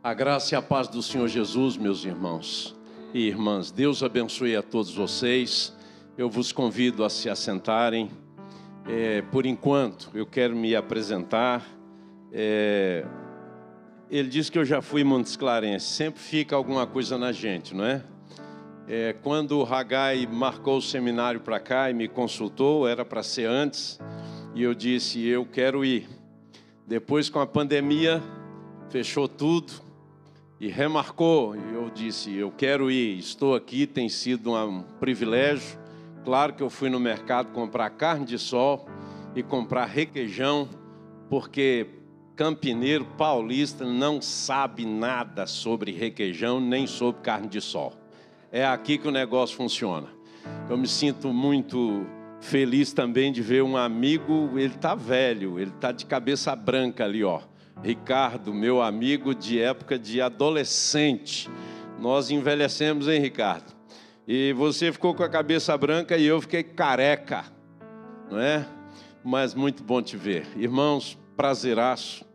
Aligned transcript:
A 0.00 0.14
graça 0.14 0.54
e 0.54 0.56
a 0.56 0.62
paz 0.62 0.86
do 0.86 1.02
Senhor 1.02 1.26
Jesus, 1.26 1.76
meus 1.76 2.04
irmãos 2.04 2.76
e 3.12 3.26
irmãs. 3.26 3.72
Deus 3.72 4.00
abençoe 4.00 4.54
a 4.54 4.62
todos 4.62 4.94
vocês. 4.94 5.76
Eu 6.16 6.30
vos 6.30 6.52
convido 6.52 7.02
a 7.02 7.10
se 7.10 7.28
assentarem. 7.28 8.08
É, 8.86 9.22
por 9.22 9.44
enquanto, 9.44 10.08
eu 10.14 10.24
quero 10.24 10.54
me 10.54 10.76
apresentar. 10.76 11.66
É, 12.32 13.04
ele 14.08 14.28
disse 14.28 14.52
que 14.52 14.58
eu 14.58 14.64
já 14.64 14.80
fui 14.80 15.02
Montes 15.02 15.34
Clarence. 15.34 15.86
Sempre 15.86 16.20
fica 16.20 16.54
alguma 16.54 16.86
coisa 16.86 17.18
na 17.18 17.32
gente, 17.32 17.74
não 17.74 17.84
é? 17.84 18.04
é 18.86 19.12
quando 19.14 19.58
o 19.58 19.64
Hagai 19.64 20.28
marcou 20.30 20.78
o 20.78 20.82
seminário 20.82 21.40
para 21.40 21.58
cá 21.58 21.90
e 21.90 21.92
me 21.92 22.06
consultou, 22.06 22.86
era 22.86 23.04
para 23.04 23.24
ser 23.24 23.46
antes, 23.46 23.98
e 24.54 24.62
eu 24.62 24.74
disse: 24.74 25.26
Eu 25.26 25.44
quero 25.44 25.84
ir. 25.84 26.08
Depois, 26.86 27.28
com 27.28 27.40
a 27.40 27.46
pandemia, 27.48 28.22
fechou 28.90 29.26
tudo 29.26 29.87
e 30.60 30.68
remarcou. 30.68 31.54
E 31.56 31.74
eu 31.74 31.90
disse: 31.90 32.34
Eu 32.34 32.50
quero 32.50 32.90
ir, 32.90 33.18
estou 33.18 33.54
aqui, 33.54 33.86
tem 33.86 34.08
sido 34.08 34.52
um 34.52 34.82
privilégio. 35.00 35.78
Claro 36.24 36.52
que 36.52 36.62
eu 36.62 36.70
fui 36.70 36.90
no 36.90 37.00
mercado 37.00 37.52
comprar 37.52 37.90
carne 37.90 38.24
de 38.24 38.38
sol 38.38 38.86
e 39.34 39.42
comprar 39.42 39.86
requeijão, 39.86 40.68
porque 41.30 41.86
campineiro 42.36 43.04
paulista 43.16 43.84
não 43.84 44.20
sabe 44.20 44.84
nada 44.84 45.46
sobre 45.46 45.90
requeijão 45.92 46.60
nem 46.60 46.86
sobre 46.86 47.22
carne 47.22 47.48
de 47.48 47.60
sol. 47.60 47.92
É 48.50 48.66
aqui 48.66 48.98
que 48.98 49.08
o 49.08 49.10
negócio 49.10 49.56
funciona. 49.56 50.08
Eu 50.68 50.76
me 50.76 50.86
sinto 50.86 51.32
muito 51.32 52.06
feliz 52.40 52.92
também 52.92 53.32
de 53.32 53.42
ver 53.42 53.62
um 53.62 53.76
amigo, 53.76 54.50
ele 54.54 54.74
está 54.74 54.94
velho, 54.94 55.58
ele 55.58 55.70
está 55.70 55.92
de 55.92 56.06
cabeça 56.06 56.54
branca 56.54 57.04
ali, 57.04 57.24
ó 57.24 57.40
Ricardo, 57.82 58.52
meu 58.52 58.82
amigo 58.82 59.34
de 59.34 59.60
época 59.60 59.98
de 59.98 60.20
adolescente. 60.20 61.48
Nós 61.98 62.30
envelhecemos, 62.30 63.08
hein, 63.08 63.20
Ricardo? 63.20 63.72
E 64.26 64.52
você 64.52 64.92
ficou 64.92 65.14
com 65.14 65.22
a 65.22 65.28
cabeça 65.28 65.76
branca 65.76 66.16
e 66.16 66.26
eu 66.26 66.40
fiquei 66.40 66.62
careca, 66.62 67.44
não 68.30 68.38
é? 68.38 68.66
Mas 69.24 69.54
muito 69.54 69.82
bom 69.82 70.02
te 70.02 70.16
ver. 70.16 70.46
Irmãos, 70.56 71.18
prazeraço 71.36 72.26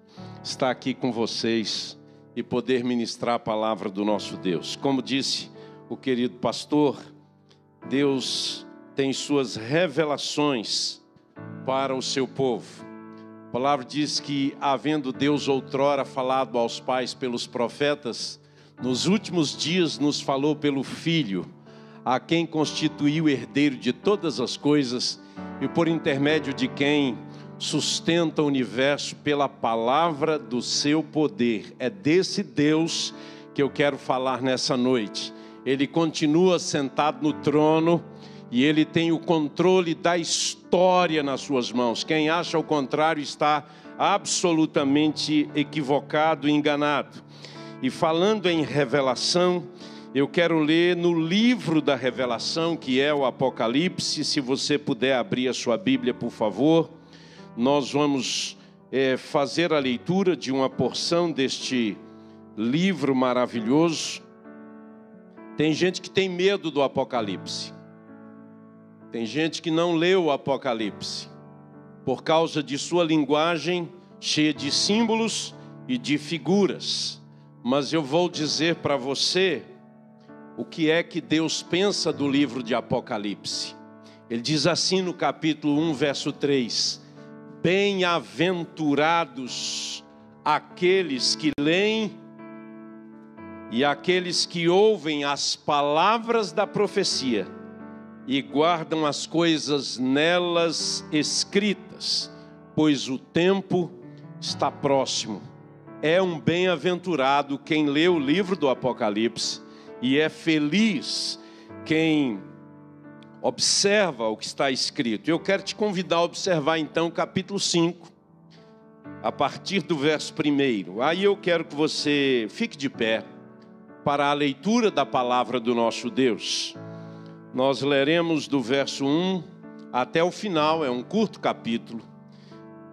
estar 0.44 0.72
aqui 0.72 0.94
com 0.94 1.12
vocês 1.12 1.98
e 2.36 2.42
poder 2.42 2.84
ministrar 2.84 3.36
a 3.36 3.40
palavra 3.40 3.90
do 3.90 4.04
nosso 4.04 4.38
Deus. 4.38 4.76
Como 4.76 5.02
disse 5.02 5.52
o 5.88 5.96
querido 5.96 6.38
pastor, 6.38 6.98
Deus 7.90 8.66
tem 8.96 9.14
suas 9.14 9.56
revelações 9.56 11.02
para 11.66 11.96
o 11.96 12.02
seu 12.02 12.28
povo. 12.28 12.83
A 13.54 13.60
palavra 13.62 13.86
diz 13.86 14.20
que, 14.20 14.58
havendo 14.60 15.14
Deus 15.14 15.48
outrora 15.48 16.04
falado 16.04 16.58
aos 16.58 16.80
pais 16.80 17.14
pelos 17.14 17.46
profetas, 17.46 18.40
nos 18.82 19.06
últimos 19.06 19.56
dias 19.56 20.00
nos 20.00 20.20
falou 20.20 20.56
pelo 20.56 20.82
Filho, 20.82 21.46
a 22.04 22.20
quem 22.20 22.48
constituiu 22.48 23.30
herdeiro 23.30 23.76
de 23.76 23.94
todas 23.94 24.40
as 24.40 24.58
coisas 24.58 25.22
e 25.62 25.68
por 25.68 25.88
intermédio 25.88 26.52
de 26.52 26.68
quem 26.68 27.16
sustenta 27.60 28.42
o 28.42 28.48
universo 28.48 29.16
pela 29.18 29.48
palavra 29.48 30.40
do 30.40 30.60
seu 30.60 31.04
poder. 31.04 31.76
É 31.78 31.92
desse 31.92 32.42
Deus 32.42 33.14
que 33.54 33.62
eu 33.62 33.70
quero 33.70 34.00
falar 34.00 34.42
nessa 34.42 34.76
noite. 34.76 35.32
Ele 35.64 35.86
continua 35.86 36.58
sentado 36.58 37.22
no 37.22 37.34
trono 37.34 38.04
e 38.54 38.64
ele 38.64 38.86
tem 38.86 39.12
o 39.12 39.18
controle 39.18 39.96
da 39.96 40.16
história 40.16 41.24
nas 41.24 41.42
suas 41.42 41.72
mãos. 41.72 42.04
Quem 42.04 42.30
acha 42.30 42.56
o 42.56 42.64
contrário 42.64 43.20
está 43.20 43.66
absolutamente 43.98 45.50
equivocado 45.56 46.48
e 46.48 46.52
enganado. 46.52 47.24
E 47.82 47.90
falando 47.90 48.48
em 48.48 48.62
revelação, 48.62 49.64
eu 50.14 50.28
quero 50.28 50.60
ler 50.60 50.96
no 50.96 51.20
livro 51.20 51.82
da 51.82 51.96
revelação, 51.96 52.78
que 52.78 53.02
é 53.02 53.12
o 53.12 53.26
Apocalipse. 53.26 54.24
Se 54.24 54.40
você 54.40 54.78
puder 54.78 55.16
abrir 55.16 55.48
a 55.48 55.54
sua 55.54 55.76
Bíblia, 55.76 56.14
por 56.14 56.30
favor, 56.30 56.92
nós 57.58 57.92
vamos 57.92 58.56
é, 58.92 59.18
fazer 59.18 59.74
a 59.74 59.80
leitura 59.80 60.38
de 60.38 60.52
uma 60.52 60.70
porção 60.70 61.32
deste 61.32 61.98
livro 62.56 63.16
maravilhoso. 63.16 64.22
Tem 65.58 65.74
gente 65.74 66.00
que 66.00 66.10
tem 66.12 66.30
medo 66.30 66.70
do 66.70 66.84
Apocalipse. 66.84 67.73
Tem 69.14 69.26
gente 69.28 69.62
que 69.62 69.70
não 69.70 69.94
leu 69.94 70.26
o 70.26 70.32
Apocalipse 70.32 71.30
por 72.04 72.24
causa 72.24 72.64
de 72.64 72.80
sua 72.80 73.04
linguagem 73.04 73.88
cheia 74.20 74.52
de 74.52 74.72
símbolos 74.72 75.54
e 75.88 76.00
de 76.00 76.18
figuras. 76.18 77.22
Mas 77.64 77.94
eu 77.94 78.02
vou 78.02 78.28
dizer 78.28 78.78
para 78.78 78.98
você 78.98 79.62
o 80.58 80.66
que 80.66 80.90
é 80.90 81.04
que 81.04 81.22
Deus 81.22 81.62
pensa 81.62 82.12
do 82.12 82.28
livro 82.28 82.64
de 82.64 82.74
Apocalipse. 82.74 83.76
Ele 84.32 84.42
diz 84.42 84.66
assim 84.66 85.04
no 85.04 85.14
capítulo 85.14 85.80
1, 85.80 85.94
verso 85.94 86.32
3: 86.32 87.00
Bem-aventurados 87.62 90.04
aqueles 90.44 91.36
que 91.36 91.52
leem 91.60 92.18
e 93.70 93.86
aqueles 93.86 94.48
que 94.48 94.68
ouvem 94.68 95.24
as 95.24 95.56
palavras 95.56 96.52
da 96.52 96.66
profecia 96.66 97.62
e 98.28 98.42
guardam 98.42 99.06
as 99.06 99.26
coisas 99.26 99.98
nelas 99.98 101.06
escritas, 101.12 102.32
pois 102.76 103.10
o 103.10 103.18
tempo 103.18 103.92
está 104.40 104.72
próximo. 104.72 105.42
É 106.02 106.22
um 106.22 106.40
bem-aventurado 106.40 107.58
quem 107.58 107.88
lê 107.88 108.08
o 108.08 108.20
livro 108.20 108.56
do 108.56 108.70
Apocalipse 108.70 109.62
e 110.02 110.20
é 110.20 110.30
feliz 110.30 111.40
quem 111.86 112.40
observa 113.42 114.28
o 114.28 114.38
que 114.38 114.46
está 114.46 114.72
escrito. 114.72 115.30
Eu 115.30 115.40
quero 115.40 115.64
te 115.64 115.76
convidar 115.76 116.18
a 116.18 116.24
observar 116.24 116.78
então 116.78 117.08
o 117.08 117.12
capítulo 117.12 117.60
5, 117.60 118.12
a 119.22 119.32
partir 119.32 119.82
do 119.82 119.98
verso 119.98 120.34
1. 120.34 121.02
Aí 121.02 121.24
eu 121.24 121.36
quero 121.36 121.66
que 121.66 121.76
você 121.76 122.48
fique 122.50 122.78
de 122.78 122.90
pé 122.90 123.24
para 124.04 124.28
a 124.28 124.34
leitura 124.34 124.90
da 124.90 125.06
palavra 125.06 125.60
do 125.60 125.74
nosso 125.76 126.10
Deus. 126.10 126.76
Nós 127.54 127.82
leremos 127.82 128.48
do 128.48 128.60
verso 128.60 129.06
1 129.06 129.44
até 129.92 130.24
o 130.24 130.32
final, 130.32 130.84
é 130.84 130.90
um 130.90 131.04
curto 131.04 131.40
capítulo. 131.40 132.02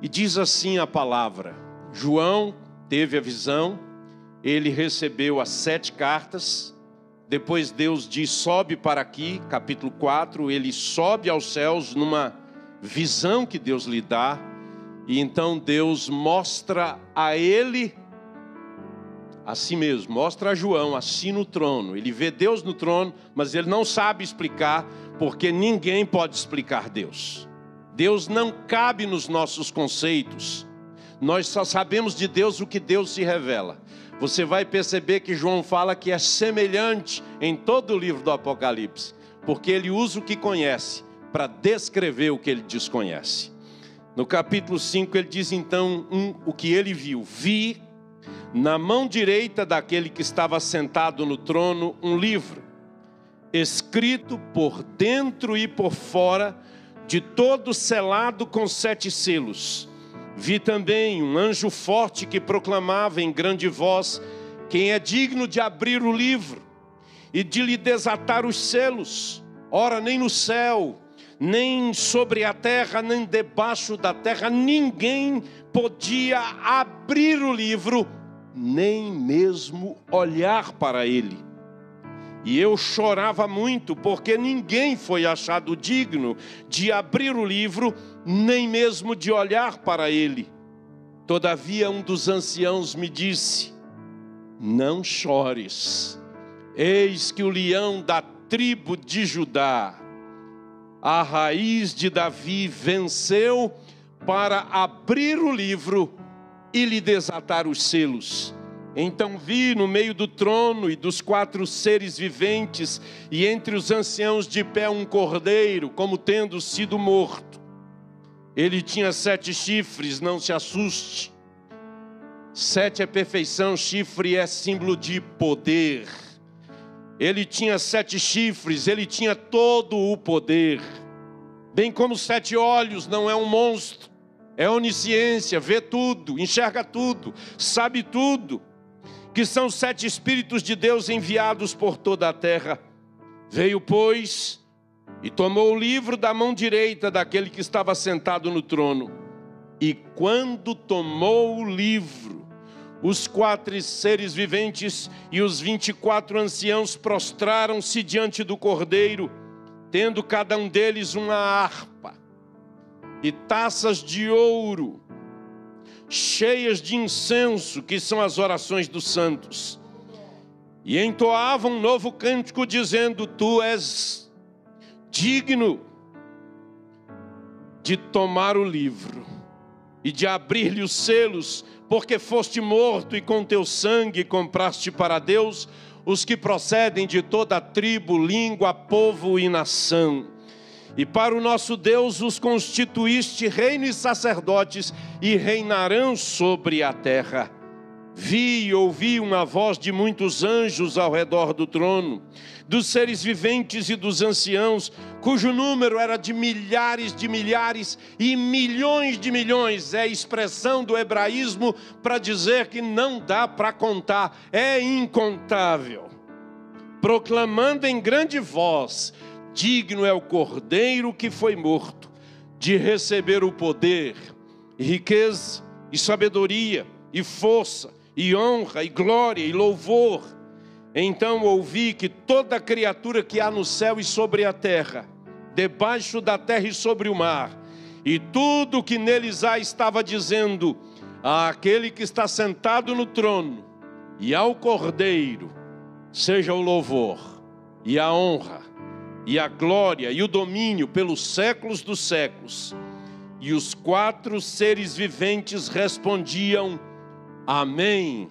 E 0.03 0.09
diz 0.09 0.37
assim 0.37 0.77
a 0.77 0.87
palavra: 0.87 1.57
João 1.95 2.55
teve 2.87 3.17
a 3.17 3.23
visão, 3.23 3.79
ele 4.45 4.69
recebeu 4.69 5.41
as 5.41 5.49
sete 5.49 5.93
cartas. 5.93 6.77
Depois 7.27 7.71
Deus 7.71 8.07
diz: 8.07 8.29
sobe 8.31 8.77
para 8.77 9.01
aqui, 9.01 9.41
capítulo 9.49 9.91
4. 9.93 10.51
Ele 10.51 10.73
sobe 10.73 11.31
aos 11.31 11.51
céus 11.51 11.95
numa 11.95 12.35
visão 12.83 13.47
que 13.47 13.59
Deus 13.59 13.85
lhe 13.85 14.03
dá. 14.03 14.39
E 15.09 15.21
então 15.21 15.59
Deus 15.59 16.07
mostra 16.11 16.99
a 17.15 17.35
ele 17.35 17.95
a 19.51 19.55
si 19.55 19.77
mesmo. 19.77 20.13
Mostra 20.15 20.51
a 20.51 20.55
João 20.55 20.97
assim 20.97 21.33
no 21.33 21.45
trono. 21.45 21.97
Ele 21.97 22.11
vê 22.13 22.31
Deus 22.31 22.63
no 22.63 22.73
trono, 22.73 23.13
mas 23.35 23.55
ele 23.55 23.69
não 23.69 23.85
sabe 23.85 24.25
explicar, 24.25 24.85
porque 25.19 25.53
ninguém 25.53 26.07
pode 26.07 26.35
explicar 26.37 26.89
Deus. 26.89 27.49
Deus 27.95 28.29
não 28.29 28.53
cabe 28.67 29.07
nos 29.07 29.29
nossos 29.29 29.71
conceitos. 29.71 30.67
Nós 31.21 31.47
só 31.49 31.65
sabemos 31.65 32.15
de 32.15 32.27
Deus 32.27 32.61
o 32.61 32.67
que 32.67 32.81
Deus 32.81 33.11
se 33.11 33.23
revela. 33.23 33.81
Você 34.21 34.45
vai 34.45 34.65
perceber 34.65 35.21
que 35.21 35.35
João 35.35 35.63
fala 35.63 35.95
que 35.95 36.11
é 36.11 36.19
semelhante 36.19 37.23
em 37.41 37.57
todo 37.57 37.95
o 37.95 37.99
livro 37.99 38.23
do 38.23 38.31
Apocalipse, 38.31 39.15
porque 39.45 39.71
ele 39.71 39.91
usa 39.91 40.19
o 40.19 40.23
que 40.23 40.37
conhece 40.37 41.05
para 41.33 41.47
descrever 41.47 42.31
o 42.31 42.39
que 42.39 42.51
ele 42.51 42.63
desconhece. 42.63 43.51
No 44.17 44.27
capítulo 44.27 44.79
5 44.79 45.17
ele 45.17 45.29
diz 45.29 45.53
então 45.53 46.07
um, 46.11 46.35
o 46.45 46.53
que 46.53 46.73
ele 46.73 46.93
viu: 46.93 47.23
Vi 47.23 47.81
na 48.53 48.79
mão 48.79 49.07
direita 49.07 49.65
daquele 49.65 50.09
que 50.09 50.23
estava 50.23 50.59
sentado 50.59 51.25
no 51.25 51.37
trono 51.37 51.97
um 52.03 52.17
livro, 52.17 52.63
escrito 53.53 54.39
por 54.53 54.83
dentro 54.83 55.57
e 55.57 55.69
por 55.69 55.93
fora, 55.93 56.57
de 57.07 57.21
todo 57.21 57.75
selado 57.75 58.47
com 58.47 58.67
sete 58.69 59.11
selos. 59.11 59.89
Vi 60.37 60.59
também 60.59 61.23
um 61.23 61.37
anjo 61.37 61.69
forte 61.69 62.25
que 62.27 62.41
proclamava 62.41 63.21
em 63.21 63.33
grande 63.33 63.69
voz: 63.69 64.23
Quem 64.69 64.93
é 64.93 64.99
digno 64.99 65.47
de 65.47 65.61
abrir 65.61 66.03
o 66.03 66.13
livro 66.13 66.63
e 67.35 67.43
de 67.43 67.63
lhe 67.63 67.77
desatar 67.77 68.47
os 68.47 68.57
selos? 68.57 69.43
Ora, 69.71 70.01
nem 70.01 70.19
no 70.19 70.31
céu, 70.31 71.01
nem 71.39 71.95
sobre 71.95 72.45
a 72.45 72.53
terra, 72.53 73.01
nem 73.01 73.25
debaixo 73.25 73.97
da 73.97 74.13
terra, 74.13 74.51
ninguém 74.51 75.43
podia 75.73 76.41
abrir 76.63 77.43
o 77.43 77.53
livro 77.53 78.07
nem 78.55 79.13
mesmo 79.13 79.97
olhar 80.11 80.73
para 80.73 81.07
ele. 81.07 81.51
E 82.45 82.59
eu 82.59 82.77
chorava 82.77 83.47
muito, 83.47 83.95
porque 83.95 84.39
ninguém 84.39 84.97
foi 84.97 85.27
achado 85.27 85.77
digno 85.77 86.37
de 86.69 86.91
abrir 86.91 87.37
o 87.37 87.45
livro, 87.45 87.95
nem 88.25 88.67
mesmo 88.67 89.15
de 89.15 89.31
olhar 89.31 89.79
para 89.79 90.11
ele. 90.11 90.51
Todavia, 91.27 91.91
um 91.91 92.01
dos 92.01 92.29
anciãos 92.29 92.95
me 92.95 93.09
disse: 93.09 93.75
Não 94.59 95.05
chores, 95.05 96.21
eis 96.75 97.31
que 97.31 97.43
o 97.43 97.51
leão 97.51 98.03
da 98.03 98.23
tribo 98.23 98.97
de 98.97 99.27
Judá, 99.27 100.01
a 101.03 101.23
raiz 101.23 101.95
de 101.95 102.09
Davi, 102.09 102.67
venceu 102.67 103.73
para 104.27 104.61
abrir 104.71 105.39
o 105.39 105.53
livro 105.53 106.13
e 106.73 106.85
lhe 106.85 107.01
desatar 107.01 107.67
os 107.67 107.83
selos. 107.83 108.55
Então 108.95 109.39
vi 109.39 109.75
no 109.75 109.87
meio 109.87 110.13
do 110.13 110.27
trono 110.27 110.91
e 110.91 110.97
dos 110.97 111.21
quatro 111.21 111.67
seres 111.67 112.19
viventes, 112.19 113.01
e 113.31 113.47
entre 113.47 113.77
os 113.77 113.91
anciãos 113.91 114.49
de 114.49 114.65
pé, 114.65 114.89
um 114.89 115.05
cordeiro, 115.05 115.91
como 115.91 116.19
tendo 116.19 116.61
sido 116.61 116.99
morto. 116.99 117.61
Ele 118.57 118.83
tinha 118.83 119.13
sete 119.13 119.55
chifres, 119.55 120.21
não 120.21 120.41
se 120.41 120.53
assuste. 120.53 121.33
Sete 122.53 123.01
é 123.01 123.07
perfeição, 123.07 123.77
chifre 123.77 124.35
é 124.35 124.47
símbolo 124.47 124.97
de 124.97 125.21
poder. 125.21 126.09
Ele 127.19 127.45
tinha 127.45 127.79
sete 127.79 128.19
chifres, 128.19 128.89
ele 128.89 129.07
tinha 129.07 129.37
todo 129.37 129.97
o 129.97 130.17
poder. 130.17 130.81
Bem 131.73 131.93
como 131.93 132.17
sete 132.17 132.57
olhos, 132.57 133.07
não 133.07 133.31
é 133.31 133.37
um 133.37 133.45
monstro, 133.45 134.10
é 134.61 134.69
onisciência, 134.69 135.59
vê 135.59 135.81
tudo, 135.81 136.39
enxerga 136.39 136.85
tudo, 136.85 137.33
sabe 137.57 138.03
tudo 138.03 138.61
que 139.33 139.47
são 139.47 139.71
sete 139.71 140.05
Espíritos 140.07 140.63
de 140.63 140.77
Deus 140.77 141.09
enviados 141.09 141.75
por 141.75 141.97
toda 141.97 142.29
a 142.29 142.33
terra. 142.35 142.79
Veio, 143.51 143.81
pois, 143.81 144.63
e 145.23 145.31
tomou 145.31 145.73
o 145.73 145.79
livro 145.79 146.15
da 146.15 146.35
mão 146.35 146.53
direita 146.53 147.11
daquele 147.11 147.49
que 147.49 147.63
estava 147.63 147.95
sentado 147.95 148.51
no 148.51 148.61
trono. 148.61 149.11
E 149.81 149.95
quando 149.95 150.75
tomou 150.75 151.57
o 151.57 151.65
livro, 151.65 152.47
os 153.03 153.27
quatro 153.27 153.81
seres 153.81 154.35
viventes 154.35 155.11
e 155.33 155.41
os 155.41 155.59
vinte 155.59 155.89
e 155.89 155.95
quatro 155.95 156.39
anciãos 156.39 156.97
prostraram-se 156.97 158.03
diante 158.03 158.45
do 158.45 158.59
cordeiro, 158.59 159.31
tendo 159.91 160.23
cada 160.23 160.59
um 160.59 160.69
deles 160.69 161.15
uma 161.15 161.35
harpa 161.35 162.20
e 163.23 163.33
taças 163.33 163.99
de 163.99 164.29
ouro 164.29 165.01
cheias 166.11 166.83
de 166.83 166.97
incenso, 166.97 167.83
que 167.83 168.01
são 168.01 168.21
as 168.21 168.37
orações 168.37 168.89
dos 168.89 169.05
santos. 169.07 169.81
E 170.85 170.99
entoavam 170.99 171.73
um 171.73 171.81
novo 171.81 172.11
cântico, 172.11 172.67
dizendo: 172.67 173.27
Tu 173.27 173.63
és 173.63 174.31
digno 175.11 175.81
de 177.83 177.97
tomar 177.97 178.57
o 178.57 178.65
livro 178.65 179.25
e 180.03 180.11
de 180.11 180.27
abrir-lhe 180.27 180.83
os 180.83 180.93
selos, 180.93 181.65
porque 181.89 182.19
foste 182.19 182.61
morto 182.61 183.15
e 183.15 183.21
com 183.21 183.45
teu 183.45 183.65
sangue 183.65 184.25
compraste 184.25 184.91
para 184.91 185.19
Deus 185.19 185.69
os 186.05 186.25
que 186.25 186.37
procedem 186.37 187.07
de 187.07 187.23
toda 187.23 187.61
tribo, 187.61 188.19
língua, 188.19 188.73
povo 188.73 189.39
e 189.39 189.49
nação 189.49 190.27
e 190.97 191.07
para 191.07 191.35
o 191.35 191.41
nosso 191.41 191.77
Deus 191.77 192.21
os 192.21 192.39
constituíste 192.39 193.49
reino 193.49 193.85
e 193.85 193.93
sacerdotes, 193.93 194.93
e 195.21 195.37
reinarão 195.37 196.17
sobre 196.17 196.83
a 196.83 196.93
terra. 196.93 197.51
Vi 198.15 198.67
e 198.67 198.75
ouvi 198.75 199.21
uma 199.21 199.45
voz 199.45 199.79
de 199.79 199.93
muitos 199.93 200.43
anjos 200.43 200.99
ao 200.99 201.13
redor 201.13 201.55
do 201.55 201.67
trono, 201.67 202.23
dos 202.69 202.87
seres 202.87 203.23
viventes 203.23 203.89
e 203.89 203.97
dos 203.97 204.21
anciãos, 204.21 204.93
cujo 205.21 205.53
número 205.53 205.99
era 205.99 206.17
de 206.17 206.33
milhares 206.33 207.15
de 207.15 207.29
milhares 207.29 207.99
e 208.19 208.37
milhões 208.37 209.19
de 209.19 209.31
milhões. 209.31 209.95
É 209.95 210.07
expressão 210.07 210.85
do 210.85 210.99
hebraísmo 210.99 211.75
para 212.03 212.19
dizer 212.19 212.67
que 212.67 212.83
não 212.83 213.21
dá 213.21 213.47
para 213.49 213.73
contar, 213.73 214.37
é 214.53 214.81
incontável. 214.81 216.09
Proclamando 217.01 217.87
em 217.87 218.01
grande 218.01 218.39
voz: 218.39 219.15
Digno 219.53 220.05
é 220.05 220.13
o 220.13 220.21
cordeiro 220.21 221.13
que 221.13 221.31
foi 221.31 221.57
morto 221.57 222.11
de 222.59 222.77
receber 222.77 223.43
o 223.43 223.51
poder, 223.51 224.15
e 224.79 224.85
riqueza, 224.85 225.63
e 225.91 225.99
sabedoria, 225.99 226.87
e 227.13 227.25
força, 227.25 227.93
e 228.17 228.37
honra, 228.37 228.85
e 228.85 228.89
glória, 228.89 229.43
e 229.43 229.53
louvor. 229.53 230.23
Então 230.95 231.43
ouvi 231.43 231.95
que 231.95 232.09
toda 232.09 232.61
criatura 232.61 233.23
que 233.23 233.41
há 233.41 233.51
no 233.51 233.65
céu 233.65 233.99
e 233.99 234.05
sobre 234.05 234.45
a 234.45 234.53
terra, 234.53 235.09
debaixo 235.55 236.21
da 236.21 236.37
terra 236.37 236.69
e 236.69 236.75
sobre 236.75 237.09
o 237.09 237.15
mar, 237.15 237.51
e 238.05 238.19
tudo 238.19 238.83
que 238.83 238.99
neles 238.99 239.43
há 239.43 239.59
estava 239.59 240.05
dizendo: 240.05 240.77
àquele 241.23 241.91
que 241.91 242.03
está 242.03 242.29
sentado 242.29 242.95
no 242.95 243.07
trono 243.07 243.65
e 244.19 244.35
ao 244.35 244.55
Cordeiro, 244.55 245.51
seja 246.13 246.53
o 246.53 246.61
louvor 246.61 247.43
e 247.85 247.99
a 247.99 248.13
honra 248.13 248.60
e 249.27 249.39
a 249.39 249.49
glória 249.49 250.11
e 250.11 250.23
o 250.23 250.29
domínio 250.29 250.89
pelos 250.89 251.25
séculos 251.35 251.83
dos 251.83 252.01
séculos. 252.01 252.75
E 253.41 253.53
os 253.53 253.75
quatro 253.75 254.41
seres 254.41 254.97
viventes 254.97 255.69
respondiam: 255.69 256.79
Amém. 257.47 258.29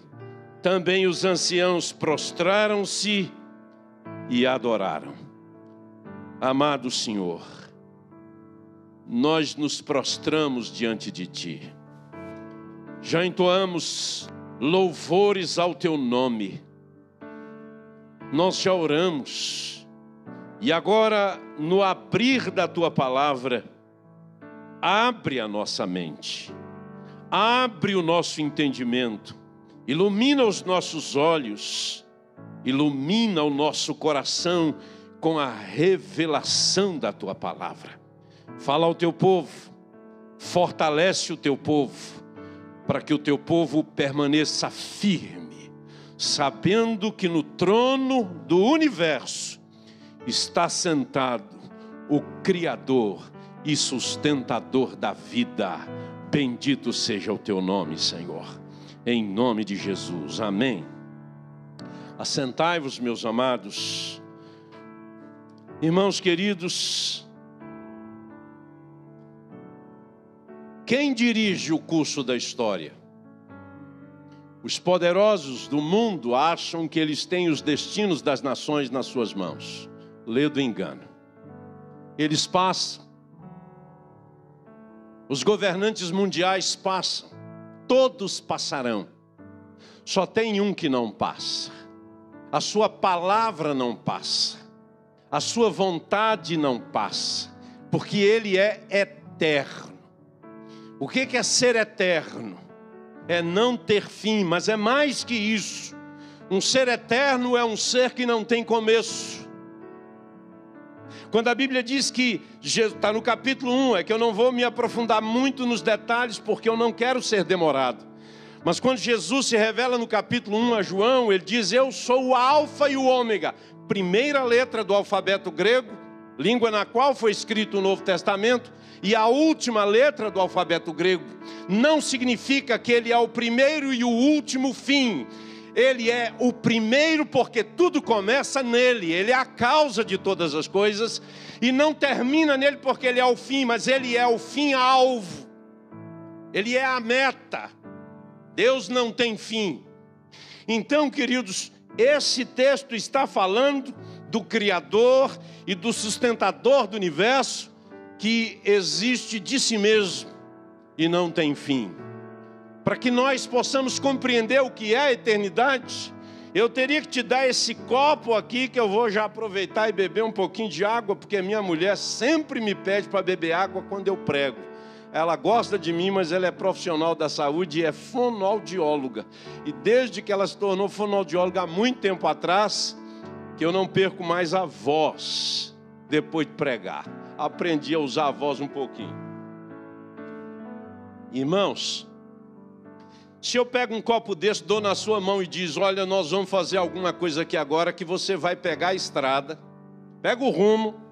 Também 0.62 1.08
os 1.08 1.24
anciãos 1.24 1.92
prostraram-se 1.92 3.32
e 4.30 4.46
adoraram. 4.46 5.14
Amado 6.42 6.92
Senhor, 6.92 7.42
nós 9.08 9.56
nos 9.56 9.82
prostramos 9.82 10.72
diante 10.72 11.12
de 11.12 11.26
Ti. 11.26 11.74
Já 13.02 13.26
entoamos 13.26 14.30
louvores 14.60 15.58
ao 15.58 15.74
Teu 15.74 15.98
nome. 15.98 16.62
Nós 18.32 18.62
já 18.62 18.74
oramos 18.74 19.79
e 20.62 20.74
agora, 20.74 21.40
no 21.58 21.82
abrir 21.82 22.52
da 22.52 22.68
tua 22.68 22.92
palavra, 22.92 23.64
abre 24.82 25.40
a 25.40 25.48
nossa 25.48 25.88
mente, 25.88 26.54
abre 27.32 27.96
o 27.96 28.02
nosso 28.02 28.42
entendimento, 28.42 29.38
ilumina 29.88 30.44
os 30.44 30.62
nossos 30.64 31.16
olhos, 31.16 32.06
ilumina 32.66 33.42
o 33.42 33.50
nosso 33.50 33.96
coração 33.96 34.76
com 35.22 35.40
a 35.40 35.50
revelação 35.50 36.98
da 36.98 37.14
tua 37.14 37.34
palavra. 37.34 38.00
Fala 38.58 38.86
ao 38.86 38.94
teu 38.94 39.14
povo, 39.14 39.72
fortalece 40.38 41.32
o 41.32 41.38
teu 41.38 41.56
povo, 41.56 42.22
para 42.86 43.02
que 43.02 43.14
o 43.14 43.20
teu 43.20 43.38
povo 43.38 43.82
permaneça 43.82 44.70
firme, 44.70 45.72
sabendo 46.18 47.14
que 47.14 47.30
no 47.30 47.44
trono 47.44 48.26
do 48.46 48.58
universo 48.58 49.59
está 50.26 50.70
sentado 50.70 51.60
o 52.10 52.22
Criador 52.44 53.32
e 53.64 53.76
sustentador 53.76 54.96
da 54.96 55.14
vida. 55.14 55.78
Bendito 56.32 56.92
seja 56.92 57.34
o 57.34 57.38
teu 57.38 57.62
nome, 57.62 57.98
Senhor. 57.98 58.46
Em 59.06 59.24
nome 59.24 59.64
de 59.64 59.76
Jesus. 59.76 60.40
Amém. 60.40 60.86
Assentai-vos, 62.18 63.00
meus 63.00 63.26
amados. 63.26 64.22
Irmãos 65.82 66.20
queridos, 66.20 67.26
quem 70.86 71.14
dirige 71.14 71.72
o 71.72 71.80
curso 71.80 72.24
da 72.24 72.36
história? 72.36 72.94
Os 74.62 74.78
poderosos 74.78 75.70
do 75.70 75.80
mundo 75.80 76.36
acham 76.36 76.86
que 76.86 77.00
eles 77.00 77.26
têm 77.26 77.48
os 77.48 77.62
destinos 77.62 78.22
das 78.22 78.42
nações 78.42 78.90
nas 78.90 79.06
suas 79.06 79.34
mãos 79.34 79.90
lê 80.30 80.48
do 80.48 80.62
engano. 80.62 81.02
Eles 82.16 82.46
passam. 82.46 83.04
Os 85.28 85.42
governantes 85.42 86.12
mundiais 86.12 86.76
passam. 86.76 87.30
Todos 87.88 88.40
passarão. 88.40 89.08
Só 90.06 90.28
tem 90.28 90.62
um 90.62 90.72
que 90.72 90.88
não 90.88 91.10
passa. 91.10 91.72
A 92.52 92.62
sua 92.62 92.88
palavra 92.88 93.74
não 93.74 93.96
passa. 93.96 94.60
A 95.32 95.40
sua 95.40 95.72
vontade 95.72 96.58
não 96.58 96.80
passa. 96.80 97.50
Porque 97.90 98.18
ele 98.18 98.56
é 98.56 98.84
eterno. 98.88 99.98
O 101.00 101.08
que 101.08 101.36
é 101.36 101.42
ser 101.42 101.76
eterno? 101.76 102.60
É 103.28 103.42
não 103.42 103.76
ter 103.76 104.08
fim, 104.08 104.44
mas 104.44 104.70
é 104.70 104.76
mais 104.76 105.24
que 105.24 105.34
isso. 105.34 105.96
Um 106.52 106.62
ser 106.62 106.88
eterno 106.88 107.58
é 107.58 107.66
um 107.66 107.78
ser 107.78 108.12
que 108.12 108.28
não 108.28 108.44
tem 108.44 108.64
começo 108.64 109.49
quando 111.32 111.48
a 111.48 111.56
Bíblia 111.56 111.84
diz 111.84 112.10
que, 112.12 112.42
está 112.62 113.12
no 113.14 113.22
capítulo 113.22 113.72
1, 113.92 113.98
é 113.98 114.04
que 114.04 114.12
eu 114.12 114.18
não 114.18 114.34
vou 114.34 114.52
me 114.52 114.64
aprofundar 114.64 115.22
muito 115.22 115.66
nos 115.66 115.82
detalhes, 115.82 116.40
porque 116.40 116.68
eu 116.70 116.78
não 116.78 116.92
quero 116.92 117.22
ser 117.22 117.44
demorado. 117.44 118.06
Mas 118.64 118.80
quando 118.80 118.98
Jesus 118.98 119.48
se 119.48 119.58
revela 119.58 119.98
no 119.98 120.08
capítulo 120.08 120.58
1 120.58 120.74
a 120.76 120.82
João, 120.82 121.32
ele 121.32 121.44
diz: 121.44 121.72
Eu 121.72 121.92
sou 121.92 122.28
o 122.28 122.36
Alfa 122.36 122.90
e 122.90 122.98
o 122.98 123.06
Ômega, 123.06 123.56
primeira 123.88 124.44
letra 124.44 124.84
do 124.84 124.94
alfabeto 124.94 125.50
grego, 125.50 125.92
língua 126.38 126.70
na 126.70 126.86
qual 126.86 127.16
foi 127.16 127.32
escrito 127.32 127.78
o 127.78 127.82
Novo 127.82 128.04
Testamento, 128.04 128.72
e 129.02 129.16
a 129.16 129.28
última 129.28 129.86
letra 129.86 130.30
do 130.30 130.40
alfabeto 130.40 130.92
grego. 130.92 131.24
Não 131.70 132.02
significa 132.02 132.78
que 132.78 132.92
ele 132.92 133.12
é 133.12 133.18
o 133.18 133.28
primeiro 133.30 133.94
e 133.94 134.04
o 134.04 134.10
último 134.10 134.74
fim, 134.74 135.26
ele 135.76 136.10
é 136.10 136.34
o 136.40 136.52
primeiro 136.52 137.26
porque 137.26 137.64
tudo 137.64 138.02
começa 138.02 138.64
nele, 138.64 139.12
ele 139.12 139.32
é 139.32 139.36
a 139.36 139.46
causa 139.46 140.04
de 140.04 140.18
todas 140.18 140.56
as 140.56 140.68
coisas 140.68 141.22
e 141.62 141.72
não 141.72 141.94
termina 141.94 142.58
nele 142.58 142.78
porque 142.78 143.08
ele 143.08 143.20
é 143.20 143.26
o 143.26 143.36
fim, 143.36 143.66
mas 143.66 143.88
ele 143.88 144.16
é 144.16 144.28
o 144.28 144.38
fim 144.38 144.74
alvo. 144.74 145.48
Ele 146.54 146.76
é 146.76 146.84
a 146.84 147.00
meta. 147.00 147.70
Deus 148.56 148.90
não 148.90 149.12
tem 149.12 149.38
fim. 149.38 149.84
Então, 150.68 151.10
queridos, 151.10 151.72
esse 151.98 152.46
texto 152.46 152.96
está 152.96 153.28
falando 153.28 153.94
do 154.30 154.44
Criador 154.44 155.38
e 155.66 155.76
do 155.76 155.92
sustentador 155.92 156.88
do 156.88 156.96
universo 156.96 157.72
que 158.18 158.60
existe 158.64 159.40
de 159.40 159.60
si 159.60 159.78
mesmo 159.78 160.30
e 160.98 161.08
não 161.08 161.32
tem 161.32 161.56
fim. 161.56 161.92
Para 162.90 162.98
que 162.98 163.12
nós 163.12 163.46
possamos 163.46 164.00
compreender 164.00 164.60
o 164.64 164.72
que 164.72 164.96
é 164.96 165.00
a 165.00 165.12
eternidade, 165.12 166.12
eu 166.56 166.68
teria 166.68 167.00
que 167.00 167.08
te 167.08 167.22
dar 167.22 167.48
esse 167.48 167.76
copo 167.76 168.34
aqui 168.34 168.68
que 168.68 168.80
eu 168.80 168.90
vou 168.90 169.12
já 169.12 169.26
aproveitar 169.26 169.88
e 169.88 169.92
beber 169.92 170.24
um 170.24 170.32
pouquinho 170.32 170.70
de 170.70 170.84
água, 170.84 171.16
porque 171.16 171.40
minha 171.40 171.62
mulher 171.62 171.96
sempre 171.96 172.60
me 172.60 172.74
pede 172.74 173.08
para 173.08 173.22
beber 173.22 173.52
água 173.52 173.84
quando 173.84 174.08
eu 174.08 174.18
prego. 174.18 174.58
Ela 175.14 175.36
gosta 175.36 175.78
de 175.78 175.94
mim, 175.94 176.10
mas 176.10 176.32
ela 176.32 176.48
é 176.48 176.52
profissional 176.52 177.14
da 177.14 177.30
saúde 177.30 177.82
e 177.82 177.86
é 177.86 177.92
fonoaudióloga. 177.92 179.24
E 179.68 179.72
desde 179.72 180.24
que 180.24 180.32
ela 180.32 180.48
se 180.48 180.58
tornou 180.58 180.90
fonoaudióloga 180.90 181.62
há 181.62 181.68
muito 181.68 182.00
tempo 182.00 182.26
atrás, 182.26 182.98
que 183.56 183.64
eu 183.64 183.72
não 183.72 183.86
perco 183.86 184.24
mais 184.24 184.56
a 184.56 184.66
voz 184.66 185.78
depois 186.10 186.48
de 186.48 186.54
pregar. 186.54 187.06
Aprendi 187.38 187.94
a 187.94 188.00
usar 188.00 188.30
a 188.30 188.32
voz 188.32 188.60
um 188.60 188.68
pouquinho. 188.68 189.16
Irmãos, 191.32 192.09
se 193.42 193.58
eu 193.58 193.66
pego 193.66 193.96
um 193.96 194.02
copo 194.02 194.36
desse, 194.36 194.64
dou 194.64 194.82
na 194.82 194.94
sua 194.96 195.22
mão 195.22 195.42
e 195.42 195.48
diz: 195.48 195.78
Olha, 195.78 196.06
nós 196.06 196.32
vamos 196.32 196.50
fazer 196.50 196.78
alguma 196.78 197.14
coisa 197.14 197.44
aqui 197.44 197.56
agora 197.56 197.94
que 197.94 198.04
você 198.04 198.36
vai 198.36 198.56
pegar 198.56 198.90
a 198.90 198.96
estrada, 198.96 199.60
pega 200.22 200.44
o 200.44 200.50
rumo, 200.50 201.09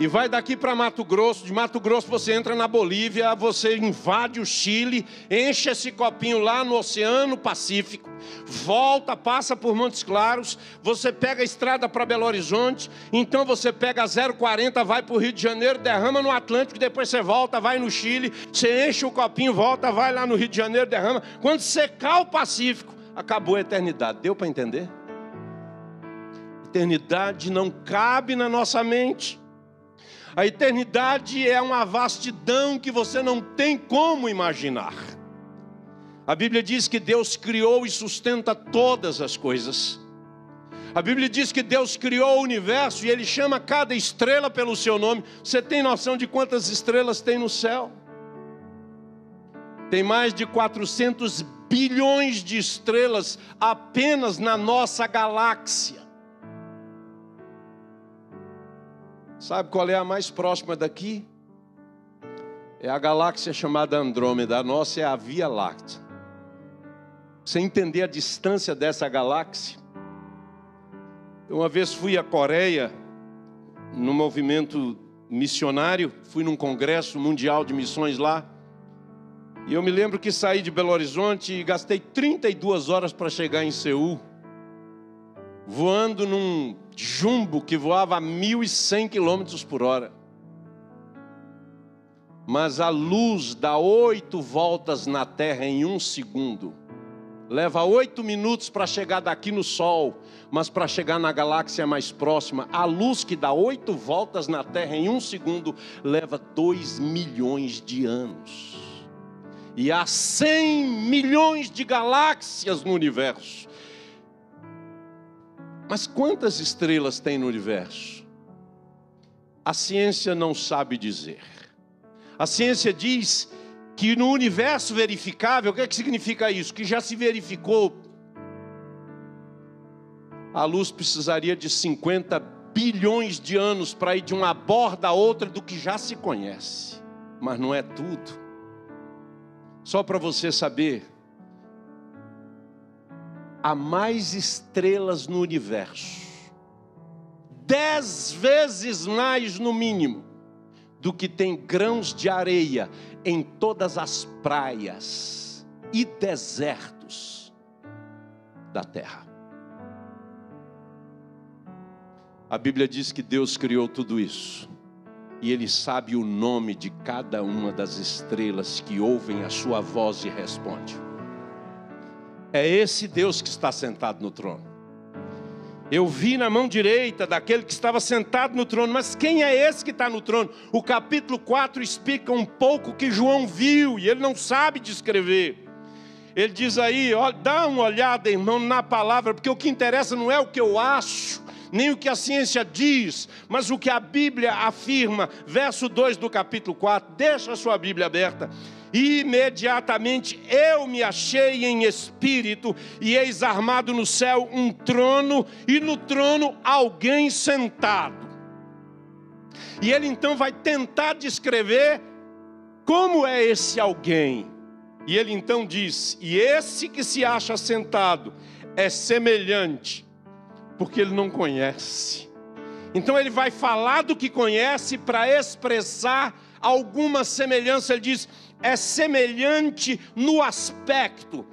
e 0.00 0.06
vai 0.06 0.30
daqui 0.30 0.56
para 0.56 0.74
Mato 0.74 1.04
Grosso, 1.04 1.44
de 1.44 1.52
Mato 1.52 1.78
Grosso 1.78 2.08
você 2.08 2.32
entra 2.32 2.56
na 2.56 2.66
Bolívia, 2.66 3.34
você 3.34 3.76
invade 3.76 4.40
o 4.40 4.46
Chile, 4.46 5.06
enche 5.30 5.68
esse 5.68 5.92
copinho 5.92 6.38
lá 6.38 6.64
no 6.64 6.74
Oceano 6.74 7.36
Pacífico, 7.36 8.08
volta, 8.46 9.14
passa 9.14 9.54
por 9.54 9.74
Montes 9.74 10.02
Claros, 10.02 10.58
você 10.82 11.12
pega 11.12 11.42
a 11.42 11.44
estrada 11.44 11.86
para 11.86 12.06
Belo 12.06 12.24
Horizonte, 12.24 12.90
então 13.12 13.44
você 13.44 13.70
pega 13.70 14.02
a 14.02 14.32
040, 14.32 14.82
vai 14.84 15.02
para 15.02 15.14
o 15.14 15.18
Rio 15.18 15.34
de 15.34 15.42
Janeiro, 15.42 15.78
derrama 15.78 16.22
no 16.22 16.30
Atlântico, 16.30 16.80
depois 16.80 17.10
você 17.10 17.20
volta, 17.20 17.60
vai 17.60 17.78
no 17.78 17.90
Chile, 17.90 18.32
você 18.50 18.88
enche 18.88 19.04
o 19.04 19.10
copinho, 19.10 19.52
volta, 19.52 19.92
vai 19.92 20.14
lá 20.14 20.26
no 20.26 20.34
Rio 20.34 20.48
de 20.48 20.56
Janeiro, 20.56 20.88
derrama. 20.88 21.22
Quando 21.42 21.60
secar 21.60 22.20
o 22.20 22.26
Pacífico, 22.26 22.94
acabou 23.14 23.56
a 23.56 23.60
eternidade. 23.60 24.20
Deu 24.22 24.34
para 24.34 24.48
entender? 24.48 24.88
Eternidade 26.64 27.50
não 27.50 27.70
cabe 27.70 28.34
na 28.34 28.48
nossa 28.48 28.82
mente. 28.82 29.39
A 30.36 30.46
eternidade 30.46 31.48
é 31.48 31.60
uma 31.60 31.84
vastidão 31.84 32.78
que 32.78 32.90
você 32.90 33.22
não 33.22 33.40
tem 33.40 33.76
como 33.76 34.28
imaginar. 34.28 34.94
A 36.26 36.34
Bíblia 36.34 36.62
diz 36.62 36.86
que 36.86 37.00
Deus 37.00 37.36
criou 37.36 37.84
e 37.84 37.90
sustenta 37.90 38.54
todas 38.54 39.20
as 39.20 39.36
coisas. 39.36 39.98
A 40.94 41.02
Bíblia 41.02 41.28
diz 41.28 41.52
que 41.52 41.62
Deus 41.62 41.96
criou 41.96 42.38
o 42.38 42.42
universo 42.42 43.04
e 43.04 43.10
Ele 43.10 43.24
chama 43.24 43.58
cada 43.60 43.94
estrela 43.94 44.50
pelo 44.50 44.76
seu 44.76 44.98
nome. 44.98 45.24
Você 45.42 45.60
tem 45.60 45.82
noção 45.82 46.16
de 46.16 46.26
quantas 46.26 46.68
estrelas 46.68 47.20
tem 47.20 47.38
no 47.38 47.48
céu? 47.48 47.90
Tem 49.90 50.02
mais 50.02 50.32
de 50.32 50.46
400 50.46 51.42
bilhões 51.68 52.42
de 52.42 52.58
estrelas 52.58 53.38
apenas 53.60 54.38
na 54.38 54.56
nossa 54.56 55.06
galáxia. 55.06 55.99
Sabe 59.40 59.70
qual 59.70 59.88
é 59.88 59.94
a 59.94 60.04
mais 60.04 60.30
próxima 60.30 60.76
daqui? 60.76 61.26
É 62.78 62.90
a 62.90 62.98
galáxia 62.98 63.54
chamada 63.54 63.96
Andrômeda. 63.96 64.58
A 64.58 64.62
nossa 64.62 65.00
é 65.00 65.04
a 65.04 65.16
Via 65.16 65.48
Láctea. 65.48 65.98
Você 67.42 67.58
entender 67.58 68.02
a 68.02 68.06
distância 68.06 68.74
dessa 68.74 69.08
galáxia? 69.08 69.78
Eu 71.48 71.56
uma 71.56 71.70
vez 71.70 71.94
fui 71.94 72.18
à 72.18 72.22
Coreia, 72.22 72.92
no 73.94 74.12
movimento 74.12 74.98
missionário, 75.30 76.12
fui 76.24 76.44
num 76.44 76.54
congresso 76.54 77.18
mundial 77.18 77.64
de 77.64 77.72
missões 77.72 78.18
lá. 78.18 78.44
E 79.66 79.72
eu 79.72 79.82
me 79.82 79.90
lembro 79.90 80.18
que 80.18 80.30
saí 80.30 80.60
de 80.60 80.70
Belo 80.70 80.90
Horizonte 80.90 81.54
e 81.54 81.64
gastei 81.64 81.98
32 81.98 82.90
horas 82.90 83.10
para 83.10 83.30
chegar 83.30 83.64
em 83.64 83.70
Seul, 83.70 84.20
voando 85.66 86.26
num 86.26 86.76
jumbo 86.96 87.60
que 87.62 87.76
voava 87.76 88.16
a 88.16 88.20
1.100 88.20 89.08
quilômetros 89.08 89.64
por 89.64 89.82
hora. 89.82 90.12
Mas 92.46 92.80
a 92.80 92.88
luz 92.88 93.54
dá 93.54 93.76
oito 93.76 94.40
voltas 94.40 95.06
na 95.06 95.24
Terra 95.24 95.64
em 95.64 95.84
um 95.84 96.00
segundo. 96.00 96.74
Leva 97.48 97.82
oito 97.82 98.22
minutos 98.22 98.70
para 98.70 98.86
chegar 98.86 99.20
daqui 99.20 99.50
no 99.50 99.64
Sol, 99.64 100.20
mas 100.50 100.68
para 100.68 100.86
chegar 100.86 101.18
na 101.18 101.32
galáxia 101.32 101.84
mais 101.86 102.12
próxima, 102.12 102.68
a 102.72 102.84
luz 102.84 103.24
que 103.24 103.34
dá 103.34 103.52
oito 103.52 103.92
voltas 103.94 104.46
na 104.46 104.62
Terra 104.62 104.96
em 104.96 105.08
um 105.08 105.20
segundo 105.20 105.74
leva 106.04 106.38
dois 106.38 107.00
milhões 107.00 107.80
de 107.80 108.04
anos. 108.04 108.78
E 109.76 109.90
há 109.90 110.06
cem 110.06 110.86
milhões 110.86 111.70
de 111.70 111.84
galáxias 111.84 112.84
no 112.84 112.92
universo. 112.92 113.68
Mas 115.90 116.06
quantas 116.06 116.60
estrelas 116.60 117.18
tem 117.18 117.36
no 117.36 117.48
universo? 117.48 118.24
A 119.64 119.74
ciência 119.74 120.36
não 120.36 120.54
sabe 120.54 120.96
dizer. 120.96 121.40
A 122.38 122.46
ciência 122.46 122.92
diz 122.92 123.50
que 123.96 124.14
no 124.14 124.30
universo 124.30 124.94
verificável, 124.94 125.72
o 125.72 125.74
que, 125.74 125.80
é 125.80 125.88
que 125.88 125.96
significa 125.96 126.48
isso? 126.48 126.72
Que 126.72 126.84
já 126.84 127.00
se 127.00 127.16
verificou. 127.16 128.00
A 130.54 130.64
luz 130.64 130.92
precisaria 130.92 131.56
de 131.56 131.68
50 131.68 132.38
bilhões 132.72 133.40
de 133.40 133.56
anos 133.56 133.92
para 133.92 134.14
ir 134.14 134.20
de 134.20 134.32
uma 134.32 134.54
borda 134.54 135.08
a 135.08 135.12
outra 135.12 135.50
do 135.50 135.60
que 135.60 135.76
já 135.76 135.98
se 135.98 136.14
conhece. 136.14 137.02
Mas 137.40 137.58
não 137.58 137.74
é 137.74 137.82
tudo. 137.82 138.30
Só 139.82 140.04
para 140.04 140.18
você 140.18 140.52
saber, 140.52 141.04
há 143.62 143.74
mais 143.74 144.34
estrelas 144.34 145.26
no 145.26 145.40
universo, 145.40 146.20
dez 147.66 148.32
vezes 148.32 149.06
mais 149.06 149.58
no 149.58 149.72
mínimo, 149.72 150.24
do 151.00 151.12
que 151.12 151.28
tem 151.28 151.56
grãos 151.56 152.14
de 152.14 152.28
areia 152.28 152.90
em 153.24 153.42
todas 153.42 153.96
as 153.96 154.24
praias 154.42 155.66
e 155.92 156.04
desertos 156.04 157.52
da 158.72 158.84
terra. 158.84 159.26
A 162.48 162.58
Bíblia 162.58 162.88
diz 162.88 163.12
que 163.12 163.22
Deus 163.22 163.56
criou 163.56 163.88
tudo 163.88 164.18
isso. 164.18 164.68
E 165.40 165.52
Ele 165.52 165.68
sabe 165.68 166.16
o 166.16 166.24
nome 166.24 166.74
de 166.74 166.90
cada 166.90 167.42
uma 167.42 167.72
das 167.72 167.96
estrelas 167.96 168.80
que 168.80 169.00
ouvem 169.00 169.44
a 169.44 169.48
sua 169.48 169.80
voz 169.80 170.24
e 170.24 170.28
respondem. 170.28 171.09
É 172.52 172.66
esse 172.66 173.06
Deus 173.06 173.40
que 173.40 173.48
está 173.48 173.70
sentado 173.70 174.22
no 174.22 174.30
trono. 174.30 174.68
Eu 175.90 176.06
vi 176.06 176.36
na 176.36 176.48
mão 176.48 176.68
direita 176.68 177.26
daquele 177.26 177.64
que 177.64 177.72
estava 177.72 177.98
sentado 177.98 178.54
no 178.54 178.64
trono, 178.64 178.92
mas 178.92 179.16
quem 179.16 179.42
é 179.42 179.68
esse 179.68 179.84
que 179.84 179.90
está 179.90 180.08
no 180.08 180.20
trono? 180.20 180.50
O 180.72 180.82
capítulo 180.82 181.38
4 181.38 181.82
explica 181.82 182.30
um 182.30 182.44
pouco 182.44 182.92
que 182.92 183.10
João 183.10 183.46
viu 183.46 183.98
e 183.98 184.08
ele 184.08 184.20
não 184.20 184.34
sabe 184.34 184.78
descrever. 184.78 185.66
Ele 186.34 186.52
diz 186.52 186.78
aí, 186.78 187.12
ó, 187.12 187.32
dá 187.32 187.66
uma 187.66 187.82
olhada, 187.82 188.30
irmão, 188.30 188.60
na 188.60 188.84
palavra, 188.84 189.34
porque 189.34 189.50
o 189.50 189.56
que 189.56 189.68
interessa 189.68 190.14
não 190.14 190.30
é 190.30 190.38
o 190.38 190.46
que 190.46 190.60
eu 190.60 190.78
acho, 190.78 191.42
nem 191.72 191.90
o 191.90 191.96
que 191.96 192.08
a 192.08 192.14
ciência 192.14 192.64
diz, 192.64 193.28
mas 193.48 193.68
o 193.68 193.78
que 193.78 193.90
a 193.90 193.98
Bíblia 193.98 194.52
afirma. 194.52 195.28
Verso 195.44 195.88
2 195.88 196.16
do 196.16 196.30
capítulo 196.30 196.76
4, 196.76 197.14
deixa 197.16 197.52
a 197.52 197.56
sua 197.56 197.76
Bíblia 197.76 198.06
aberta. 198.06 198.48
Imediatamente 198.92 200.40
eu 200.48 200.86
me 200.86 201.02
achei 201.02 201.64
em 201.64 201.84
espírito, 201.84 202.74
e 203.00 203.16
eis 203.16 203.42
armado 203.42 203.94
no 203.94 204.04
céu 204.04 204.48
um 204.52 204.72
trono, 204.72 205.46
e 205.68 205.78
no 205.78 205.96
trono 205.96 206.56
alguém 206.64 207.30
sentado. 207.30 208.28
E 209.80 209.92
ele 209.92 210.06
então 210.06 210.36
vai 210.36 210.52
tentar 210.52 211.14
descrever 211.14 212.00
como 212.84 213.26
é 213.26 213.42
esse 213.42 213.78
alguém. 213.78 214.46
E 215.06 215.16
ele 215.16 215.32
então 215.32 215.64
diz: 215.64 216.18
E 216.20 216.38
esse 216.38 216.88
que 216.88 217.04
se 217.04 217.24
acha 217.24 217.56
sentado 217.56 218.34
é 218.76 218.88
semelhante, 218.88 220.06
porque 220.76 221.00
ele 221.00 221.14
não 221.14 221.30
conhece. 221.30 222.28
Então 222.92 223.18
ele 223.18 223.30
vai 223.30 223.50
falar 223.50 224.02
do 224.02 224.16
que 224.16 224.28
conhece 224.28 224.98
para 224.98 225.28
expressar 225.28 226.34
alguma 226.60 227.24
semelhança. 227.24 227.92
Ele 227.92 228.02
diz: 228.02 228.28
é 228.62 228.76
semelhante 228.76 230.00
no 230.14 230.42
aspecto, 230.42 231.46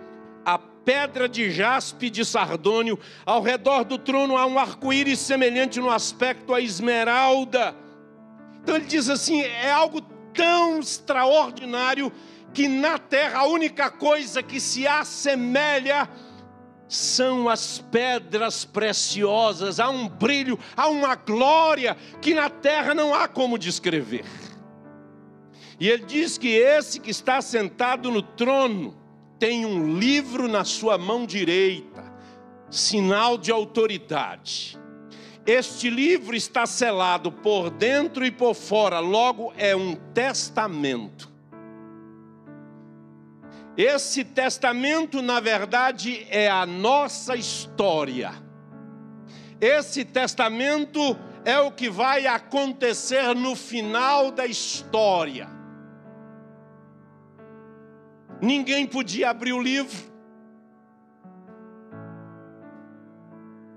a 0.45 0.57
pedra 0.57 1.27
de 1.27 1.51
jaspe 1.51 2.09
de 2.09 2.23
sardônio. 2.23 2.99
Ao 3.25 3.41
redor 3.41 3.83
do 3.83 3.97
trono 3.97 4.37
há 4.37 4.45
um 4.45 4.57
arco-íris 4.57 5.19
semelhante 5.19 5.79
no 5.79 5.89
aspecto 5.89 6.53
à 6.53 6.61
esmeralda. 6.61 7.75
Então 8.61 8.75
ele 8.75 8.85
diz 8.85 9.09
assim: 9.09 9.41
é 9.41 9.71
algo 9.71 10.01
tão 10.33 10.79
extraordinário 10.79 12.11
que 12.53 12.67
na 12.67 12.97
terra 12.97 13.39
a 13.39 13.47
única 13.47 13.89
coisa 13.89 14.41
que 14.41 14.59
se 14.59 14.87
assemelha 14.87 16.09
são 16.87 17.49
as 17.49 17.79
pedras 17.79 18.63
preciosas, 18.63 19.79
há 19.79 19.89
um 19.89 20.07
brilho, 20.07 20.57
há 20.75 20.87
uma 20.87 21.15
glória 21.15 21.97
que 22.21 22.33
na 22.33 22.49
terra 22.49 22.93
não 22.93 23.13
há 23.13 23.27
como 23.27 23.57
descrever. 23.57 24.23
E 25.79 25.87
ele 25.89 26.05
diz 26.05 26.37
que 26.37 26.47
esse 26.47 26.99
que 26.99 27.11
está 27.11 27.41
sentado 27.41 28.09
no 28.09 28.21
trono 28.21 28.95
tem 29.37 29.65
um 29.65 29.97
livro 29.97 30.47
na 30.47 30.63
sua 30.63 30.97
mão 30.97 31.25
direita, 31.25 32.03
sinal 32.69 33.37
de 33.37 33.51
autoridade. 33.51 34.77
Este 35.45 35.89
livro 35.89 36.35
está 36.35 36.65
selado 36.65 37.31
por 37.31 37.69
dentro 37.69 38.25
e 38.25 38.31
por 38.31 38.53
fora, 38.53 38.99
logo 38.99 39.53
é 39.55 39.75
um 39.75 39.95
testamento. 40.13 41.31
Esse 43.77 44.25
testamento, 44.25 45.21
na 45.21 45.39
verdade, 45.39 46.25
é 46.31 46.49
a 46.49 46.65
nossa 46.65 47.35
história. 47.35 48.33
Esse 49.61 50.03
testamento 50.03 51.15
é 51.45 51.59
o 51.59 51.71
que 51.71 51.87
vai 51.87 52.25
acontecer 52.25 53.35
no 53.35 53.55
final 53.55 54.31
da 54.31 54.47
história. 54.47 55.56
Ninguém 58.41 58.85
podia 58.85 59.29
abrir 59.29 59.53
o 59.53 59.61
livro. 59.61 59.97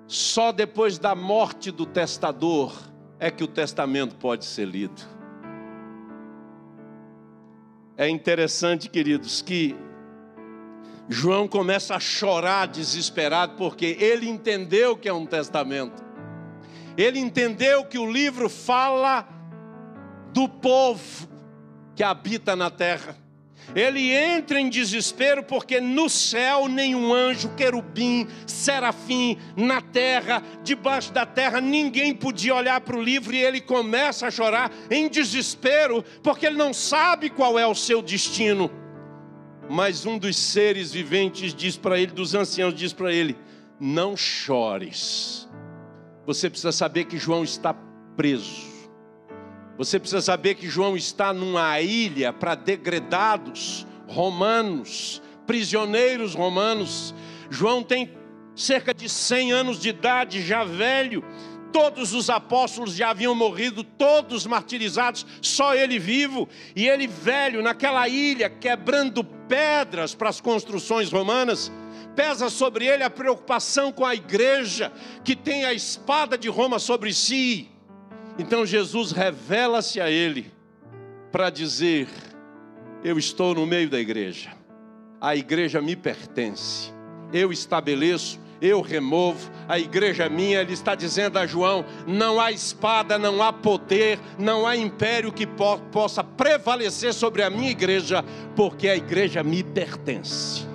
Só 0.07 0.51
depois 0.51 0.99
da 0.99 1.15
morte 1.15 1.71
do 1.71 1.87
testador 1.87 2.77
é 3.19 3.31
que 3.31 3.45
o 3.45 3.47
testamento 3.47 4.17
pode 4.17 4.45
ser 4.45 4.67
lido. 4.67 5.01
É 7.97 8.09
interessante, 8.09 8.89
queridos, 8.89 9.43
que 9.43 9.77
João 11.09 11.47
começa 11.47 11.95
a 11.95 12.01
chorar 12.01 12.67
desesperado 12.67 13.55
porque 13.57 13.97
ele 14.01 14.29
entendeu 14.29 14.97
que 14.97 15.09
é 15.09 15.13
um 15.13 15.27
testamento. 15.27 16.03
Ele 16.97 17.19
entendeu 17.19 17.85
que 17.85 17.99
o 17.99 18.11
livro 18.11 18.49
fala 18.49 19.29
do 20.33 20.49
povo 20.49 21.29
que 21.95 22.03
habita 22.03 22.57
na 22.57 22.71
terra. 22.71 23.17
Ele 23.75 24.13
entra 24.13 24.61
em 24.61 24.69
desespero 24.69 25.43
porque 25.43 25.81
no 25.81 26.09
céu 26.09 26.69
nenhum 26.69 27.13
anjo, 27.13 27.51
querubim, 27.57 28.27
serafim, 28.47 29.39
na 29.57 29.81
terra, 29.81 30.43
debaixo 30.63 31.13
da 31.13 31.25
terra, 31.25 31.61
ninguém 31.61 32.15
podia 32.15 32.55
olhar 32.55 32.81
para 32.81 32.97
o 32.97 33.03
livro 33.03 33.35
e 33.35 33.39
ele 33.39 33.61
começa 33.61 34.27
a 34.27 34.31
chorar 34.31 34.73
em 34.91 35.09
desespero 35.09 36.05
porque 36.23 36.47
ele 36.47 36.57
não 36.57 36.73
sabe 36.73 37.31
qual 37.31 37.59
é 37.59 37.67
o 37.67 37.75
seu 37.75 38.03
destino. 38.03 38.71
Mas 39.69 40.05
um 40.05 40.19
dos 40.19 40.37
seres 40.37 40.93
viventes 40.93 41.55
diz 41.55 41.77
para 41.77 41.99
ele, 41.99 42.11
dos 42.11 42.35
anciãos, 42.35 42.75
diz 42.75 42.93
para 42.93 43.13
ele: 43.13 43.37
Não 43.79 44.17
chores. 44.17 45.49
Você 46.27 46.51
precisa 46.51 46.73
saber 46.73 47.05
que 47.05 47.17
João 47.17 47.45
está 47.45 47.73
preso. 48.17 48.70
Você 49.81 49.99
precisa 49.99 50.21
saber 50.21 50.57
que 50.57 50.69
João 50.69 50.95
está 50.95 51.33
numa 51.33 51.81
ilha 51.81 52.35
para 52.35 52.55
degredados 52.55 53.87
romanos, 54.07 55.23
prisioneiros 55.47 56.35
romanos. 56.35 57.15
João 57.49 57.83
tem 57.83 58.13
cerca 58.55 58.93
de 58.93 59.09
100 59.09 59.53
anos 59.53 59.81
de 59.81 59.89
idade, 59.89 60.43
já 60.43 60.65
velho. 60.65 61.25
Todos 61.73 62.13
os 62.13 62.29
apóstolos 62.29 62.95
já 62.95 63.09
haviam 63.09 63.35
morrido, 63.35 63.83
todos 63.83 64.45
martirizados, 64.45 65.25
só 65.41 65.75
ele 65.75 65.99
vivo. 65.99 66.47
E 66.77 66.87
ele 66.87 67.07
velho 67.07 67.63
naquela 67.63 68.07
ilha, 68.07 68.51
quebrando 68.51 69.25
pedras 69.25 70.15
para 70.15 70.29
as 70.29 70.43
construções 70.43 71.11
romanas. 71.11 71.73
Pesa 72.15 72.51
sobre 72.51 72.87
ele 72.87 73.03
a 73.03 73.09
preocupação 73.09 73.91
com 73.91 74.05
a 74.05 74.15
igreja, 74.15 74.93
que 75.25 75.35
tem 75.35 75.65
a 75.65 75.73
espada 75.73 76.37
de 76.37 76.51
Roma 76.51 76.79
sobre 76.79 77.15
si. 77.15 77.80
Então 78.41 78.65
Jesus 78.65 79.13
revela-se 79.13 80.01
a 80.01 80.11
ele 80.11 80.51
para 81.31 81.51
dizer: 81.51 82.09
Eu 83.05 83.19
estou 83.19 83.55
no 83.55 83.67
meio 83.67 83.91
da 83.91 84.01
igreja, 84.01 84.51
a 85.21 85.37
igreja 85.37 85.83
me 85.83 85.95
pertence, 85.95 86.91
eu 87.35 87.53
estabeleço 87.53 88.41
eu 88.61 88.83
removo, 88.83 89.51
a 89.67 89.79
igreja 89.79 90.25
é 90.25 90.29
minha. 90.29 90.61
Ele 90.61 90.75
está 90.75 90.95
dizendo 90.95 91.39
a 91.39 91.47
João: 91.47 91.85
não 92.07 92.39
há 92.39 92.53
espada, 92.53 93.19
não 93.19 93.43
há 93.43 93.53
poder, 93.53 94.19
não 94.39 94.67
há 94.67 94.77
império 94.77 95.33
que 95.33 95.47
po 95.47 95.79
possa 95.91 96.23
prevalecer 96.23 97.15
sobre 97.15 97.43
a 97.43 97.49
minha 97.49 97.71
igreja, 97.71 98.23
porque 98.55 98.87
a 98.87 98.97
igreja 98.97 99.43
me 99.43 99.63
pertence. 99.63 100.69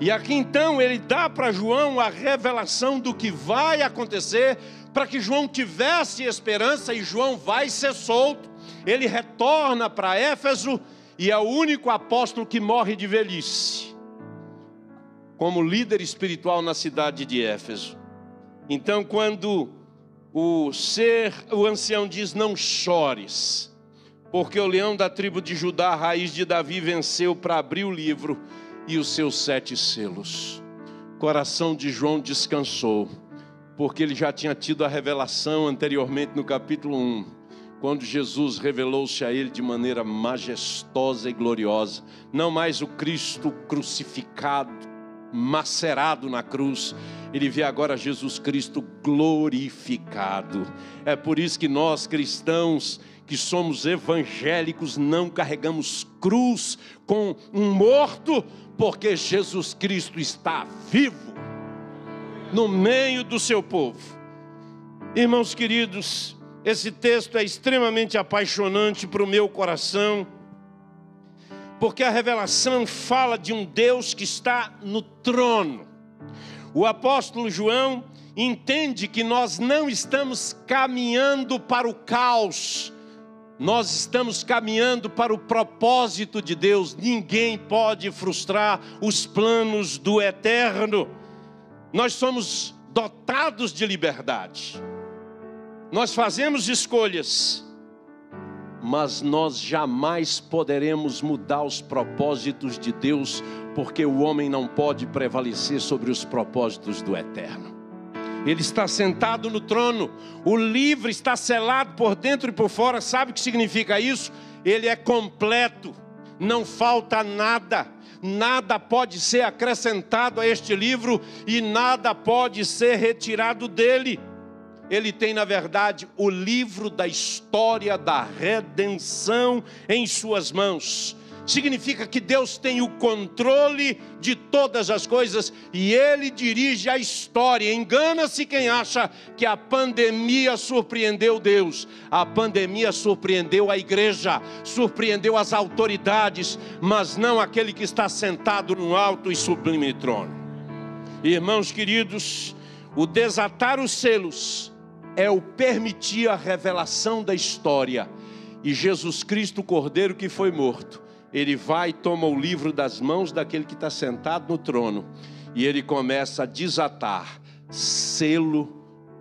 E 0.00 0.10
aqui 0.10 0.32
então 0.32 0.80
ele 0.80 0.98
dá 0.98 1.28
para 1.28 1.52
João 1.52 2.00
a 2.00 2.08
revelação 2.08 2.98
do 2.98 3.12
que 3.12 3.30
vai 3.30 3.82
acontecer, 3.82 4.56
para 4.92 5.06
que 5.06 5.20
João 5.20 5.46
tivesse 5.46 6.24
esperança 6.24 6.92
e 6.92 7.02
João 7.02 7.36
vai 7.36 7.68
ser 7.68 7.94
solto. 7.94 8.50
Ele 8.86 9.06
retorna 9.06 9.88
para 9.88 10.16
Éfeso 10.16 10.80
e 11.18 11.30
é 11.30 11.36
o 11.36 11.42
único 11.42 11.90
apóstolo 11.90 12.46
que 12.46 12.60
morre 12.60 12.96
de 12.96 13.06
velhice 13.06 13.90
como 15.40 15.62
líder 15.62 16.02
espiritual 16.02 16.60
na 16.60 16.74
cidade 16.74 17.24
de 17.24 17.42
Éfeso. 17.42 17.96
Então, 18.68 19.02
quando 19.02 19.70
o 20.34 20.70
ser, 20.70 21.32
o 21.50 21.64
ancião 21.64 22.06
diz: 22.06 22.34
Não 22.34 22.54
chores, 22.54 23.74
porque 24.30 24.60
o 24.60 24.66
leão 24.66 24.94
da 24.94 25.08
tribo 25.08 25.40
de 25.40 25.54
Judá, 25.54 25.94
raiz 25.94 26.34
de 26.34 26.44
Davi, 26.44 26.78
venceu 26.78 27.34
para 27.34 27.56
abrir 27.56 27.84
o 27.84 27.90
livro 27.90 28.38
e 28.86 28.98
os 28.98 29.08
seus 29.08 29.42
sete 29.42 29.74
selos. 29.78 30.62
O 31.14 31.18
coração 31.18 31.74
de 31.74 31.88
João 31.88 32.20
descansou, 32.20 33.08
porque 33.76 34.02
ele 34.02 34.14
já 34.14 34.32
tinha 34.32 34.54
tido 34.54 34.84
a 34.84 34.88
revelação 34.88 35.66
anteriormente 35.66 36.32
no 36.34 36.44
capítulo 36.44 36.96
1, 36.96 37.40
quando 37.80 38.04
Jesus 38.04 38.58
revelou-se 38.58 39.24
a 39.24 39.32
ele 39.32 39.48
de 39.48 39.62
maneira 39.62 40.04
majestosa 40.04 41.30
e 41.30 41.32
gloriosa, 41.32 42.02
não 42.32 42.50
mais 42.50 42.82
o 42.82 42.86
Cristo 42.86 43.50
crucificado, 43.66 44.70
macerado 45.32 46.28
na 46.28 46.42
cruz, 46.42 46.94
ele 47.32 47.48
vê 47.48 47.62
agora 47.62 47.96
Jesus 47.96 48.38
Cristo 48.38 48.84
glorificado. 49.02 50.66
É 51.06 51.16
por 51.16 51.38
isso 51.38 51.58
que 51.58 51.68
nós 51.68 52.06
cristãos, 52.06 53.00
que 53.26 53.36
somos 53.36 53.86
evangélicos, 53.86 54.98
não 54.98 55.30
carregamos 55.30 56.06
cruz 56.20 56.76
com 57.06 57.34
um 57.52 57.72
morto, 57.72 58.44
porque 58.76 59.16
Jesus 59.16 59.72
Cristo 59.72 60.20
está 60.20 60.66
vivo 60.90 61.49
no 62.52 62.68
meio 62.68 63.24
do 63.24 63.38
seu 63.38 63.62
povo. 63.62 64.00
Irmãos 65.14 65.54
queridos, 65.54 66.36
esse 66.64 66.90
texto 66.90 67.36
é 67.38 67.44
extremamente 67.44 68.16
apaixonante 68.18 69.06
para 69.06 69.22
o 69.22 69.26
meu 69.26 69.48
coração 69.48 70.26
porque 71.80 72.04
a 72.04 72.10
revelação 72.10 72.86
fala 72.86 73.38
de 73.38 73.54
um 73.54 73.64
Deus 73.64 74.12
que 74.12 74.22
está 74.22 74.70
no 74.82 75.00
trono. 75.00 75.88
O 76.74 76.84
apóstolo 76.84 77.50
João 77.50 78.04
entende 78.36 79.08
que 79.08 79.24
nós 79.24 79.58
não 79.58 79.88
estamos 79.88 80.54
caminhando 80.66 81.58
para 81.58 81.88
o 81.88 81.94
caos, 81.94 82.92
nós 83.58 83.90
estamos 83.90 84.44
caminhando 84.44 85.08
para 85.08 85.32
o 85.32 85.38
propósito 85.38 86.42
de 86.42 86.54
Deus. 86.54 86.94
Ninguém 86.94 87.56
pode 87.56 88.10
frustrar 88.10 88.78
os 89.00 89.26
planos 89.26 89.96
do 89.96 90.20
eterno. 90.20 91.08
Nós 91.92 92.12
somos 92.14 92.74
dotados 92.92 93.72
de 93.72 93.86
liberdade, 93.86 94.82
nós 95.92 96.14
fazemos 96.14 96.68
escolhas 96.68 97.64
mas 98.82 99.20
nós 99.20 99.58
jamais 99.58 100.40
poderemos 100.40 101.20
mudar 101.20 101.62
os 101.62 101.80
propósitos 101.82 102.78
de 102.78 102.92
Deus, 102.92 103.42
porque 103.74 104.04
o 104.04 104.20
homem 104.20 104.48
não 104.48 104.66
pode 104.66 105.06
prevalecer 105.06 105.80
sobre 105.80 106.10
os 106.10 106.24
propósitos 106.24 107.02
do 107.02 107.16
eterno. 107.16 107.78
Ele 108.46 108.62
está 108.62 108.88
sentado 108.88 109.50
no 109.50 109.60
trono, 109.60 110.10
o 110.46 110.56
livro 110.56 111.10
está 111.10 111.36
selado 111.36 111.94
por 111.94 112.14
dentro 112.14 112.48
e 112.48 112.52
por 112.52 112.70
fora. 112.70 113.00
Sabe 113.02 113.32
o 113.32 113.34
que 113.34 113.40
significa 113.40 114.00
isso? 114.00 114.32
Ele 114.64 114.88
é 114.88 114.96
completo, 114.96 115.94
não 116.38 116.64
falta 116.64 117.22
nada, 117.22 117.86
nada 118.22 118.78
pode 118.78 119.20
ser 119.20 119.42
acrescentado 119.42 120.40
a 120.40 120.46
este 120.46 120.74
livro 120.74 121.20
e 121.46 121.60
nada 121.60 122.14
pode 122.14 122.64
ser 122.64 122.96
retirado 122.96 123.66
dele 123.66 124.18
ele 124.90 125.12
tem, 125.12 125.32
na 125.32 125.44
verdade, 125.44 126.08
o 126.16 126.28
livro 126.28 126.90
da 126.90 127.06
história 127.06 127.96
da 127.96 128.24
redenção 128.24 129.62
em 129.88 130.04
suas 130.04 130.50
mãos. 130.50 131.16
Significa 131.46 132.06
que 132.06 132.20
Deus 132.20 132.58
tem 132.58 132.80
o 132.80 132.88
controle 132.88 134.00
de 134.20 134.34
todas 134.34 134.90
as 134.90 135.06
coisas 135.06 135.52
e 135.72 135.92
Ele 135.92 136.30
dirige 136.30 136.88
a 136.88 136.98
história. 136.98 137.72
Engana-se 137.72 138.46
quem 138.46 138.68
acha 138.68 139.10
que 139.36 139.46
a 139.46 139.56
pandemia 139.56 140.56
surpreendeu 140.56 141.40
Deus. 141.40 141.88
A 142.10 142.24
pandemia 142.24 142.92
surpreendeu 142.92 143.70
a 143.70 143.78
igreja, 143.78 144.40
surpreendeu 144.64 145.36
as 145.36 145.52
autoridades, 145.52 146.58
mas 146.80 147.16
não 147.16 147.40
aquele 147.40 147.72
que 147.72 147.84
está 147.84 148.08
sentado 148.08 148.74
no 148.76 148.94
alto 148.94 149.30
e 149.30 149.36
sublime 149.36 149.92
trono. 149.94 150.34
Irmãos 151.22 151.70
queridos, 151.70 152.56
o 152.96 153.06
desatar 153.06 153.78
os 153.78 153.92
selos 153.92 154.72
é 155.16 155.30
o 155.30 155.40
permitir 155.40 156.28
a 156.28 156.36
revelação 156.36 157.22
da 157.22 157.34
história. 157.34 158.08
E 158.62 158.74
Jesus 158.74 159.22
Cristo, 159.22 159.60
o 159.60 159.64
Cordeiro 159.64 160.14
que 160.14 160.28
foi 160.28 160.50
morto, 160.50 161.02
ele 161.32 161.56
vai 161.56 161.90
e 161.90 161.92
toma 161.92 162.26
o 162.26 162.38
livro 162.38 162.72
das 162.72 163.00
mãos 163.00 163.32
daquele 163.32 163.64
que 163.64 163.74
está 163.74 163.90
sentado 163.90 164.50
no 164.50 164.58
trono, 164.58 165.06
e 165.54 165.64
ele 165.64 165.82
começa 165.82 166.42
a 166.42 166.46
desatar, 166.46 167.40
selo 167.68 168.66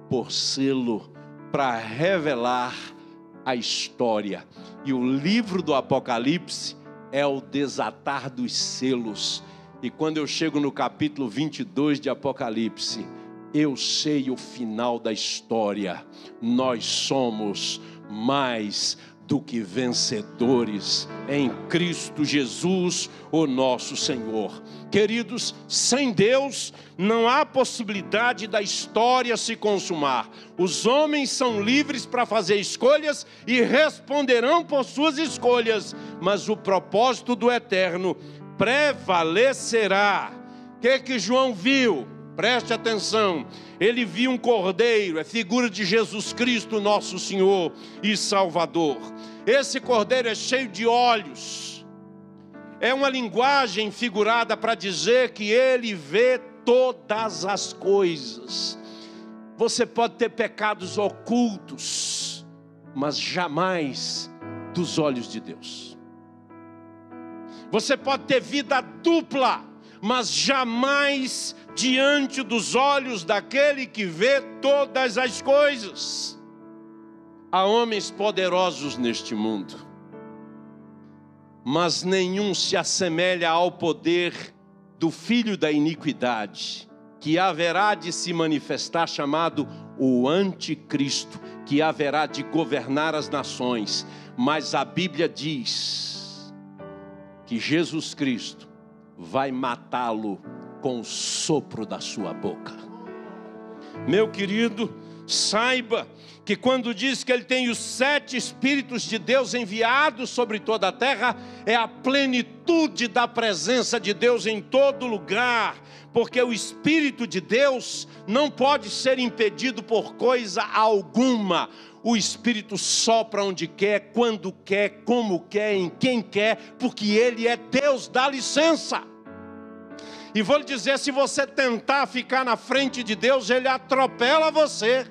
por 0.09 0.31
selo, 0.31 1.11
para 1.51 1.77
revelar 1.77 2.75
a 3.45 3.55
história. 3.55 4.45
E 4.85 4.93
o 4.93 5.03
livro 5.03 5.61
do 5.61 5.73
Apocalipse 5.73 6.75
é 7.11 7.25
o 7.25 7.41
desatar 7.41 8.29
dos 8.29 8.53
selos. 8.55 9.43
E 9.81 9.89
quando 9.89 10.17
eu 10.17 10.27
chego 10.27 10.59
no 10.59 10.71
capítulo 10.71 11.27
22 11.27 11.99
de 11.99 12.09
Apocalipse, 12.09 13.05
eu 13.53 13.75
sei 13.75 14.29
o 14.29 14.37
final 14.37 14.99
da 14.99 15.11
história. 15.11 16.05
Nós 16.41 16.85
somos 16.85 17.81
mais 18.09 18.97
do 19.29 19.39
que 19.39 19.61
vencedores 19.61 21.07
em 21.29 21.51
Cristo 21.69 22.25
Jesus, 22.25 23.07
o 23.31 23.45
nosso 23.45 23.95
Senhor. 23.95 24.59
Queridos, 24.89 25.53
sem 25.67 26.11
Deus 26.11 26.73
não 26.97 27.29
há 27.29 27.45
possibilidade 27.45 28.47
da 28.47 28.59
história 28.59 29.37
se 29.37 29.55
consumar. 29.55 30.27
Os 30.57 30.87
homens 30.87 31.29
são 31.29 31.61
livres 31.61 32.07
para 32.07 32.25
fazer 32.25 32.55
escolhas 32.55 33.25
e 33.45 33.61
responderão 33.61 34.65
por 34.65 34.83
suas 34.83 35.19
escolhas, 35.19 35.95
mas 36.19 36.49
o 36.49 36.57
propósito 36.57 37.35
do 37.35 37.51
eterno 37.51 38.17
prevalecerá. 38.57 40.31
O 40.77 40.79
que 40.79 40.99
que 40.99 41.19
João 41.19 41.53
viu? 41.53 42.18
Preste 42.39 42.71
atenção. 42.71 43.45
Ele 43.81 44.05
viu 44.05 44.31
um 44.31 44.37
cordeiro, 44.37 45.19
é 45.19 45.25
figura 45.25 45.69
de 45.69 45.83
Jesus 45.83 46.31
Cristo, 46.31 46.79
nosso 46.79 47.19
Senhor 47.19 47.73
e 48.01 48.15
Salvador. 48.15 48.97
Esse 49.45 49.81
cordeiro 49.81 50.29
é 50.29 50.33
cheio 50.33 50.69
de 50.69 50.87
olhos. 50.87 51.85
É 52.79 52.93
uma 52.93 53.09
linguagem 53.09 53.91
figurada 53.91 54.55
para 54.55 54.73
dizer 54.73 55.31
que 55.31 55.51
ele 55.51 55.93
vê 55.93 56.39
todas 56.63 57.43
as 57.43 57.73
coisas. 57.73 58.79
Você 59.57 59.85
pode 59.85 60.15
ter 60.15 60.29
pecados 60.29 60.97
ocultos, 60.97 62.47
mas 62.95 63.19
jamais 63.19 64.31
dos 64.73 64.97
olhos 64.97 65.29
de 65.29 65.41
Deus. 65.41 65.97
Você 67.69 67.97
pode 67.97 68.23
ter 68.23 68.39
vida 68.39 68.79
dupla, 68.79 69.61
mas 70.01 70.31
jamais 70.31 71.55
diante 71.75 72.41
dos 72.41 72.75
olhos 72.75 73.23
daquele 73.23 73.85
que 73.85 74.05
vê 74.05 74.41
todas 74.61 75.17
as 75.17 75.41
coisas. 75.41 76.39
Há 77.51 77.65
homens 77.65 78.11
poderosos 78.11 78.97
neste 78.97 79.33
mundo, 79.33 79.75
mas 81.65 82.03
nenhum 82.03 82.53
se 82.53 82.77
assemelha 82.77 83.49
ao 83.49 83.71
poder 83.71 84.33
do 84.99 85.09
filho 85.09 85.57
da 85.57 85.71
iniquidade, 85.71 86.87
que 87.19 87.39
haverá 87.39 87.95
de 87.95 88.11
se 88.13 88.31
manifestar, 88.33 89.07
chamado 89.07 89.67
o 89.97 90.29
Anticristo, 90.29 91.39
que 91.65 91.81
haverá 91.81 92.25
de 92.25 92.43
governar 92.43 93.15
as 93.15 93.29
nações. 93.29 94.05
Mas 94.37 94.73
a 94.75 94.85
Bíblia 94.85 95.27
diz 95.27 96.53
que 97.45 97.59
Jesus 97.59 98.13
Cristo 98.13 98.68
vai 99.19 99.51
matá-lo 99.51 100.39
com 100.81 101.01
o 101.01 101.03
sopro 101.03 101.85
da 101.85 101.99
sua 101.99 102.33
boca. 102.33 102.73
Meu 104.07 104.31
querido, 104.31 104.95
saiba 105.27 106.07
que 106.45 106.55
quando 106.55 106.95
diz 106.95 107.23
que 107.23 107.31
ele 107.31 107.43
tem 107.43 107.69
os 107.69 107.77
sete 107.77 108.37
Espíritos 108.37 109.03
de 109.03 109.19
Deus 109.19 109.53
enviados 109.53 110.29
sobre 110.29 110.57
toda 110.59 110.87
a 110.87 110.91
terra, 110.91 111.35
é 111.65 111.75
a 111.75 111.87
plenitude 111.87 113.07
da 113.07 113.27
presença 113.27 113.99
de 113.99 114.13
Deus 114.13 114.47
em 114.47 114.61
todo 114.61 115.05
lugar, 115.05 115.75
porque 116.11 116.41
o 116.41 116.53
Espírito 116.53 117.27
de 117.27 117.39
Deus 117.41 118.07
não 118.25 118.49
pode 118.49 118.89
ser 118.89 119.19
impedido 119.19 119.83
por 119.83 120.15
coisa 120.15 120.63
alguma. 120.63 121.69
O 122.03 122.15
Espírito 122.15 122.77
sopra 122.77 123.43
onde 123.43 123.67
quer, 123.67 124.11
quando 124.13 124.51
quer, 124.51 125.03
como 125.03 125.41
quer, 125.41 125.73
em 125.73 125.89
quem 125.89 126.21
quer, 126.21 126.55
porque 126.79 127.11
Ele 127.11 127.47
é 127.47 127.57
Deus, 127.57 128.07
dá 128.07 128.29
licença. 128.29 129.03
E 130.33 130.41
vou 130.41 130.57
lhe 130.57 130.63
dizer: 130.63 130.97
se 130.97 131.11
você 131.11 131.45
tentar 131.45 132.07
ficar 132.07 132.45
na 132.45 132.55
frente 132.55 133.03
de 133.03 133.15
Deus, 133.15 133.49
Ele 133.49 133.67
atropela 133.67 134.49
você, 134.49 135.05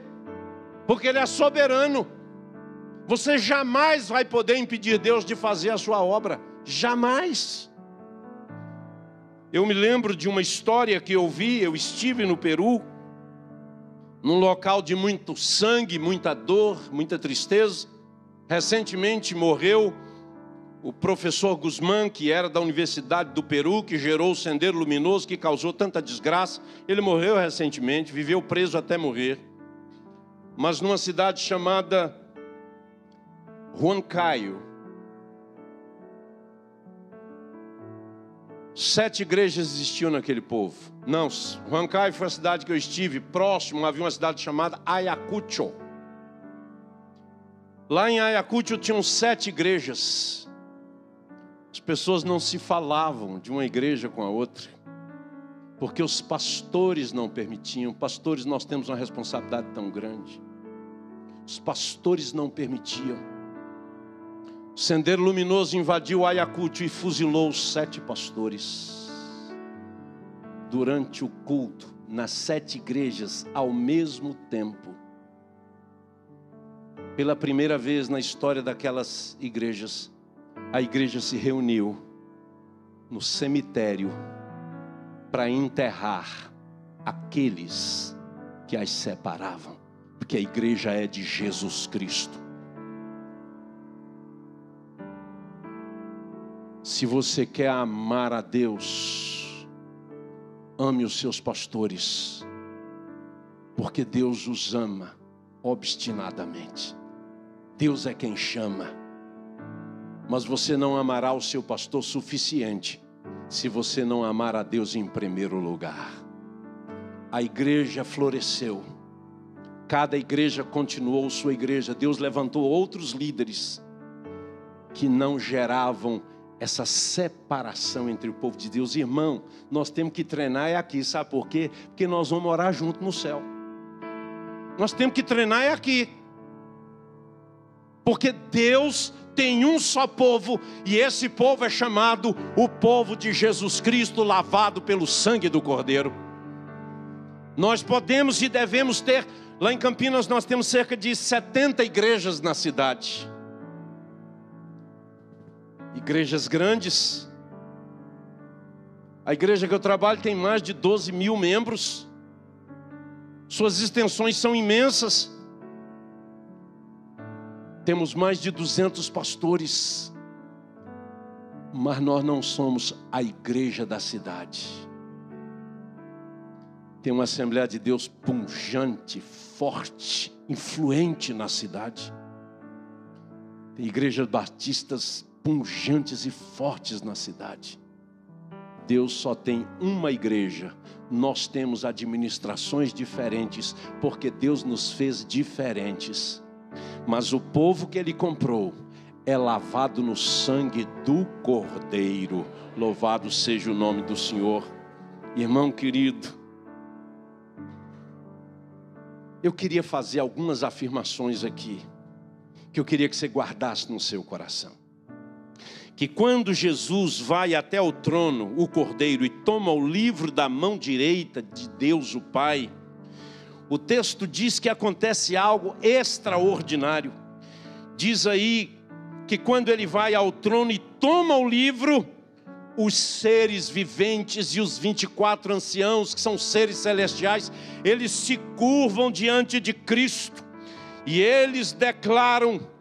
porque 0.86 1.08
Ele 1.08 1.18
é 1.18 1.26
soberano. 1.26 2.06
Você 3.06 3.38
jamais 3.38 4.08
vai 4.08 4.24
poder 4.24 4.56
impedir 4.56 4.98
Deus 4.98 5.24
de 5.24 5.34
fazer 5.34 5.70
a 5.70 5.78
sua 5.78 6.02
obra, 6.02 6.40
jamais. 6.64 7.70
Eu 9.50 9.64
me 9.64 9.72
lembro 9.72 10.14
de 10.14 10.28
uma 10.28 10.42
história 10.42 11.00
que 11.00 11.14
eu 11.14 11.26
vi, 11.26 11.62
eu 11.62 11.74
estive 11.74 12.26
no 12.26 12.36
Peru, 12.36 12.82
num 14.22 14.38
local 14.38 14.82
de 14.82 14.94
muito 14.94 15.36
sangue, 15.36 15.98
muita 15.98 16.34
dor, 16.34 16.92
muita 16.92 17.18
tristeza. 17.18 17.86
Recentemente 18.48 19.34
morreu 19.34 19.94
o 20.82 20.92
professor 20.92 21.56
Guzmán, 21.56 22.08
que 22.08 22.30
era 22.30 22.48
da 22.48 22.60
Universidade 22.60 23.32
do 23.32 23.42
Peru, 23.42 23.82
que 23.82 23.98
gerou 23.98 24.32
o 24.32 24.36
Sendero 24.36 24.78
Luminoso, 24.78 25.26
que 25.26 25.36
causou 25.36 25.72
tanta 25.72 26.00
desgraça, 26.00 26.60
ele 26.86 27.00
morreu 27.00 27.36
recentemente, 27.36 28.12
viveu 28.12 28.40
preso 28.40 28.78
até 28.78 28.96
morrer. 28.96 29.38
Mas 30.56 30.80
numa 30.80 30.98
cidade 30.98 31.40
chamada 31.40 32.16
Huancayo, 33.80 34.67
sete 38.78 39.22
igrejas 39.22 39.66
existiam 39.66 40.08
naquele 40.08 40.40
povo. 40.40 40.76
Não, 41.04 41.28
Huancayo 41.68 42.12
foi 42.12 42.28
a 42.28 42.30
cidade 42.30 42.64
que 42.64 42.70
eu 42.70 42.76
estive, 42.76 43.18
próximo 43.18 43.84
havia 43.84 44.04
uma 44.04 44.10
cidade 44.10 44.40
chamada 44.40 44.80
Ayacucho. 44.86 45.72
Lá 47.90 48.08
em 48.08 48.20
Ayacucho 48.20 48.78
tinham 48.78 49.02
sete 49.02 49.48
igrejas. 49.48 50.48
As 51.72 51.80
pessoas 51.80 52.22
não 52.22 52.38
se 52.38 52.58
falavam 52.58 53.40
de 53.40 53.50
uma 53.50 53.64
igreja 53.64 54.08
com 54.08 54.22
a 54.22 54.28
outra, 54.28 54.68
porque 55.80 56.02
os 56.02 56.20
pastores 56.20 57.12
não 57.12 57.28
permitiam. 57.28 57.92
Pastores, 57.92 58.44
nós 58.44 58.64
temos 58.64 58.88
uma 58.88 58.96
responsabilidade 58.96 59.66
tão 59.74 59.90
grande. 59.90 60.40
Os 61.44 61.58
pastores 61.58 62.32
não 62.32 62.48
permitiam. 62.48 63.37
O 64.78 64.80
Sendero 64.80 65.24
Luminoso 65.24 65.76
invadiu 65.76 66.24
Ayacucho 66.24 66.84
e 66.84 66.88
fuzilou 66.88 67.48
os 67.48 67.72
sete 67.72 68.00
pastores. 68.00 69.10
Durante 70.70 71.24
o 71.24 71.28
culto, 71.28 71.92
nas 72.06 72.30
sete 72.30 72.78
igrejas, 72.78 73.44
ao 73.52 73.72
mesmo 73.72 74.34
tempo. 74.34 74.94
Pela 77.16 77.34
primeira 77.34 77.76
vez 77.76 78.08
na 78.08 78.20
história 78.20 78.62
daquelas 78.62 79.36
igrejas, 79.40 80.12
a 80.72 80.80
igreja 80.80 81.20
se 81.20 81.36
reuniu 81.36 82.00
no 83.10 83.20
cemitério 83.20 84.10
para 85.32 85.50
enterrar 85.50 86.52
aqueles 87.04 88.16
que 88.68 88.76
as 88.76 88.90
separavam, 88.90 89.76
porque 90.20 90.36
a 90.36 90.40
igreja 90.40 90.92
é 90.92 91.08
de 91.08 91.24
Jesus 91.24 91.88
Cristo. 91.88 92.47
Se 96.82 97.04
você 97.06 97.44
quer 97.44 97.68
amar 97.68 98.32
a 98.32 98.40
Deus, 98.40 99.66
ame 100.78 101.04
os 101.04 101.18
seus 101.18 101.40
pastores, 101.40 102.46
porque 103.76 104.04
Deus 104.04 104.46
os 104.46 104.74
ama 104.74 105.16
obstinadamente. 105.62 106.96
Deus 107.76 108.06
é 108.06 108.14
quem 108.14 108.36
chama 108.36 108.98
mas 110.28 110.44
você 110.44 110.76
não 110.76 110.96
amará 110.96 111.32
o 111.32 111.40
seu 111.40 111.62
pastor 111.62 112.04
suficiente 112.04 113.02
se 113.48 113.66
você 113.66 114.04
não 114.04 114.22
amar 114.22 114.54
a 114.54 114.62
Deus 114.62 114.94
em 114.94 115.06
primeiro 115.06 115.58
lugar. 115.58 116.12
A 117.32 117.40
igreja 117.40 118.04
floresceu, 118.04 118.84
cada 119.88 120.18
igreja 120.18 120.62
continuou 120.62 121.30
sua 121.30 121.54
igreja. 121.54 121.94
Deus 121.94 122.18
levantou 122.18 122.62
outros 122.62 123.12
líderes 123.12 123.82
que 124.92 125.08
não 125.08 125.38
geravam 125.38 126.22
essa 126.60 126.84
separação 126.84 128.08
entre 128.08 128.28
o 128.28 128.34
povo 128.34 128.56
de 128.56 128.68
Deus. 128.68 128.96
Irmão, 128.96 129.42
nós 129.70 129.90
temos 129.90 130.12
que 130.12 130.24
treinar 130.24 130.68
é 130.68 130.76
aqui, 130.76 131.04
sabe 131.04 131.30
por 131.30 131.46
quê? 131.46 131.70
Porque 131.88 132.06
nós 132.06 132.30
vamos 132.30 132.44
morar 132.44 132.72
junto 132.72 133.02
no 133.02 133.12
céu. 133.12 133.42
Nós 134.78 134.92
temos 134.92 135.14
que 135.14 135.22
treinar 135.22 135.62
é 135.62 135.72
aqui. 135.72 136.08
Porque 138.04 138.32
Deus 138.32 139.12
tem 139.34 139.64
um 139.64 139.78
só 139.78 140.06
povo, 140.06 140.60
e 140.84 140.96
esse 140.96 141.28
povo 141.28 141.64
é 141.64 141.70
chamado 141.70 142.36
o 142.56 142.68
povo 142.68 143.14
de 143.14 143.32
Jesus 143.32 143.80
Cristo, 143.80 144.24
lavado 144.24 144.82
pelo 144.82 145.06
sangue 145.06 145.48
do 145.48 145.62
Cordeiro. 145.62 146.12
Nós 147.56 147.82
podemos 147.82 148.42
e 148.42 148.48
devemos 148.48 149.00
ter, 149.00 149.24
lá 149.60 149.72
em 149.72 149.78
Campinas 149.78 150.26
nós 150.26 150.44
temos 150.44 150.66
cerca 150.66 150.96
de 150.96 151.14
70 151.14 151.84
igrejas 151.84 152.40
na 152.40 152.54
cidade 152.54 153.28
igrejas 155.94 156.48
grandes. 156.48 157.28
A 159.24 159.32
igreja 159.32 159.68
que 159.68 159.74
eu 159.74 159.80
trabalho 159.80 160.20
tem 160.20 160.34
mais 160.34 160.62
de 160.62 160.72
12 160.72 161.12
mil 161.12 161.36
membros, 161.36 162.08
suas 163.48 163.80
extensões 163.80 164.36
são 164.36 164.54
imensas. 164.54 165.30
Temos 167.84 168.14
mais 168.14 168.38
de 168.38 168.50
200 168.50 169.08
pastores, 169.08 170.12
mas 171.72 172.00
nós 172.00 172.22
não 172.22 172.42
somos 172.42 172.94
a 173.10 173.22
igreja 173.22 173.86
da 173.86 173.98
cidade. 173.98 174.66
Tem 177.02 177.12
uma 177.12 177.24
Assembleia 177.24 177.66
de 177.66 177.78
Deus 177.78 178.08
punjante, 178.08 179.20
forte, 179.20 180.36
influente 180.48 181.32
na 181.32 181.48
cidade. 181.48 182.12
Tem 183.74 183.86
igrejas 183.86 184.26
batistas 184.26 185.27
punjantes 185.42 186.26
e 186.26 186.30
fortes 186.30 187.02
na 187.02 187.14
cidade. 187.14 187.78
Deus 188.88 189.12
só 189.12 189.34
tem 189.34 189.66
uma 189.78 190.10
igreja. 190.10 190.74
Nós 191.10 191.46
temos 191.46 191.84
administrações 191.84 192.92
diferentes, 192.92 193.76
porque 194.00 194.30
Deus 194.30 194.64
nos 194.64 194.90
fez 194.90 195.24
diferentes. 195.26 196.42
Mas 197.06 197.34
o 197.34 197.38
povo 197.38 197.86
que 197.86 197.98
ele 197.98 198.14
comprou 198.14 198.72
é 199.26 199.36
lavado 199.36 200.02
no 200.02 200.16
sangue 200.16 200.86
do 201.04 201.26
Cordeiro. 201.42 202.46
Louvado 202.74 203.30
seja 203.30 203.70
o 203.70 203.74
nome 203.74 204.00
do 204.02 204.16
Senhor. 204.16 204.66
Irmão 205.36 205.70
querido, 205.70 206.28
eu 209.42 209.52
queria 209.52 209.82
fazer 209.82 210.20
algumas 210.20 210.64
afirmações 210.64 211.44
aqui, 211.44 211.80
que 212.72 212.80
eu 212.80 212.84
queria 212.86 213.08
que 213.08 213.14
você 213.14 213.28
guardasse 213.28 213.92
no 213.92 214.00
seu 214.00 214.24
coração 214.24 214.77
que 215.98 216.06
quando 216.06 216.54
Jesus 216.54 217.18
vai 217.18 217.56
até 217.56 217.80
o 217.80 217.90
trono, 217.90 218.54
o 218.56 218.68
Cordeiro, 218.68 219.24
e 219.24 219.28
toma 219.28 219.72
o 219.72 219.84
livro 219.84 220.30
da 220.30 220.48
mão 220.48 220.78
direita 220.78 221.42
de 221.42 221.68
Deus 221.70 222.14
o 222.14 222.20
Pai, 222.20 222.70
o 223.68 223.76
texto 223.76 224.24
diz 224.24 224.60
que 224.60 224.68
acontece 224.68 225.36
algo 225.36 225.74
extraordinário. 225.82 227.12
Diz 227.96 228.28
aí 228.28 228.78
que 229.26 229.36
quando 229.36 229.70
ele 229.70 229.88
vai 229.88 230.14
ao 230.14 230.30
trono 230.30 230.70
e 230.70 230.78
toma 230.78 231.36
o 231.36 231.48
livro, 231.48 232.06
os 232.76 232.96
seres 232.96 233.68
viventes 233.68 234.54
e 234.54 234.60
os 234.60 234.78
24 234.78 235.52
anciãos, 235.52 236.14
que 236.14 236.20
são 236.20 236.38
seres 236.38 236.76
celestiais, 236.76 237.50
eles 237.84 238.12
se 238.12 238.36
curvam 238.56 239.10
diante 239.10 239.58
de 239.58 239.72
Cristo 239.72 240.44
e 241.04 241.20
eles 241.20 241.72
declaram 241.72 242.77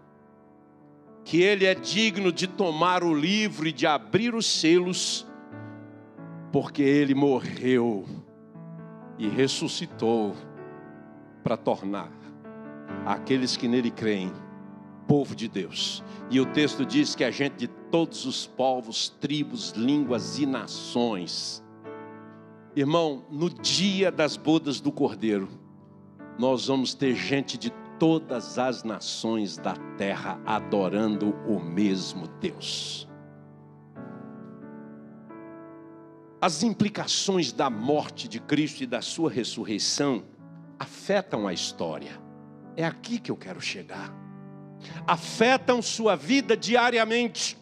que 1.28 1.42
ele 1.42 1.66
é 1.66 1.76
digno 1.76 2.32
de 2.32 2.48
tomar 2.48 3.04
o 3.04 3.14
livro 3.14 3.68
e 3.68 3.74
de 3.74 3.86
abrir 3.86 4.34
os 4.34 4.46
selos, 4.46 5.28
porque 6.54 6.82
ele 6.82 7.14
morreu 7.14 8.06
e 9.20 9.28
ressuscitou 9.28 10.34
para 11.44 11.58
tornar 11.58 12.10
aqueles 13.06 13.58
que 13.58 13.68
nele 13.68 13.92
creem 13.92 14.32
povo 15.06 15.36
de 15.36 15.50
Deus. 15.50 16.02
E 16.32 16.40
o 16.40 16.46
texto 16.46 16.86
diz 16.86 17.14
que 17.14 17.26
a 17.26 17.32
gente 17.32 17.58
de 17.58 17.68
todos 17.68 18.26
os 18.26 18.48
povos, 18.48 19.10
tribos, 19.20 19.72
línguas 19.72 20.40
e 20.40 20.46
nações. 20.46 21.62
Irmão, 22.74 23.26
no 23.30 23.50
dia 23.50 24.10
das 24.10 24.38
bodas 24.38 24.80
do 24.80 24.94
Cordeiro, 24.94 25.50
nós 26.40 26.68
vamos 26.68 26.94
ter 26.94 27.16
gente 27.16 27.58
de 27.58 27.70
todas 28.00 28.58
as 28.58 28.84
nações 28.84 29.58
da 29.58 29.74
terra 29.98 30.40
adorando 30.46 31.36
o 31.48 31.60
mesmo 31.60 32.28
Deus. 32.40 33.08
As 36.40 36.62
implicações 36.62 37.52
da 37.52 37.70
morte 37.70 38.28
de 38.28 38.40
Cristo 38.40 38.84
e 38.84 38.88
da 38.88 39.02
sua 39.02 39.30
ressurreição 39.32 40.24
afetam 40.78 41.48
a 41.48 41.54
história. 41.54 42.22
É 42.76 42.86
aqui 42.86 43.20
que 43.20 43.32
eu 43.32 43.36
quero 43.36 43.60
chegar. 43.60 44.14
Afetam 45.08 45.82
sua 45.82 46.16
vida 46.16 46.56
diariamente 46.56 47.58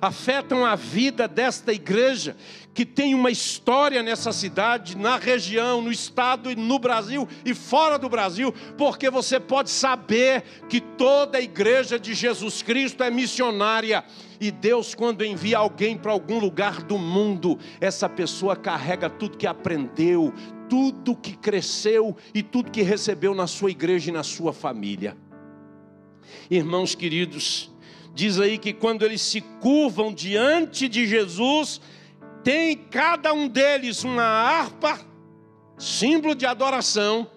afetam 0.00 0.64
a 0.64 0.74
vida 0.74 1.26
desta 1.26 1.72
igreja, 1.72 2.36
que 2.74 2.84
tem 2.84 3.14
uma 3.14 3.30
história 3.30 4.02
nessa 4.02 4.32
cidade, 4.32 4.96
na 4.96 5.16
região, 5.16 5.82
no 5.82 5.90
estado 5.90 6.50
e 6.50 6.54
no 6.54 6.78
Brasil 6.78 7.26
e 7.44 7.54
fora 7.54 7.98
do 7.98 8.08
Brasil, 8.08 8.54
porque 8.76 9.10
você 9.10 9.40
pode 9.40 9.70
saber 9.70 10.44
que 10.68 10.80
toda 10.80 11.38
a 11.38 11.42
igreja 11.42 11.98
de 11.98 12.14
Jesus 12.14 12.62
Cristo 12.62 13.02
é 13.02 13.10
missionária. 13.10 14.04
E 14.40 14.52
Deus, 14.52 14.94
quando 14.94 15.24
envia 15.24 15.58
alguém 15.58 15.96
para 15.98 16.12
algum 16.12 16.38
lugar 16.38 16.82
do 16.82 16.96
mundo, 16.96 17.58
essa 17.80 18.08
pessoa 18.08 18.54
carrega 18.54 19.10
tudo 19.10 19.36
que 19.36 19.46
aprendeu, 19.46 20.32
tudo 20.68 21.16
que 21.16 21.36
cresceu 21.36 22.16
e 22.32 22.42
tudo 22.42 22.70
que 22.70 22.82
recebeu 22.82 23.34
na 23.34 23.46
sua 23.46 23.70
igreja 23.70 24.10
e 24.10 24.12
na 24.12 24.22
sua 24.22 24.52
família. 24.52 25.16
Irmãos 26.50 26.94
queridos, 26.94 27.70
diz 28.18 28.40
aí 28.40 28.58
que 28.58 28.72
quando 28.72 29.04
eles 29.04 29.22
se 29.22 29.40
curvam 29.40 30.12
diante 30.12 30.88
de 30.88 31.06
Jesus, 31.06 31.80
tem 32.42 32.76
cada 32.76 33.32
um 33.32 33.46
deles 33.46 34.02
uma 34.02 34.24
harpa, 34.24 34.98
símbolo 35.78 36.34
de 36.34 36.44
adoração, 36.44 37.30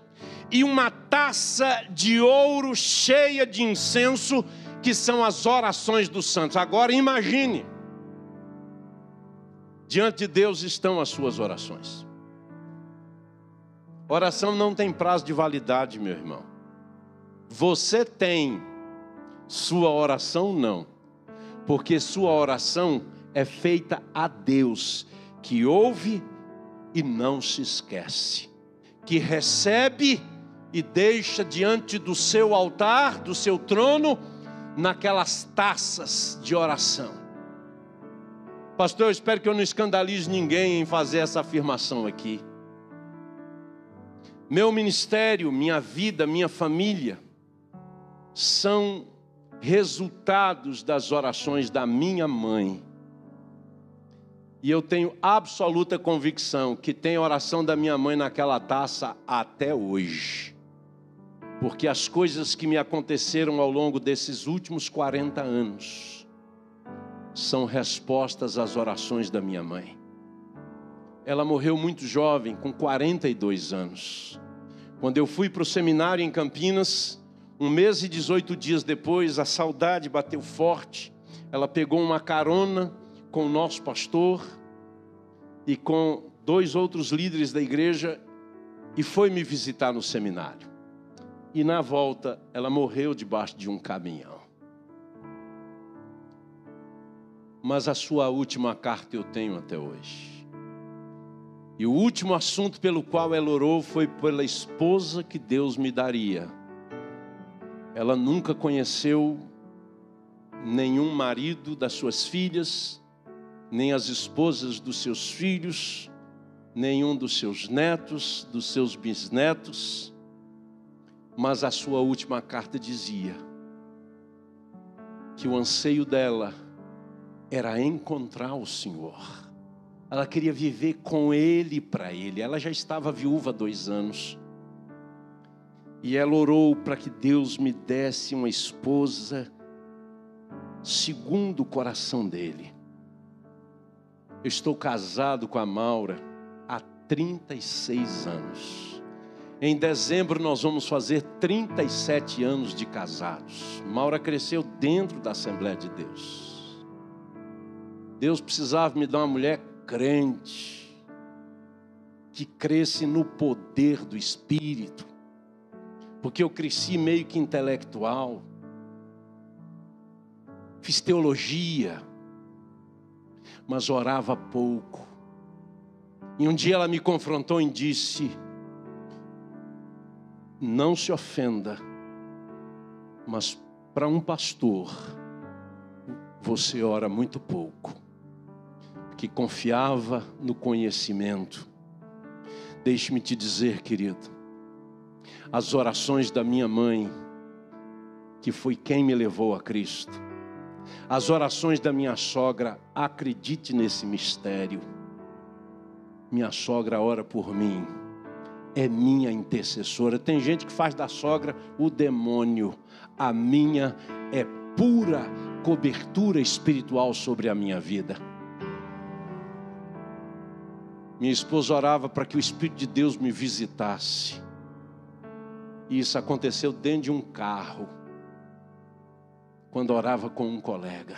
e 0.49 0.63
uma 0.63 0.89
taça 0.89 1.85
de 1.91 2.19
ouro 2.19 2.75
cheia 2.75 3.45
de 3.45 3.61
incenso, 3.61 4.43
que 4.81 4.95
são 4.95 5.23
as 5.23 5.45
orações 5.45 6.09
dos 6.09 6.25
santos. 6.25 6.57
Agora 6.57 6.91
imagine, 6.91 7.63
diante 9.87 10.17
de 10.17 10.27
Deus 10.27 10.63
estão 10.63 10.99
as 10.99 11.09
suas 11.09 11.37
orações. 11.37 12.07
Oração 14.09 14.55
não 14.55 14.73
tem 14.73 14.91
prazo 14.91 15.25
de 15.25 15.31
validade, 15.31 15.99
meu 15.99 16.13
irmão. 16.13 16.43
Você 17.47 18.03
tem 18.03 18.70
sua 19.51 19.89
oração 19.89 20.53
não, 20.53 20.87
porque 21.67 21.99
sua 21.99 22.31
oração 22.31 23.01
é 23.33 23.43
feita 23.43 24.01
a 24.13 24.25
Deus, 24.29 25.05
que 25.41 25.65
ouve 25.65 26.23
e 26.93 27.03
não 27.03 27.41
se 27.41 27.61
esquece, 27.61 28.49
que 29.05 29.17
recebe 29.17 30.21
e 30.71 30.81
deixa 30.81 31.43
diante 31.43 31.99
do 31.99 32.15
seu 32.15 32.55
altar, 32.55 33.19
do 33.19 33.35
seu 33.35 33.59
trono, 33.59 34.17
naquelas 34.77 35.43
taças 35.53 36.39
de 36.41 36.55
oração. 36.55 37.11
Pastor, 38.77 39.07
eu 39.07 39.11
espero 39.11 39.41
que 39.41 39.49
eu 39.49 39.53
não 39.53 39.61
escandalize 39.61 40.29
ninguém 40.29 40.79
em 40.79 40.85
fazer 40.85 41.17
essa 41.17 41.41
afirmação 41.41 42.07
aqui. 42.07 42.39
Meu 44.49 44.71
ministério, 44.71 45.51
minha 45.51 45.81
vida, 45.81 46.25
minha 46.25 46.47
família 46.47 47.19
são 48.33 49.10
resultados 49.61 50.81
das 50.81 51.11
orações 51.11 51.69
da 51.69 51.85
minha 51.85 52.27
mãe. 52.27 52.83
E 54.63 54.69
eu 54.69 54.81
tenho 54.81 55.15
absoluta 55.21 55.97
convicção 55.99 56.75
que 56.75 56.93
tem 56.93 57.17
oração 57.17 57.63
da 57.63 57.75
minha 57.75 57.97
mãe 57.97 58.15
naquela 58.15 58.59
taça 58.59 59.15
até 59.27 59.73
hoje. 59.73 60.55
Porque 61.59 61.87
as 61.87 62.07
coisas 62.07 62.55
que 62.55 62.65
me 62.65 62.75
aconteceram 62.75 63.61
ao 63.61 63.69
longo 63.69 63.99
desses 63.99 64.47
últimos 64.47 64.89
40 64.89 65.41
anos 65.41 66.27
são 67.33 67.65
respostas 67.65 68.57
às 68.57 68.75
orações 68.75 69.29
da 69.29 69.39
minha 69.39 69.63
mãe. 69.63 69.97
Ela 71.23 71.45
morreu 71.45 71.77
muito 71.77 72.05
jovem, 72.05 72.55
com 72.55 72.73
42 72.73 73.73
anos. 73.73 74.39
Quando 74.99 75.17
eu 75.17 75.27
fui 75.27 75.49
para 75.49 75.61
o 75.61 75.65
seminário 75.65 76.23
em 76.23 76.31
Campinas, 76.31 77.20
um 77.61 77.69
mês 77.69 78.03
e 78.03 78.09
18 78.09 78.55
dias 78.55 78.83
depois, 78.83 79.39
a 79.39 79.45
saudade 79.45 80.09
bateu 80.09 80.41
forte. 80.41 81.13
Ela 81.51 81.67
pegou 81.67 82.01
uma 82.01 82.19
carona 82.19 82.93
com 83.29 83.45
o 83.45 83.49
nosso 83.49 83.81
pastor 83.83 84.43
e 85.67 85.77
com 85.77 86.31
dois 86.45 86.75
outros 86.75 87.11
líderes 87.11 87.53
da 87.53 87.61
igreja 87.61 88.19
e 88.97 89.03
foi 89.03 89.29
me 89.29 89.43
visitar 89.43 89.93
no 89.93 90.01
seminário. 90.01 90.69
E 91.53 91.63
na 91.63 91.81
volta, 91.81 92.41
ela 92.53 92.69
morreu 92.69 93.13
debaixo 93.13 93.55
de 93.55 93.69
um 93.69 93.77
caminhão. 93.77 94.41
mas 97.63 97.87
a 97.87 97.93
sua 97.93 98.27
última 98.29 98.73
carta 98.73 99.15
eu 99.15 99.23
tenho 99.23 99.55
até 99.55 99.77
hoje. 99.77 100.47
E 101.77 101.85
o 101.85 101.91
último 101.91 102.33
assunto 102.33 102.79
pelo 102.81 103.03
qual 103.03 103.33
ela 103.33 103.49
orou 103.49 103.81
foi 103.81 104.07
pela 104.07 104.43
esposa 104.43 105.23
que 105.23 105.39
Deus 105.39 105.77
me 105.77 105.91
daria. 105.91 106.49
Ela 107.93 108.15
nunca 108.15 108.55
conheceu 108.55 109.37
nenhum 110.65 111.13
marido 111.13 111.75
das 111.75 111.93
suas 111.93 112.25
filhas, 112.25 113.01
nem 113.71 113.93
as 113.93 114.09
esposas 114.09 114.79
dos 114.79 115.01
seus 115.01 115.31
filhos, 115.31 116.09
nenhum 116.73 117.15
dos 117.15 117.37
seus 117.37 117.67
netos, 117.67 118.47
dos 118.51 118.65
seus 118.71 118.95
bisnetos, 118.95 120.13
mas 121.35 121.63
a 121.63 121.71
sua 121.71 121.99
última 121.99 122.41
carta 122.41 122.77
dizia 122.77 123.35
que 125.35 125.47
o 125.47 125.55
anseio 125.55 126.05
dela 126.05 126.53
era 127.49 127.81
encontrar 127.81 128.53
o 128.53 128.65
Senhor. 128.65 129.19
Ela 130.09 130.25
queria 130.25 130.53
viver 130.53 130.95
com 131.03 131.33
Ele 131.33 131.81
para 131.81 132.13
Ele. 132.13 132.41
Ela 132.41 132.59
já 132.59 132.69
estava 132.69 133.11
viúva 133.11 133.49
há 133.49 133.53
dois 133.53 133.89
anos. 133.89 134.37
E 136.03 136.17
ela 136.17 136.33
orou 136.33 136.75
para 136.75 136.95
que 136.95 137.09
Deus 137.09 137.57
me 137.57 137.71
desse 137.71 138.33
uma 138.33 138.49
esposa 138.49 139.51
segundo 140.83 141.61
o 141.61 141.65
coração 141.65 142.27
dele. 142.27 142.73
Eu 144.43 144.47
estou 144.47 144.75
casado 144.75 145.47
com 145.47 145.59
a 145.59 145.65
Maura 145.65 146.17
há 146.67 146.79
36 146.79 148.27
anos. 148.27 149.03
Em 149.61 149.77
dezembro 149.77 150.41
nós 150.41 150.63
vamos 150.63 150.87
fazer 150.87 151.21
37 151.39 152.43
anos 152.43 152.73
de 152.73 152.87
casados. 152.87 153.83
Maura 153.85 154.17
cresceu 154.17 154.63
dentro 154.63 155.19
da 155.19 155.31
Assembleia 155.31 155.75
de 155.75 155.87
Deus. 155.89 156.83
Deus 158.19 158.41
precisava 158.41 158.97
me 158.97 159.05
dar 159.05 159.19
uma 159.19 159.27
mulher 159.27 159.59
crente, 159.85 160.95
que 162.31 162.45
cresce 162.45 163.05
no 163.05 163.23
poder 163.23 164.03
do 164.05 164.17
Espírito, 164.17 165.05
porque 166.21 166.43
eu 166.43 166.49
cresci 166.49 166.97
meio 166.97 167.25
que 167.25 167.39
intelectual, 167.39 168.43
fiz 170.81 171.01
teologia, 171.01 172.01
mas 173.67 173.89
orava 173.89 174.35
pouco. 174.35 175.07
E 176.37 176.47
um 176.47 176.53
dia 176.53 176.75
ela 176.75 176.87
me 176.87 176.99
confrontou 176.99 177.61
e 177.61 177.69
disse: 177.69 178.31
Não 180.59 180.95
se 180.95 181.11
ofenda, 181.11 181.77
mas 183.25 183.59
para 183.93 184.07
um 184.07 184.19
pastor, 184.19 184.91
você 186.41 186.83
ora 186.83 187.09
muito 187.09 187.39
pouco, 187.39 187.93
que 189.17 189.27
confiava 189.27 190.23
no 190.39 190.53
conhecimento. 190.53 191.67
Deixe-me 192.83 193.19
te 193.19 193.35
dizer, 193.35 193.81
querido, 193.81 194.40
as 195.51 195.73
orações 195.73 196.31
da 196.31 196.43
minha 196.43 196.67
mãe, 196.67 197.09
que 198.41 198.51
foi 198.51 198.75
quem 198.75 199.03
me 199.03 199.13
levou 199.13 199.53
a 199.55 199.61
Cristo, 199.61 200.19
as 201.09 201.29
orações 201.29 201.79
da 201.79 201.93
minha 201.93 202.15
sogra, 202.15 202.79
acredite 202.93 203.75
nesse 203.75 204.05
mistério. 204.05 204.81
Minha 206.31 206.51
sogra 206.51 206.99
ora 206.99 207.23
por 207.23 207.53
mim, 207.53 207.85
é 208.75 208.87
minha 208.87 209.31
intercessora. 209.31 210.17
Tem 210.17 210.39
gente 210.39 210.65
que 210.65 210.71
faz 210.71 210.95
da 210.95 211.07
sogra 211.07 211.55
o 211.77 211.89
demônio, 211.89 212.73
a 213.17 213.33
minha 213.33 213.95
é 214.31 214.45
pura 214.75 215.25
cobertura 215.63 216.39
espiritual 216.39 217.13
sobre 217.13 217.49
a 217.49 217.55
minha 217.55 217.79
vida. 217.79 218.17
Minha 221.19 221.33
esposa 221.33 221.75
orava 221.75 222.09
para 222.09 222.25
que 222.25 222.35
o 222.35 222.39
Espírito 222.39 222.77
de 222.77 222.87
Deus 222.87 223.15
me 223.15 223.31
visitasse. 223.31 224.41
E 225.91 225.99
isso 225.99 226.17
aconteceu 226.17 226.71
dentro 226.71 227.01
de 227.01 227.11
um 227.11 227.19
carro, 227.19 227.89
quando 229.69 229.91
orava 229.91 230.29
com 230.29 230.47
um 230.47 230.61
colega. 230.61 231.17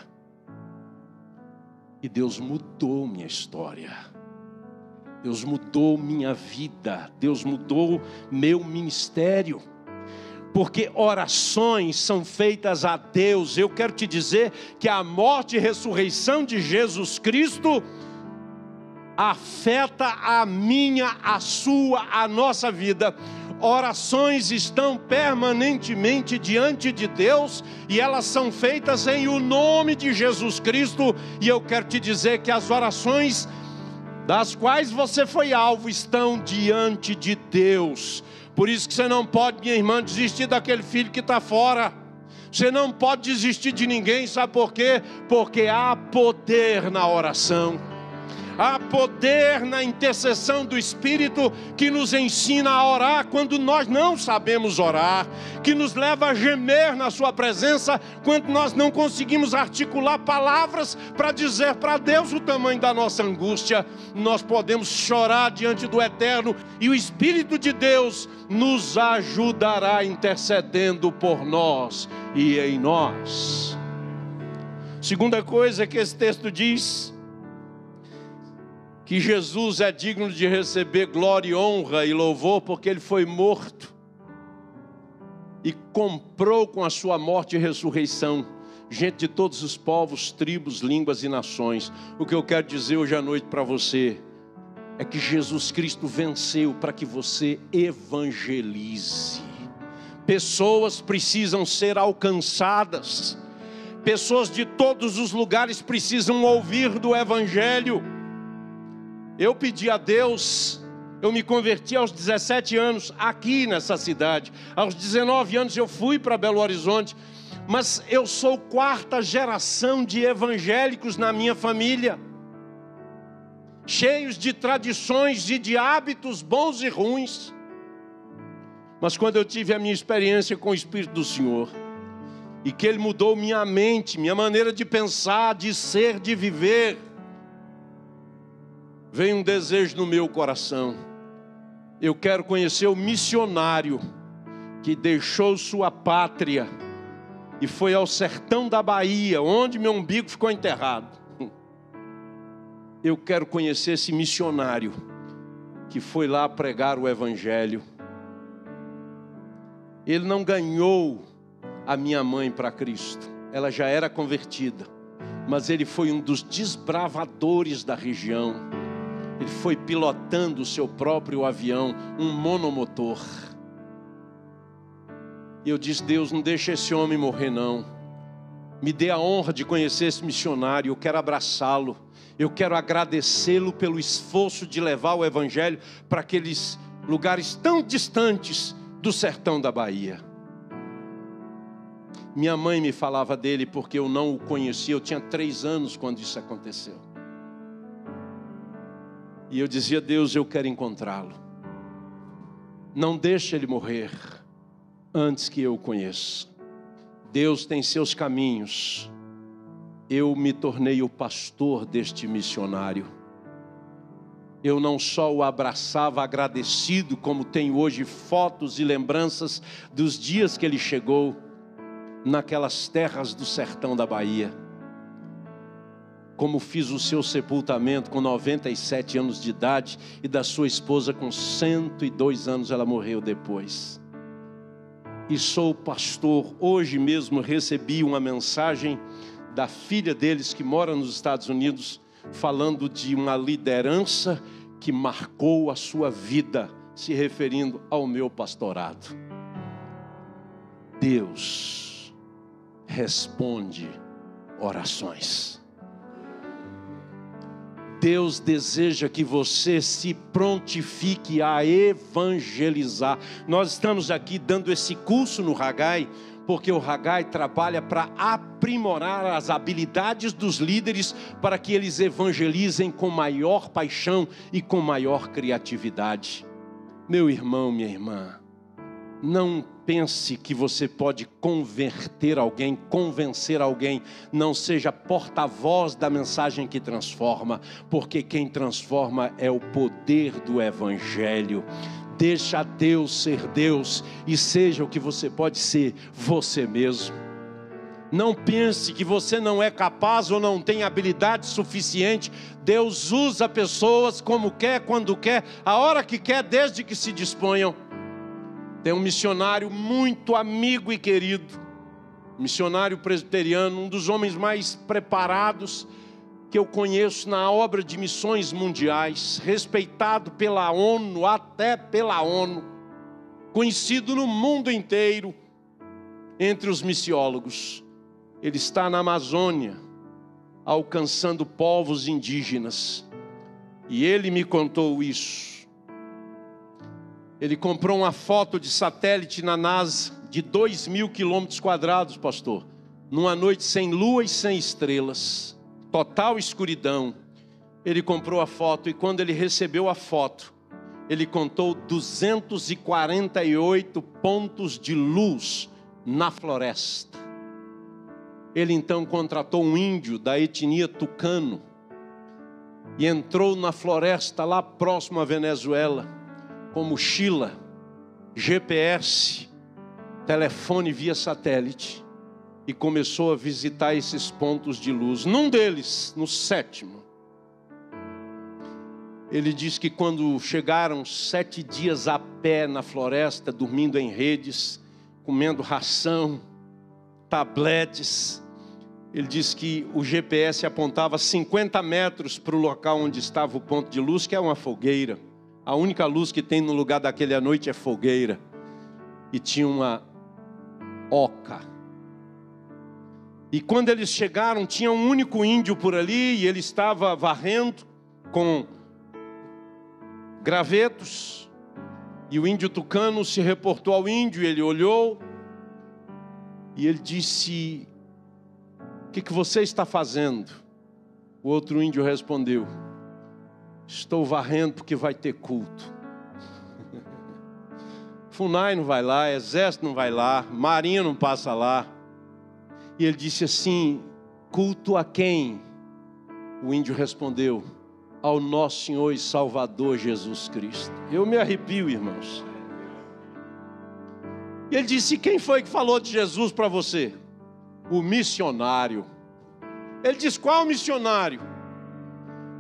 E 2.02 2.10
Deus 2.10 2.40
mudou 2.40 3.08
minha 3.08 3.28
história. 3.28 3.96
Deus 5.22 5.44
mudou 5.44 5.96
minha 5.96 6.34
vida. 6.34 7.12
Deus 7.20 7.44
mudou 7.44 8.02
meu 8.32 8.64
ministério. 8.64 9.62
Porque 10.52 10.92
orações 10.96 11.96
são 11.96 12.26
feitas 12.26 12.84
a 12.84 12.98
Deus. 12.98 13.60
Eu 13.60 13.70
quero 13.70 13.94
te 13.94 14.08
dizer 14.08 14.52
que 14.80 14.90
a 14.90 15.04
morte 15.04 15.56
e 15.56 15.60
ressurreição 15.60 16.44
de 16.44 16.60
Jesus 16.60 17.20
Cristo 17.20 17.84
afeta 19.15 20.06
a 20.06 20.45
minha, 20.45 21.15
a 21.23 21.39
sua, 21.39 22.06
a 22.12 22.28
nossa 22.28 22.71
vida 22.71 23.15
orações 23.63 24.52
estão 24.52 24.97
permanentemente 24.97 26.38
diante 26.38 26.91
de 26.91 27.08
Deus 27.08 27.63
e 27.88 27.99
elas 27.99 28.26
são 28.26 28.52
feitas 28.52 29.08
em 29.08 29.28
o 29.30 29.39
nome 29.39 29.95
de 29.95 30.13
Jesus 30.13 30.60
Cristo. 30.60 31.15
E 31.39 31.47
eu 31.47 31.62
quero 31.62 31.86
te 31.86 31.97
dizer 31.99 32.39
que 32.39 32.52
as 32.52 32.69
orações 32.69 33.47
das 34.28 34.54
quais 34.54 34.91
você 34.91 35.26
foi 35.26 35.54
alvo 35.54 35.89
estão 35.89 36.38
diante 36.39 37.15
de 37.15 37.36
Deus. 37.36 38.21
Por 38.54 38.67
isso 38.67 38.88
que 38.88 38.93
você 38.93 39.08
não 39.08 39.26
pode, 39.26 39.62
minha 39.62 39.76
irmã, 39.76 40.04
desistir 40.04 40.45
daquele 40.45 40.84
filho 40.84 41.10
que 41.10 41.21
está 41.21 41.39
fora. 41.39 41.93
Você 42.52 42.69
não 42.69 42.91
pode 42.91 43.32
desistir 43.32 43.71
de 43.71 43.88
ninguém, 43.88 44.28
sabe 44.28 44.54
por 44.54 44.73
quê? 44.73 45.02
Porque 45.28 45.67
há 45.67 45.95
poder 45.95 46.91
na 46.91 47.08
oração. 47.08 47.93
Há 48.58 48.80
poder 48.80 49.62
na 49.62 49.84
intercessão 49.84 50.63
do 50.63 50.78
Espírito 50.78 51.52
que 51.76 51.89
nos 51.89 52.13
ensina 52.13 52.70
a 52.70 52.92
orar 52.92 53.28
quando 53.28 53.58
nós 53.58 53.88
não 53.88 54.16
sabemos 54.16 54.78
orar, 54.78 55.26
que 55.63 55.74
nos 55.74 55.96
leva 55.96 56.28
a 56.28 56.34
gemer 56.36 56.96
na 56.96 57.10
Sua 57.10 57.34
presença 57.34 58.00
quando 58.24 58.50
nós 58.50 58.74
não 58.74 58.92
conseguimos 58.92 59.56
articular 59.56 60.20
palavras 60.20 60.96
para 61.18 61.32
dizer 61.32 61.76
para 61.76 61.98
Deus 61.98 62.32
o 62.32 62.39
tamanho 62.39 62.80
da 62.80 62.94
nossa 62.94 63.24
angústia. 63.24 63.86
Nós 64.13 64.44
podemos 64.44 64.88
chorar 64.88 65.50
diante 65.50 65.88
do 65.88 66.02
Eterno 66.02 66.56
e 66.80 66.89
o 66.89 66.94
Espírito 66.94 67.58
de 67.58 67.74
Deus 67.74 68.30
nos 68.48 68.98
ajudará 68.98 70.04
intercedendo 70.04 71.12
por 71.12 71.44
nós 71.44 72.08
e 72.36 72.60
em 72.60 72.78
nós. 72.78 73.78
Segunda 75.02 75.44
coisa 75.44 75.86
que 75.86 75.98
esse 75.98 76.16
texto 76.16 76.50
diz 76.50 77.12
que 79.06 79.20
Jesus 79.20 79.82
é 79.82 79.92
digno 79.92 80.32
de 80.32 80.48
receber 80.48 81.08
glória, 81.08 81.58
honra 81.58 82.06
e 82.06 82.13
louvor, 82.13 82.62
porque 82.62 82.89
ele 82.89 83.00
foi 83.00 83.26
morto 83.26 83.94
e 85.63 85.74
comprou 85.92 86.68
com 86.68 86.84
a 86.84 86.89
sua 86.89 87.18
morte 87.18 87.56
e 87.56 87.60
ressurreição 87.60 88.46
gente 88.94 89.18
de 89.18 89.28
todos 89.28 89.63
os 89.63 89.76
povos, 89.76 90.32
tribos, 90.32 90.80
línguas 90.80 91.24
e 91.24 91.28
nações. 91.28 91.92
O 92.20 92.26
que 92.26 92.36
eu 92.36 92.44
quero 92.44 92.68
dizer 92.68 92.98
hoje 92.98 93.16
à 93.16 93.22
noite 93.22 93.48
para 93.50 93.63
você 93.63 94.22
é 95.00 95.04
que 95.04 95.18
Jesus 95.18 95.72
Cristo 95.72 96.08
venceu 96.08 96.76
para 96.76 96.94
que 96.94 97.06
você 97.06 97.60
evangelize. 97.72 99.42
Pessoas 100.26 101.02
precisam 101.02 101.66
ser 101.66 101.98
alcançadas. 101.98 103.38
Pessoas 104.04 104.50
de 104.50 104.66
todos 104.66 105.18
os 105.18 105.32
lugares 105.32 105.82
precisam 105.82 106.44
ouvir 106.44 107.00
do 107.00 107.16
Evangelho. 107.16 108.04
Eu 109.38 109.56
pedi 109.56 109.89
a 109.89 109.98
Deus, 109.98 110.80
eu 111.22 111.32
me 111.32 111.41
converti 111.41 111.96
aos 111.96 112.12
17 112.12 112.78
anos 112.78 113.13
aqui 113.17 113.65
nessa 113.65 113.98
cidade. 113.98 114.54
Aos 114.76 114.93
19 114.93 115.58
anos 115.58 115.76
eu 115.76 115.88
fui 115.88 116.19
para 116.19 116.38
Belo 116.38 116.60
Horizonte, 116.60 117.15
mas 117.67 118.04
eu 118.10 118.28
sou 118.28 118.58
quarta 118.58 119.22
geração 119.22 120.06
de 120.06 120.24
evangélicos 120.24 121.18
na 121.18 121.34
minha 121.34 121.55
família. 121.55 122.20
Cheios 123.86 124.38
de 124.38 124.53
tradições 124.53 125.49
e 125.49 125.58
de 125.58 125.78
hábitos 125.78 126.41
bons 126.41 126.82
e 126.82 126.89
ruins. 126.89 127.53
Mas 129.01 129.18
quando 129.18 129.38
eu 129.38 129.43
tive 129.43 129.74
a 129.74 129.80
minha 129.80 129.93
experiência 129.93 130.55
com 130.55 130.70
o 130.70 130.76
Espírito 130.76 131.14
do 131.14 131.24
Senhor, 131.26 131.70
e 132.64 132.72
que 132.72 132.88
Ele 132.88 132.97
mudou 132.97 133.36
minha 133.36 133.66
mente, 133.66 134.20
minha 134.20 134.36
maneira 134.36 134.72
de 134.72 134.86
pensar, 134.86 135.55
de 135.55 135.74
ser, 135.74 136.20
de 136.20 136.34
viver, 136.34 136.97
vem 139.14 139.32
um 139.32 139.43
desejo 139.43 139.95
no 139.95 140.07
meu 140.07 140.28
coração. 140.28 140.95
Eu 142.01 142.16
quero 142.16 142.43
conhecer 142.43 142.88
o 142.88 142.95
missionário 142.95 143.99
que 144.82 144.95
deixou 144.95 145.55
sua 145.55 145.91
pátria 145.91 146.68
e 147.61 147.68
foi 147.68 147.93
ao 147.93 148.07
sertão 148.07 148.68
da 148.68 148.82
Bahia, 148.82 149.39
onde 149.39 149.78
meu 149.78 149.93
umbigo 149.93 150.32
ficou 150.32 150.49
enterrado. 150.49 151.07
Eu 153.03 153.16
quero 153.16 153.45
conhecer 153.45 153.91
esse 153.91 154.11
missionário 154.11 154.91
que 155.91 155.99
foi 155.99 156.26
lá 156.26 156.49
pregar 156.49 156.97
o 156.97 157.07
Evangelho. 157.07 157.84
Ele 160.07 160.26
não 160.26 160.43
ganhou 160.43 161.24
a 161.86 161.95
minha 161.95 162.24
mãe 162.24 162.49
para 162.49 162.72
Cristo, 162.72 163.30
ela 163.51 163.70
já 163.70 163.86
era 163.86 164.09
convertida. 164.09 164.91
mas 165.47 165.70
ele 165.70 165.86
foi 165.86 166.11
um 166.11 166.20
dos 166.20 166.41
desbravadores 166.41 167.84
da 167.84 167.95
região. 167.95 168.55
Ele 169.44 169.52
foi 169.52 169.76
pilotando 169.76 170.62
o 170.62 170.66
seu 170.66 170.88
próprio 170.88 171.44
avião, 171.44 171.94
um 172.18 172.32
monomotor. 172.32 173.20
E 175.66 175.70
eu 175.70 175.78
disse: 175.78 176.02
Deus, 176.02 176.32
não 176.32 176.41
deixa 176.41 176.72
esse 176.72 176.96
homem 176.96 177.18
morrer, 177.18 177.50
não. 177.50 177.86
Me 178.82 178.94
dê 178.94 179.10
a 179.10 179.20
honra 179.20 179.52
de 179.52 179.66
conhecer 179.66 180.06
esse 180.06 180.24
missionário, 180.24 180.89
eu 180.89 180.96
quero 180.96 181.18
abraçá-lo. 181.18 181.98
Eu 182.39 182.50
quero 182.50 182.74
agradecê-lo 182.74 183.74
pelo 183.74 184.00
esforço 184.00 184.66
de 184.66 184.80
levar 184.80 185.14
o 185.14 185.26
Evangelho 185.26 185.78
para 186.08 186.22
aqueles 186.22 186.80
lugares 187.06 187.54
tão 187.54 187.84
distantes 187.84 188.74
do 189.02 189.12
sertão 189.12 189.60
da 189.60 189.72
Bahia. 189.74 190.22
Minha 192.34 192.56
mãe 192.56 192.80
me 192.80 192.94
falava 192.94 193.36
dele 193.36 193.66
porque 193.66 194.00
eu 194.00 194.08
não 194.08 194.34
o 194.34 194.39
conhecia, 194.39 194.96
eu 194.96 195.02
tinha 195.02 195.20
três 195.20 195.66
anos 195.66 195.98
quando 195.98 196.20
isso 196.20 196.39
aconteceu. 196.39 197.03
E 199.54 199.60
eu 199.60 199.68
dizia: 199.68 200.01
Deus, 200.01 200.36
eu 200.36 200.43
quero 200.43 200.68
encontrá-lo. 200.68 201.32
Não 202.95 203.16
deixe 203.16 203.56
ele 203.56 203.68
morrer 203.68 204.10
antes 205.14 205.47
que 205.47 205.62
eu 205.62 205.76
o 205.76 205.78
conheça. 205.78 206.47
Deus 207.32 207.64
tem 207.64 207.84
seus 207.84 208.16
caminhos. 208.16 209.12
Eu 210.10 210.36
me 210.36 210.54
tornei 210.54 211.04
o 211.04 211.08
pastor 211.08 211.86
deste 211.86 212.28
missionário. 212.28 213.06
Eu 214.64 214.80
não 214.80 214.97
só 214.97 215.32
o 215.32 215.43
abraçava 215.43 216.24
agradecido, 216.24 217.16
como 217.16 217.45
tenho 217.45 217.78
hoje 217.78 218.04
fotos 218.06 218.80
e 218.80 218.84
lembranças 218.84 219.62
dos 219.93 220.18
dias 220.18 220.58
que 220.58 220.66
ele 220.66 220.80
chegou 220.80 221.38
naquelas 222.26 222.88
terras 222.88 223.36
do 223.36 223.45
sertão 223.45 223.95
da 223.95 224.08
Bahia. 224.08 224.62
Como 226.36 226.60
fiz 226.60 226.90
o 226.90 227.00
seu 227.00 227.22
sepultamento 227.22 228.10
com 228.10 228.20
97 228.20 229.18
anos 229.18 229.42
de 229.42 229.50
idade 229.50 230.00
e 230.22 230.28
da 230.28 230.44
sua 230.44 230.68
esposa 230.68 231.14
com 231.14 231.32
102 231.32 232.48
anos, 232.48 232.72
ela 232.72 232.86
morreu 232.86 233.22
depois 233.22 234.02
e 235.30 235.38
sou 235.38 235.74
pastor. 235.74 236.56
Hoje 236.60 237.00
mesmo 237.00 237.42
recebi 237.42 238.04
uma 238.04 238.20
mensagem 238.20 239.00
da 239.56 239.68
filha 239.68 240.14
deles 240.14 240.54
que 240.54 240.64
mora 240.64 240.96
nos 240.96 241.10
Estados 241.10 241.50
Unidos, 241.50 242.02
falando 242.32 242.90
de 242.90 243.16
uma 243.16 243.36
liderança 243.36 244.42
que 244.80 244.92
marcou 244.92 245.70
a 245.72 245.76
sua 245.76 246.10
vida, 246.10 246.70
se 246.96 247.14
referindo 247.14 247.82
ao 247.90 248.06
meu 248.06 248.30
pastorado. 248.30 249.16
Deus 251.00 252.14
responde 252.86 253.90
orações. 254.60 255.62
Deus 258.04 258.38
deseja 258.38 259.08
que 259.08 259.24
você 259.24 259.82
se 259.82 260.14
prontifique 260.14 261.41
a 261.41 261.66
evangelizar. 261.66 263.18
Nós 263.47 263.72
estamos 263.72 264.12
aqui 264.12 264.38
dando 264.38 264.74
esse 264.74 264.93
curso 264.93 265.41
no 265.41 265.54
Ragai, 265.54 266.10
porque 266.45 266.70
o 266.70 266.80
Ragai 266.80 267.24
trabalha 267.24 267.82
para 267.82 268.10
aprimorar 268.18 269.26
as 269.28 269.49
habilidades 269.49 270.34
dos 270.34 270.58
líderes 270.58 271.16
para 271.41 271.58
que 271.58 271.72
eles 271.72 272.01
evangelizem 272.01 272.91
com 272.91 273.10
maior 273.10 273.70
paixão 273.70 274.28
e 274.51 274.62
com 274.62 274.82
maior 274.82 275.30
criatividade. 275.30 276.45
Meu 277.08 277.30
irmão, 277.30 277.72
minha 277.72 277.88
irmã, 277.88 278.38
não 279.22 279.64
pense 279.86 280.38
que 280.38 280.54
você 280.54 280.88
pode 280.88 281.26
converter 281.40 282.38
alguém, 282.38 282.78
convencer 282.90 283.62
alguém. 283.62 284.02
Não 284.32 284.54
seja 284.54 284.92
porta-voz 284.92 285.96
da 285.96 286.10
mensagem 286.10 286.68
que 286.68 286.80
transforma, 286.80 287.62
porque 287.90 288.24
quem 288.24 288.48
transforma 288.48 289.34
é 289.38 289.50
o 289.50 289.60
poder 289.60 290.40
do 290.42 290.62
Evangelho. 290.62 291.64
Deixa 292.18 292.64
Deus 292.64 293.24
ser 293.24 293.48
Deus 293.48 294.04
e 294.26 294.38
seja 294.38 294.84
o 294.84 294.88
que 294.88 295.00
você 295.00 295.30
pode 295.30 295.58
ser, 295.58 295.94
você 296.14 296.66
mesmo. 296.68 297.24
Não 298.14 298.36
pense 298.36 298.94
que 298.94 299.04
você 299.04 299.40
não 299.40 299.64
é 299.64 299.72
capaz 299.72 300.30
ou 300.30 300.40
não 300.40 300.62
tem 300.62 300.84
habilidade 300.84 301.48
suficiente. 301.48 302.32
Deus 302.64 303.12
usa 303.12 303.50
pessoas 303.50 304.22
como 304.22 304.52
quer, 304.52 304.82
quando 304.82 305.18
quer, 305.18 305.44
a 305.66 305.78
hora 305.80 306.04
que 306.04 306.20
quer, 306.20 306.44
desde 306.44 306.84
que 306.84 306.96
se 306.96 307.12
disponham. 307.12 307.74
Tem 308.84 308.92
um 308.92 309.00
missionário 309.00 309.70
muito 309.70 310.36
amigo 310.36 310.92
e 310.92 310.98
querido, 310.98 311.58
missionário 312.38 312.98
presbiteriano, 312.98 313.80
um 313.80 313.88
dos 313.88 314.10
homens 314.10 314.36
mais 314.36 314.76
preparados 314.76 315.88
que 316.52 316.60
eu 316.60 316.66
conheço 316.66 317.30
na 317.30 317.50
obra 317.50 317.82
de 317.82 317.98
missões 317.98 318.52
mundiais, 318.52 319.42
respeitado 319.44 320.32
pela 320.32 320.70
ONU, 320.70 321.26
até 321.26 321.78
pela 321.78 322.22
ONU, 322.22 322.62
conhecido 323.54 324.18
no 324.18 324.28
mundo 324.28 324.70
inteiro 324.70 325.34
entre 326.38 326.70
os 326.70 326.82
missiólogos. 326.82 327.82
Ele 328.42 328.58
está 328.58 328.90
na 328.90 329.00
Amazônia, 329.00 329.78
alcançando 330.66 331.46
povos 331.46 332.10
indígenas. 332.10 333.08
E 333.88 334.04
ele 334.04 334.30
me 334.30 334.44
contou 334.44 335.02
isso 335.02 335.53
ele 337.44 337.56
comprou 337.58 337.98
uma 337.98 338.14
foto 338.14 338.58
de 338.58 338.70
satélite 338.70 339.44
na 339.44 339.58
NASA 339.58 340.14
de 340.30 340.41
2 340.41 340.88
mil 340.88 341.10
quilômetros 341.10 341.60
quadrados, 341.60 342.16
pastor. 342.16 342.66
Numa 343.12 343.36
noite 343.36 343.64
sem 343.64 343.91
lua 343.91 344.24
e 344.24 344.30
sem 344.30 344.58
estrelas, 344.58 345.60
total 345.91 346.39
escuridão. 346.39 347.14
Ele 347.84 348.02
comprou 348.02 348.39
a 348.39 348.48
foto 348.48 348.89
e 348.89 348.94
quando 348.94 349.20
ele 349.20 349.34
recebeu 349.34 349.89
a 349.89 349.94
foto, 349.94 350.54
ele 351.10 351.26
contou 351.26 351.76
248 351.76 354.02
pontos 354.02 354.80
de 354.80 354.96
luz 354.96 355.70
na 356.06 356.32
floresta. 356.32 357.20
Ele 358.56 358.72
então 358.72 359.06
contratou 359.06 359.66
um 359.66 359.76
índio 359.76 360.18
da 360.18 360.39
etnia 360.39 360.88
tucano 360.88 361.62
e 362.98 363.06
entrou 363.06 363.54
na 363.54 363.74
floresta 363.74 364.46
lá 364.46 364.64
próximo 364.64 365.20
à 365.20 365.26
Venezuela 365.26 366.22
com 366.74 366.84
mochila, 366.84 367.53
GPS, 368.36 369.47
telefone 370.26 370.91
via 370.91 371.13
satélite 371.13 372.03
e 372.65 372.74
começou 372.74 373.32
a 373.32 373.36
visitar 373.36 373.93
esses 373.93 374.32
pontos 374.32 374.78
de 374.78 374.91
luz. 374.91 375.26
Num 375.26 375.49
deles, 375.49 376.13
no 376.17 376.26
sétimo, 376.26 377.03
ele 379.32 379.53
diz 379.53 379.78
que 379.78 379.89
quando 379.89 380.39
chegaram 380.39 381.03
sete 381.05 381.61
dias 381.61 382.07
a 382.07 382.17
pé 382.17 382.67
na 382.67 382.82
floresta, 382.82 383.51
dormindo 383.51 383.97
em 383.97 384.09
redes, 384.09 384.82
comendo 385.24 385.61
ração, 385.61 386.41
tabletes, 387.30 388.43
ele 389.13 389.28
diz 389.28 389.53
que 389.53 389.88
o 389.93 390.03
GPS 390.03 390.65
apontava 390.65 391.17
50 391.17 391.82
metros 391.84 392.39
para 392.39 392.55
o 392.55 392.59
local 392.59 392.99
onde 392.99 393.19
estava 393.19 393.57
o 393.57 393.61
ponto 393.61 393.89
de 393.89 393.99
luz, 393.99 394.26
que 394.26 394.36
é 394.36 394.39
uma 394.39 394.55
fogueira. 394.55 395.19
A 395.66 395.76
única 395.76 396.05
luz 396.05 396.32
que 396.32 396.41
tem 396.41 396.59
no 396.59 396.74
lugar 396.74 396.99
daquele 396.99 397.34
à 397.34 397.39
noite 397.39 397.70
é 397.70 397.74
fogueira. 397.74 398.39
E 399.32 399.39
tinha 399.39 399.68
uma 399.68 400.03
oca. 401.09 401.61
E 403.51 403.61
quando 403.61 403.89
eles 403.89 404.09
chegaram, 404.09 404.66
tinha 404.66 404.91
um 404.91 405.07
único 405.07 405.45
índio 405.45 405.76
por 405.76 405.95
ali 405.95 406.38
e 406.38 406.47
ele 406.47 406.59
estava 406.59 407.16
varrendo 407.16 407.84
com 408.32 408.66
gravetos. 410.41 411.49
E 412.30 412.39
o 412.39 412.47
índio 412.47 412.68
tucano 412.68 413.24
se 413.24 413.41
reportou 413.41 413.93
ao 413.93 414.09
índio, 414.09 414.43
ele 414.43 414.61
olhou 414.61 415.20
e 416.76 416.88
ele 416.88 416.99
disse: 416.99 417.88
O 419.07 419.11
que, 419.11 419.22
que 419.22 419.32
você 419.32 419.61
está 419.61 419.86
fazendo? 419.86 420.51
O 421.43 421.49
outro 421.49 421.82
índio 421.82 422.03
respondeu: 422.03 422.66
Estou 423.88 424.26
varrendo 424.26 424.74
porque 424.74 424.96
vai 424.96 425.14
ter 425.14 425.34
culto. 425.34 425.94
Funai 428.30 428.76
não 428.76 428.84
vai 428.84 429.04
lá, 429.04 429.32
Exército 429.32 429.86
não 429.86 429.94
vai 429.94 430.10
lá, 430.10 430.44
Marinha 430.52 431.04
não 431.04 431.14
passa 431.14 431.54
lá. 431.54 431.86
E 432.98 433.06
ele 433.06 433.16
disse 433.16 433.44
assim: 433.44 434.02
culto 434.52 434.98
a 434.98 435.04
quem? 435.04 435.62
O 436.64 436.74
índio 436.74 436.96
respondeu: 436.96 437.64
ao 438.24 438.40
nosso 438.40 438.86
Senhor 438.86 439.12
e 439.12 439.20
Salvador 439.20 439.98
Jesus 439.98 440.50
Cristo. 440.50 440.94
Eu 441.12 441.26
me 441.26 441.38
arrepio, 441.38 441.90
irmãos. 441.90 442.44
E 444.72 444.76
ele 444.76 444.88
disse: 444.88 445.18
quem 445.18 445.38
foi 445.38 445.62
que 445.62 445.70
falou 445.70 446.00
de 446.00 446.10
Jesus 446.10 446.52
para 446.52 446.68
você? 446.68 447.14
O 447.92 448.02
missionário. 448.02 449.06
Ele 450.04 450.18
disse: 450.18 450.40
qual 450.40 450.66
missionário? 450.66 451.53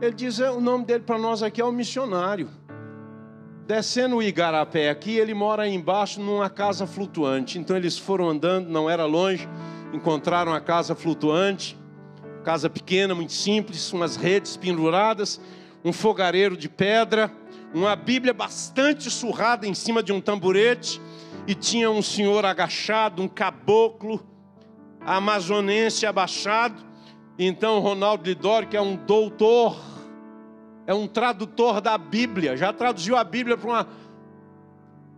Ele 0.03 0.13
diz: 0.13 0.39
é, 0.39 0.51
o 0.51 0.59
nome 0.59 0.85
dele 0.85 1.03
para 1.03 1.17
nós 1.17 1.41
aqui 1.41 1.61
é 1.61 1.65
o 1.65 1.71
missionário. 1.71 2.49
Descendo 3.65 4.17
o 4.17 4.23
Igarapé 4.23 4.89
aqui, 4.89 5.17
ele 5.17 5.33
mora 5.33 5.67
embaixo 5.67 6.19
numa 6.19 6.49
casa 6.49 6.85
flutuante. 6.85 7.57
Então 7.57 7.77
eles 7.77 7.97
foram 7.97 8.29
andando, 8.29 8.67
não 8.67 8.89
era 8.89 9.05
longe, 9.05 9.47
encontraram 9.93 10.53
a 10.53 10.59
casa 10.59 10.93
flutuante, 10.93 11.77
Casa 12.43 12.69
pequena, 12.69 13.15
muito 13.15 13.31
simples, 13.31 13.93
umas 13.93 14.17
redes 14.17 14.57
penduradas, 14.57 15.39
um 15.83 15.93
fogareiro 15.93 16.57
de 16.57 16.67
pedra, 16.67 17.31
uma 17.73 17.95
Bíblia 17.95 18.33
bastante 18.33 19.09
surrada 19.09 19.65
em 19.65 19.73
cima 19.73 20.03
de 20.03 20.11
um 20.11 20.19
tamborete, 20.19 21.01
e 21.47 21.55
tinha 21.55 21.89
um 21.89 22.01
senhor 22.01 22.45
agachado, 22.45 23.21
um 23.21 23.29
caboclo 23.29 24.21
amazonense 25.05 26.05
abaixado. 26.05 26.83
Então, 27.39 27.79
Ronaldo 27.79 28.25
Lidório, 28.25 28.67
que 28.67 28.75
é 28.75 28.81
um 28.81 28.97
doutor, 28.97 29.77
é 30.85 30.93
um 30.93 31.07
tradutor 31.07 31.79
da 31.79 31.97
Bíblia, 31.97 32.57
já 32.57 32.73
traduziu 32.73 33.15
a 33.15 33.23
Bíblia 33.23 33.57
para 33.57 33.69
uma, 33.69 33.87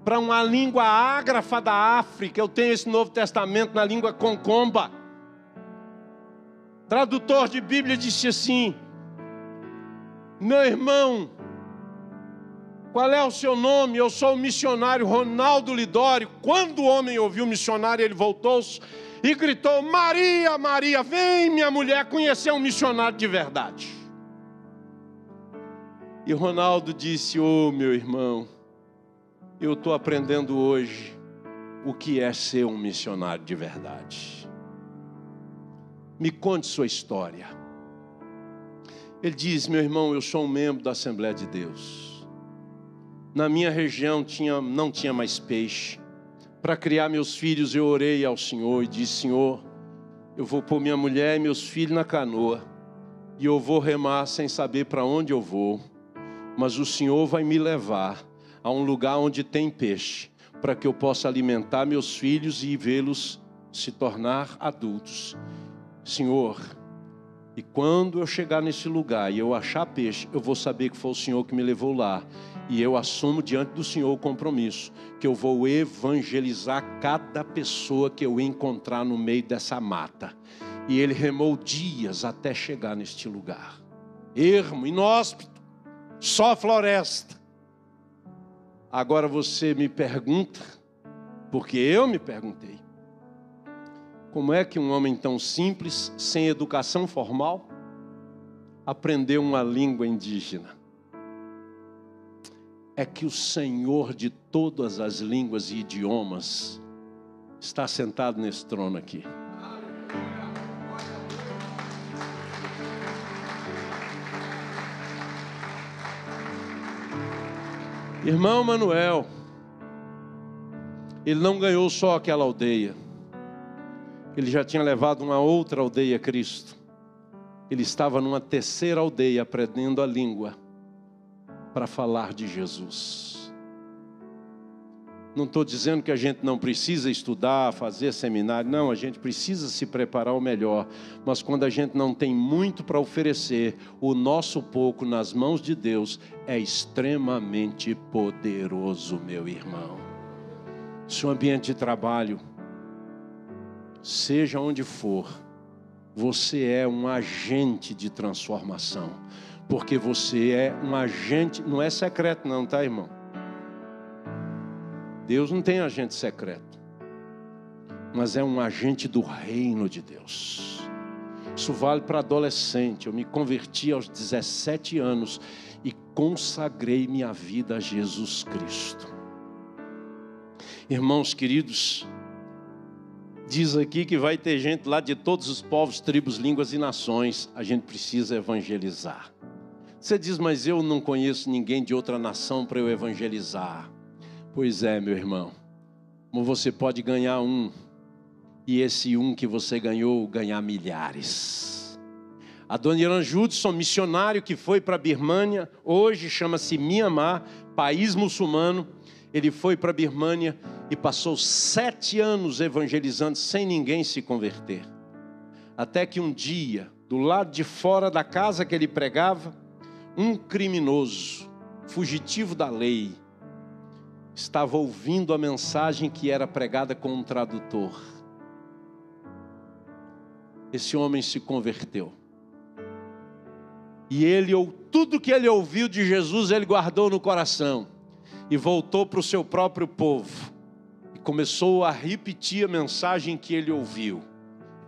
para 0.04 0.20
uma 0.20 0.44
língua 0.44 0.84
ágrafa 0.84 1.60
da 1.60 1.74
África. 1.74 2.40
Eu 2.40 2.48
tenho 2.48 2.74
esse 2.74 2.88
Novo 2.88 3.10
Testamento 3.10 3.74
na 3.74 3.84
língua 3.84 4.14
concomba. 4.14 4.92
Tradutor 6.88 7.50
de 7.50 7.60
Bíblia 7.60 7.98
disse 7.98 8.28
assim: 8.28 8.76
Meu 10.40 10.64
irmão, 10.64 11.32
qual 12.94 13.12
é 13.12 13.24
o 13.24 13.32
seu 13.32 13.56
nome? 13.56 13.98
Eu 13.98 14.10
sou 14.12 14.36
o 14.36 14.38
missionário 14.38 15.08
Ronaldo 15.08 15.74
Lidório. 15.74 16.30
Quando 16.44 16.84
o 16.84 16.86
homem 16.86 17.18
ouviu 17.18 17.44
o 17.44 17.48
missionário, 17.48 18.06
ele 18.06 18.14
voltou-se 18.14 18.80
e 19.24 19.34
gritou: 19.34 19.82
Maria, 19.82 20.60
Maria, 20.60 21.02
vem 21.02 21.50
minha 21.50 21.72
mulher 21.72 22.06
conhecer 22.06 22.54
um 22.54 22.60
missionário 22.60 23.18
de 23.18 23.26
verdade. 23.26 24.05
E 26.26 26.34
Ronaldo 26.34 26.94
disse: 26.94 27.40
Ô 27.40 27.70
oh, 27.70 27.72
meu 27.72 27.94
irmão, 27.94 28.48
eu 29.60 29.74
estou 29.74 29.94
aprendendo 29.94 30.58
hoje 30.58 31.18
o 31.86 31.94
que 31.94 32.20
é 32.20 32.34
ser 32.34 32.66
um 32.66 32.78
missionário 32.78 33.44
de 33.44 33.56
verdade. 33.56 34.50
Me 36.20 36.32
conte 36.32 36.68
sua 36.68 36.86
história. 36.86 37.48
Ele 39.22 39.36
diz: 39.36 39.68
Meu 39.68 39.82
irmão, 39.82 40.14
eu 40.14 40.22
sou 40.22 40.46
um 40.46 40.48
membro 40.48 40.84
da 40.84 40.92
Assembleia 40.92 41.34
de 41.34 41.46
Deus 41.48 42.16
na 43.36 43.50
minha 43.50 43.70
região 43.70 44.24
tinha, 44.24 44.62
não 44.62 44.90
tinha 44.90 45.12
mais 45.12 45.38
peixe. 45.38 46.00
Para 46.62 46.78
criar 46.78 47.10
meus 47.10 47.36
filhos, 47.36 47.76
eu 47.76 47.86
orei 47.86 48.24
ao 48.24 48.38
Senhor 48.38 48.82
e 48.82 48.88
disse: 48.88 49.24
Senhor, 49.24 49.62
eu 50.38 50.46
vou 50.46 50.62
pôr 50.62 50.80
minha 50.80 50.96
mulher 50.96 51.36
e 51.36 51.40
meus 51.40 51.62
filhos 51.62 51.94
na 51.94 52.06
canoa, 52.06 52.64
e 53.38 53.46
eu 53.46 53.60
vou 53.60 53.80
remar 53.80 54.26
sem 54.26 54.48
saber 54.48 54.86
para 54.86 55.04
onde 55.04 55.34
eu 55.34 55.42
vou, 55.42 55.82
mas 56.58 56.78
o 56.78 56.86
Senhor 56.86 57.26
vai 57.28 57.44
me 57.44 57.58
levar 57.58 58.24
a 58.64 58.72
um 58.72 58.84
lugar 58.84 59.18
onde 59.18 59.44
tem 59.44 59.70
peixe, 59.70 60.30
para 60.62 60.76
que 60.76 60.88
eu 60.88 60.94
possa 60.94 61.28
alimentar 61.28 61.86
meus 61.86 62.18
filhos 62.18 62.64
e 62.64 62.76
vê-los 62.76 63.42
se 63.72 63.92
tornar 63.92 64.56
adultos. 64.60 65.36
Senhor, 66.04 66.60
e 67.58 67.62
quando 67.62 68.20
eu 68.20 68.28
chegar 68.28 68.62
nesse 68.62 68.90
lugar 68.90 69.32
e 69.32 69.40
eu 69.40 69.54
achar 69.54 69.86
peixe, 69.86 70.28
eu 70.34 70.40
vou 70.40 70.56
saber 70.56 70.90
que 70.90 70.98
foi 70.98 71.12
o 71.12 71.16
Senhor 71.16 71.44
que 71.46 71.56
me 71.56 71.64
levou 71.64 71.94
lá 71.94 72.24
e 72.70 72.82
eu 72.82 72.98
assumo 72.98 73.44
diante 73.44 73.70
do 73.70 73.84
Senhor 73.84 74.12
o 74.12 74.18
compromisso 74.18 74.92
que 75.20 75.28
eu 75.28 75.36
vou 75.36 75.68
evangelizar 75.68 77.00
cada 77.00 77.44
pessoa 77.44 78.10
que 78.10 78.26
eu 78.26 78.40
encontrar 78.40 79.06
no 79.06 79.18
meio 79.18 79.44
dessa 79.44 79.80
mata. 79.80 80.34
E 80.88 81.00
ele 81.00 81.14
remou 81.14 81.56
dias 81.56 82.26
até 82.26 82.54
chegar 82.54 82.96
neste 82.96 83.28
lugar. 83.28 83.82
Ermo, 84.36 84.86
inóspito, 84.86 85.55
só 86.20 86.56
floresta. 86.56 87.36
Agora 88.92 89.28
você 89.28 89.74
me 89.74 89.90
pergunta, 89.90 90.60
porque 91.52 91.78
eu 91.78 92.08
me 92.08 92.20
perguntei, 92.20 92.80
como 94.32 94.54
é 94.54 94.66
que 94.66 94.80
um 94.80 94.92
homem 94.92 95.16
tão 95.16 95.38
simples, 95.40 96.14
sem 96.18 96.48
educação 96.48 97.08
formal, 97.08 97.68
aprendeu 98.86 99.42
uma 99.42 99.64
língua 99.64 100.06
indígena? 100.06 100.76
é 102.96 103.06
que 103.06 103.26
o 103.26 103.32
Senhor 103.32 104.14
de 104.14 104.30
todas 104.30 105.00
as 105.00 105.20
línguas 105.20 105.70
e 105.70 105.78
idiomas 105.78 106.82
está 107.60 107.88
sentado 107.88 108.40
nesse 108.40 108.66
trono 108.66 108.98
aqui. 108.98 109.24
Irmão 118.26 118.64
Manuel, 118.64 119.28
ele 121.24 121.40
não 121.40 121.60
ganhou 121.60 121.88
só 121.92 122.16
aquela 122.16 122.44
aldeia, 122.44 122.96
ele 124.36 124.50
já 124.50 124.64
tinha 124.64 124.82
levado 124.82 125.24
uma 125.24 125.38
outra 125.38 125.80
aldeia 125.80 126.16
a 126.16 126.20
Cristo. 126.20 126.76
Ele 127.70 127.84
estava 127.84 128.20
numa 128.20 128.42
terceira 128.42 129.00
aldeia 129.00 129.44
aprendendo 129.44 130.02
a 130.02 130.08
língua 130.08 130.56
para 131.72 131.86
falar 131.86 132.34
de 132.34 132.48
Jesus. 132.48 133.35
Não 135.36 135.44
estou 135.44 135.66
dizendo 135.66 136.02
que 136.02 136.12
a 136.12 136.16
gente 136.16 136.40
não 136.44 136.58
precisa 136.58 137.12
estudar, 137.12 137.74
fazer 137.74 138.14
seminário, 138.14 138.70
não, 138.70 138.90
a 138.90 138.96
gente 138.96 139.20
precisa 139.20 139.68
se 139.68 139.86
preparar 139.86 140.34
o 140.34 140.40
melhor, 140.40 140.88
mas 141.26 141.42
quando 141.42 141.66
a 141.66 141.70
gente 141.70 141.98
não 141.98 142.14
tem 142.14 142.34
muito 142.34 142.84
para 142.84 143.00
oferecer, 143.00 143.76
o 144.00 144.14
nosso 144.14 144.64
pouco 144.64 145.04
nas 145.04 145.34
mãos 145.34 145.62
de 145.62 145.76
Deus 145.76 146.20
é 146.48 146.58
extremamente 146.58 147.94
poderoso, 148.12 149.20
meu 149.26 149.48
irmão. 149.48 149.98
Seu 151.08 151.30
ambiente 151.30 151.66
de 151.66 151.74
trabalho, 151.74 152.40
seja 154.02 154.60
onde 154.60 154.84
for, 154.84 155.30
você 156.16 156.64
é 156.64 156.88
um 156.88 157.08
agente 157.10 157.94
de 157.94 158.10
transformação 158.10 159.26
porque 159.68 159.98
você 159.98 160.52
é 160.52 160.76
um 160.84 160.96
agente, 160.96 161.62
não 161.62 161.82
é 161.82 161.90
secreto, 161.90 162.48
não, 162.48 162.66
tá, 162.66 162.84
irmão? 162.84 163.10
Deus 165.28 165.52
não 165.52 165.62
tem 165.62 165.80
agente 165.80 166.14
secreto, 166.14 166.80
mas 168.14 168.36
é 168.36 168.44
um 168.44 168.60
agente 168.60 169.08
do 169.08 169.22
reino 169.22 169.90
de 169.90 170.02
Deus. 170.02 170.82
Isso 171.56 171.72
vale 171.72 172.02
para 172.02 172.20
adolescente. 172.20 173.08
Eu 173.08 173.14
me 173.14 173.24
converti 173.24 173.92
aos 173.92 174.08
17 174.10 175.00
anos 175.00 175.40
e 175.84 175.94
consagrei 176.14 177.08
minha 177.08 177.32
vida 177.32 177.78
a 177.78 177.80
Jesus 177.80 178.44
Cristo. 178.44 179.08
Irmãos 180.90 181.34
queridos, 181.34 182.06
diz 183.48 183.76
aqui 183.76 184.06
que 184.06 184.18
vai 184.18 184.38
ter 184.38 184.60
gente 184.60 184.88
lá 184.88 185.00
de 185.00 185.16
todos 185.16 185.48
os 185.50 185.62
povos, 185.62 186.00
tribos, 186.00 186.38
línguas 186.38 186.74
e 186.74 186.78
nações. 186.78 187.50
A 187.56 187.64
gente 187.64 187.84
precisa 187.84 188.36
evangelizar. 188.36 189.34
Você 190.00 190.20
diz, 190.20 190.38
mas 190.38 190.68
eu 190.68 190.84
não 190.84 191.02
conheço 191.02 191.50
ninguém 191.50 191.84
de 191.84 191.96
outra 191.96 192.20
nação 192.20 192.66
para 192.66 192.80
eu 192.80 192.88
evangelizar. 192.90 193.90
Pois 194.56 194.84
é, 194.84 195.02
meu 195.02 195.18
irmão. 195.18 195.52
Como 196.32 196.46
você 196.46 196.72
pode 196.72 197.02
ganhar 197.02 197.42
um, 197.42 197.74
e 198.66 198.80
esse 198.80 199.18
um 199.18 199.36
que 199.36 199.46
você 199.46 199.82
ganhou, 199.82 200.26
ganhar 200.30 200.62
milhares. 200.62 202.00
A 202.70 202.78
dona 202.78 203.02
Irã 203.02 203.22
Judson, 203.22 203.74
missionário 203.74 204.42
que 204.42 204.56
foi 204.56 204.80
para 204.80 204.96
a 204.96 204.98
Birmânia, 204.98 205.70
hoje 205.84 206.30
chama-se 206.30 206.78
Myanmar, 206.78 207.44
país 207.76 208.16
muçulmano. 208.16 208.88
Ele 209.34 209.52
foi 209.52 209.76
para 209.76 209.90
a 209.90 209.94
Birmânia 209.94 210.58
e 210.90 210.96
passou 210.96 211.36
sete 211.36 212.22
anos 212.22 212.62
evangelizando 212.62 213.38
sem 213.38 213.66
ninguém 213.66 214.06
se 214.06 214.22
converter. 214.22 214.86
Até 215.76 216.06
que 216.06 216.22
um 216.22 216.32
dia, 216.32 216.90
do 217.10 217.18
lado 217.18 217.52
de 217.52 217.66
fora 217.66 218.10
da 218.10 218.24
casa 218.24 218.64
que 218.64 218.74
ele 218.74 218.88
pregava, 218.88 219.54
um 220.16 220.38
criminoso, 220.38 221.52
fugitivo 221.88 222.56
da 222.56 222.70
lei, 222.70 223.12
estava 224.36 224.76
ouvindo 224.76 225.34
a 225.34 225.38
mensagem 225.38 226.10
que 226.10 226.30
era 226.30 226.46
pregada 226.46 226.94
com 226.94 227.14
um 227.14 227.24
tradutor. 227.24 228.00
Esse 230.74 230.98
homem 230.98 231.22
se 231.22 231.40
converteu. 231.40 232.12
E 234.10 234.26
ele, 234.26 234.52
tudo 234.92 235.20
que 235.20 235.32
ele 235.32 235.48
ouviu 235.48 235.88
de 235.88 236.06
Jesus, 236.06 236.52
ele 236.52 236.66
guardou 236.66 237.10
no 237.10 237.20
coração. 237.20 237.88
E 238.52 238.58
voltou 238.58 239.06
para 239.06 239.20
o 239.20 239.24
seu 239.24 239.44
próprio 239.44 239.88
povo. 239.88 240.54
E 241.16 241.20
começou 241.20 241.86
a 241.86 241.92
repetir 241.92 242.66
a 242.66 242.68
mensagem 242.68 243.38
que 243.38 243.56
ele 243.56 243.72
ouviu. 243.72 244.22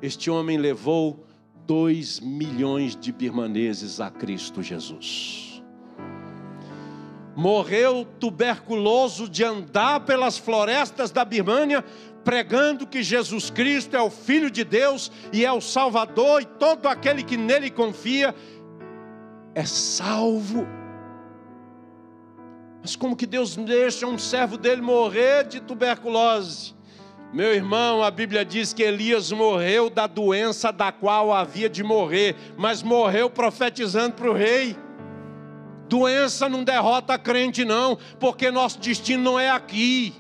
Este 0.02 0.30
homem 0.30 0.58
levou 0.58 1.26
dois 1.66 2.20
milhões 2.20 2.96
de 2.96 3.12
birmaneses 3.12 4.00
a 4.00 4.12
Cristo 4.12 4.62
Jesus. 4.62 5.57
Morreu 7.38 8.04
tuberculoso 8.20 9.30
de 9.30 9.44
andar 9.44 10.00
pelas 10.00 10.40
florestas 10.40 11.12
da 11.12 11.24
Birmânia, 11.24 11.86
pregando 12.24 12.88
que 12.88 13.04
Jesus 13.04 13.52
Cristo 13.52 13.96
é 13.96 14.02
o 14.02 14.10
Filho 14.10 14.50
de 14.50 14.64
Deus 14.64 15.12
e 15.32 15.46
é 15.46 15.52
o 15.52 15.62
Salvador, 15.62 16.42
e 16.42 16.46
todo 16.46 16.88
aquele 16.88 17.22
que 17.22 17.38
nele 17.38 17.70
confia 17.70 18.34
é 19.54 19.64
salvo. 19.66 20.68
Mas 22.82 22.96
como 22.96 23.16
que 23.16 23.28
Deus 23.28 23.56
deixa 23.56 24.08
um 24.08 24.18
servo 24.18 24.58
dele 24.58 24.82
morrer 24.82 25.44
de 25.44 25.60
tuberculose? 25.60 26.74
Meu 27.32 27.54
irmão, 27.54 28.02
a 28.02 28.10
Bíblia 28.10 28.44
diz 28.44 28.74
que 28.74 28.82
Elias 28.82 29.32
morreu 29.32 29.92
da 29.92 30.08
doença 30.08 30.72
da 30.72 30.92
qual 30.92 31.32
havia 31.32 31.70
de 31.70 31.84
morrer, 31.84 32.36
mas 32.58 32.82
morreu 32.82 33.30
profetizando 33.30 34.16
para 34.16 34.32
o 34.32 34.34
rei. 34.34 34.76
Doença 35.88 36.50
não 36.50 36.64
derrota 36.64 37.18
crente, 37.18 37.64
não, 37.64 37.98
porque 38.20 38.52
nosso 38.52 38.80
destino 38.80 39.24
não 39.24 39.40
é 39.40 39.50
aqui. 39.50 40.14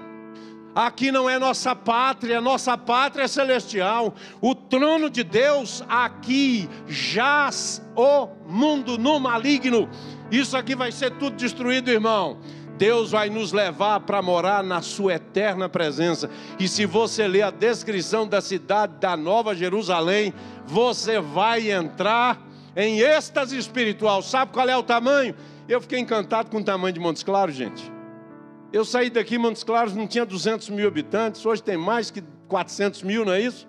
Aqui 0.73 1.11
não 1.11 1.27
é 1.27 1.39
nossa 1.39 1.75
pátria, 1.75 2.39
nossa 2.39 2.77
pátria 2.77 3.23
é 3.23 3.27
celestial. 3.27 4.13
O 4.39 4.53
trono 4.53 5.09
de 5.09 5.23
Deus 5.23 5.83
aqui 5.89 6.69
jaz 6.87 7.81
o 7.95 8.27
mundo 8.47 8.95
no 8.97 9.19
maligno. 9.19 9.89
Isso 10.31 10.55
aqui 10.55 10.75
vai 10.75 10.91
ser 10.91 11.11
tudo 11.17 11.35
destruído, 11.35 11.89
irmão. 11.89 12.37
Deus 12.77 13.09
vai 13.09 13.27
nos 13.27 13.51
levar 13.51 14.01
para 14.01 14.21
morar 14.21 14.63
na 14.63 14.83
sua 14.83 15.15
eterna 15.15 15.67
presença. 15.67 16.29
E 16.59 16.67
se 16.67 16.85
você 16.85 17.27
ler 17.27 17.41
a 17.41 17.49
descrição 17.49 18.27
da 18.27 18.39
cidade 18.39 18.93
da 18.99 19.17
Nova 19.17 19.55
Jerusalém, 19.55 20.31
você 20.65 21.19
vai 21.19 21.71
entrar 21.71 22.39
em 22.75 22.99
êxtase 22.99 23.57
espiritual. 23.57 24.21
Sabe 24.21 24.53
qual 24.53 24.69
é 24.69 24.77
o 24.77 24.83
tamanho? 24.83 25.33
Eu 25.69 25.81
fiquei 25.81 25.99
encantado 25.99 26.49
com 26.49 26.59
o 26.59 26.63
tamanho 26.63 26.93
de 26.93 26.99
Montes 26.99 27.23
Claros, 27.23 27.53
gente. 27.53 27.91
Eu 28.71 28.85
saí 28.85 29.09
daqui, 29.09 29.37
Montes 29.37 29.65
Claros 29.65 29.93
não 29.93 30.07
tinha 30.07 30.25
200 30.25 30.69
mil 30.69 30.87
habitantes, 30.87 31.45
hoje 31.45 31.61
tem 31.61 31.75
mais 31.75 32.09
que 32.09 32.23
400 32.47 33.03
mil, 33.03 33.25
não 33.25 33.33
é 33.33 33.41
isso? 33.41 33.67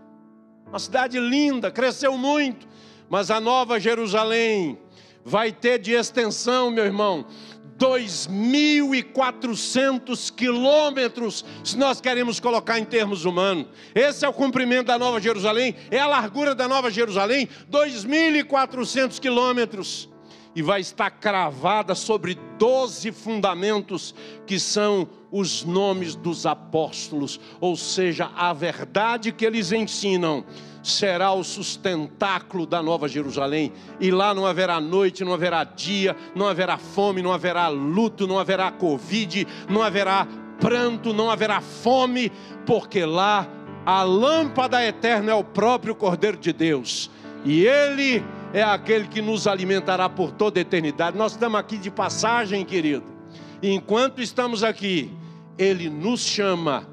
Uma 0.68 0.78
cidade 0.78 1.18
linda, 1.18 1.72
cresceu 1.72 2.16
muito, 2.16 2.68
mas 3.11 3.32
a 3.32 3.40
Nova 3.40 3.80
Jerusalém 3.80 4.78
vai 5.24 5.51
ter 5.51 5.80
de 5.80 5.90
extensão, 5.92 6.70
meu 6.70 6.84
irmão, 6.84 7.26
2.400 7.76 10.32
quilômetros, 10.32 11.44
se 11.64 11.76
nós 11.76 12.01
queremos 12.01 12.38
colocar 12.38 12.78
em 12.78 12.84
termos 12.84 13.24
humanos. 13.24 13.66
Esse 13.92 14.24
é 14.24 14.28
o 14.28 14.32
comprimento 14.32 14.86
da 14.86 15.01
Nova 15.01 15.20
Jerusalém, 15.20 15.74
é 15.90 15.99
a 15.99 16.07
largura 16.07 16.55
da 16.55 16.68
Nova 16.68 16.92
Jerusalém, 16.92 17.49
2.400 17.68 19.18
quilômetros 19.18 20.09
e 20.59 20.62
vai 20.62 20.80
estar 20.80 21.09
cravada 21.09 21.94
sobre 21.94 22.36
doze 22.59 23.12
fundamentos, 23.12 24.12
que 24.44 24.59
são 24.59 25.09
os 25.30 25.62
nomes 25.62 26.16
dos 26.16 26.46
apóstolos, 26.46 27.38
ou 27.61 27.76
seja, 27.76 28.28
a 28.34 28.52
verdade 28.52 29.30
que 29.30 29.46
eles 29.46 29.70
ensinam 29.70 30.44
será 30.82 31.32
o 31.32 31.44
sustentáculo 31.44 32.66
da 32.66 32.82
Nova 32.82 33.06
Jerusalém, 33.06 33.72
e 34.00 34.11
lá 34.11 34.34
não 34.34 34.46
haverá 34.46 34.80
noite, 34.80 35.22
não 35.22 35.32
haverá 35.32 35.62
dia, 35.62 36.16
não 36.34 36.48
haverá 36.48 36.76
fome, 36.76 37.22
não 37.22 37.32
haverá 37.32 37.68
luto, 37.68 38.26
não 38.26 38.36
haverá 38.36 38.72
Covid, 38.72 39.46
não 39.68 39.80
haverá 39.80 40.26
pranto, 40.59 41.12
não 41.12 41.30
haverá 41.30 41.61
fome, 41.61 42.32
porque 42.66 43.04
lá 43.04 43.46
a 43.86 44.02
lâmpada 44.02 44.84
eterna 44.84 45.30
é 45.30 45.34
o 45.36 45.44
próprio 45.44 45.94
Cordeiro 45.94 46.36
de 46.36 46.52
Deus, 46.52 47.09
e 47.44 47.64
ele 47.64 48.24
é 48.53 48.62
aquele 48.62 49.07
que 49.07 49.20
nos 49.20 49.46
alimentará 49.46 50.09
por 50.09 50.30
toda 50.30 50.59
a 50.59 50.62
eternidade. 50.62 51.16
Nós 51.16 51.32
estamos 51.32 51.59
aqui 51.59 51.76
de 51.76 51.90
passagem, 51.90 52.64
querido. 52.64 53.05
Enquanto 53.62 54.22
estamos 54.22 54.64
aqui, 54.64 55.11
Ele 55.59 55.90
nos 55.90 56.20
chama 56.20 56.88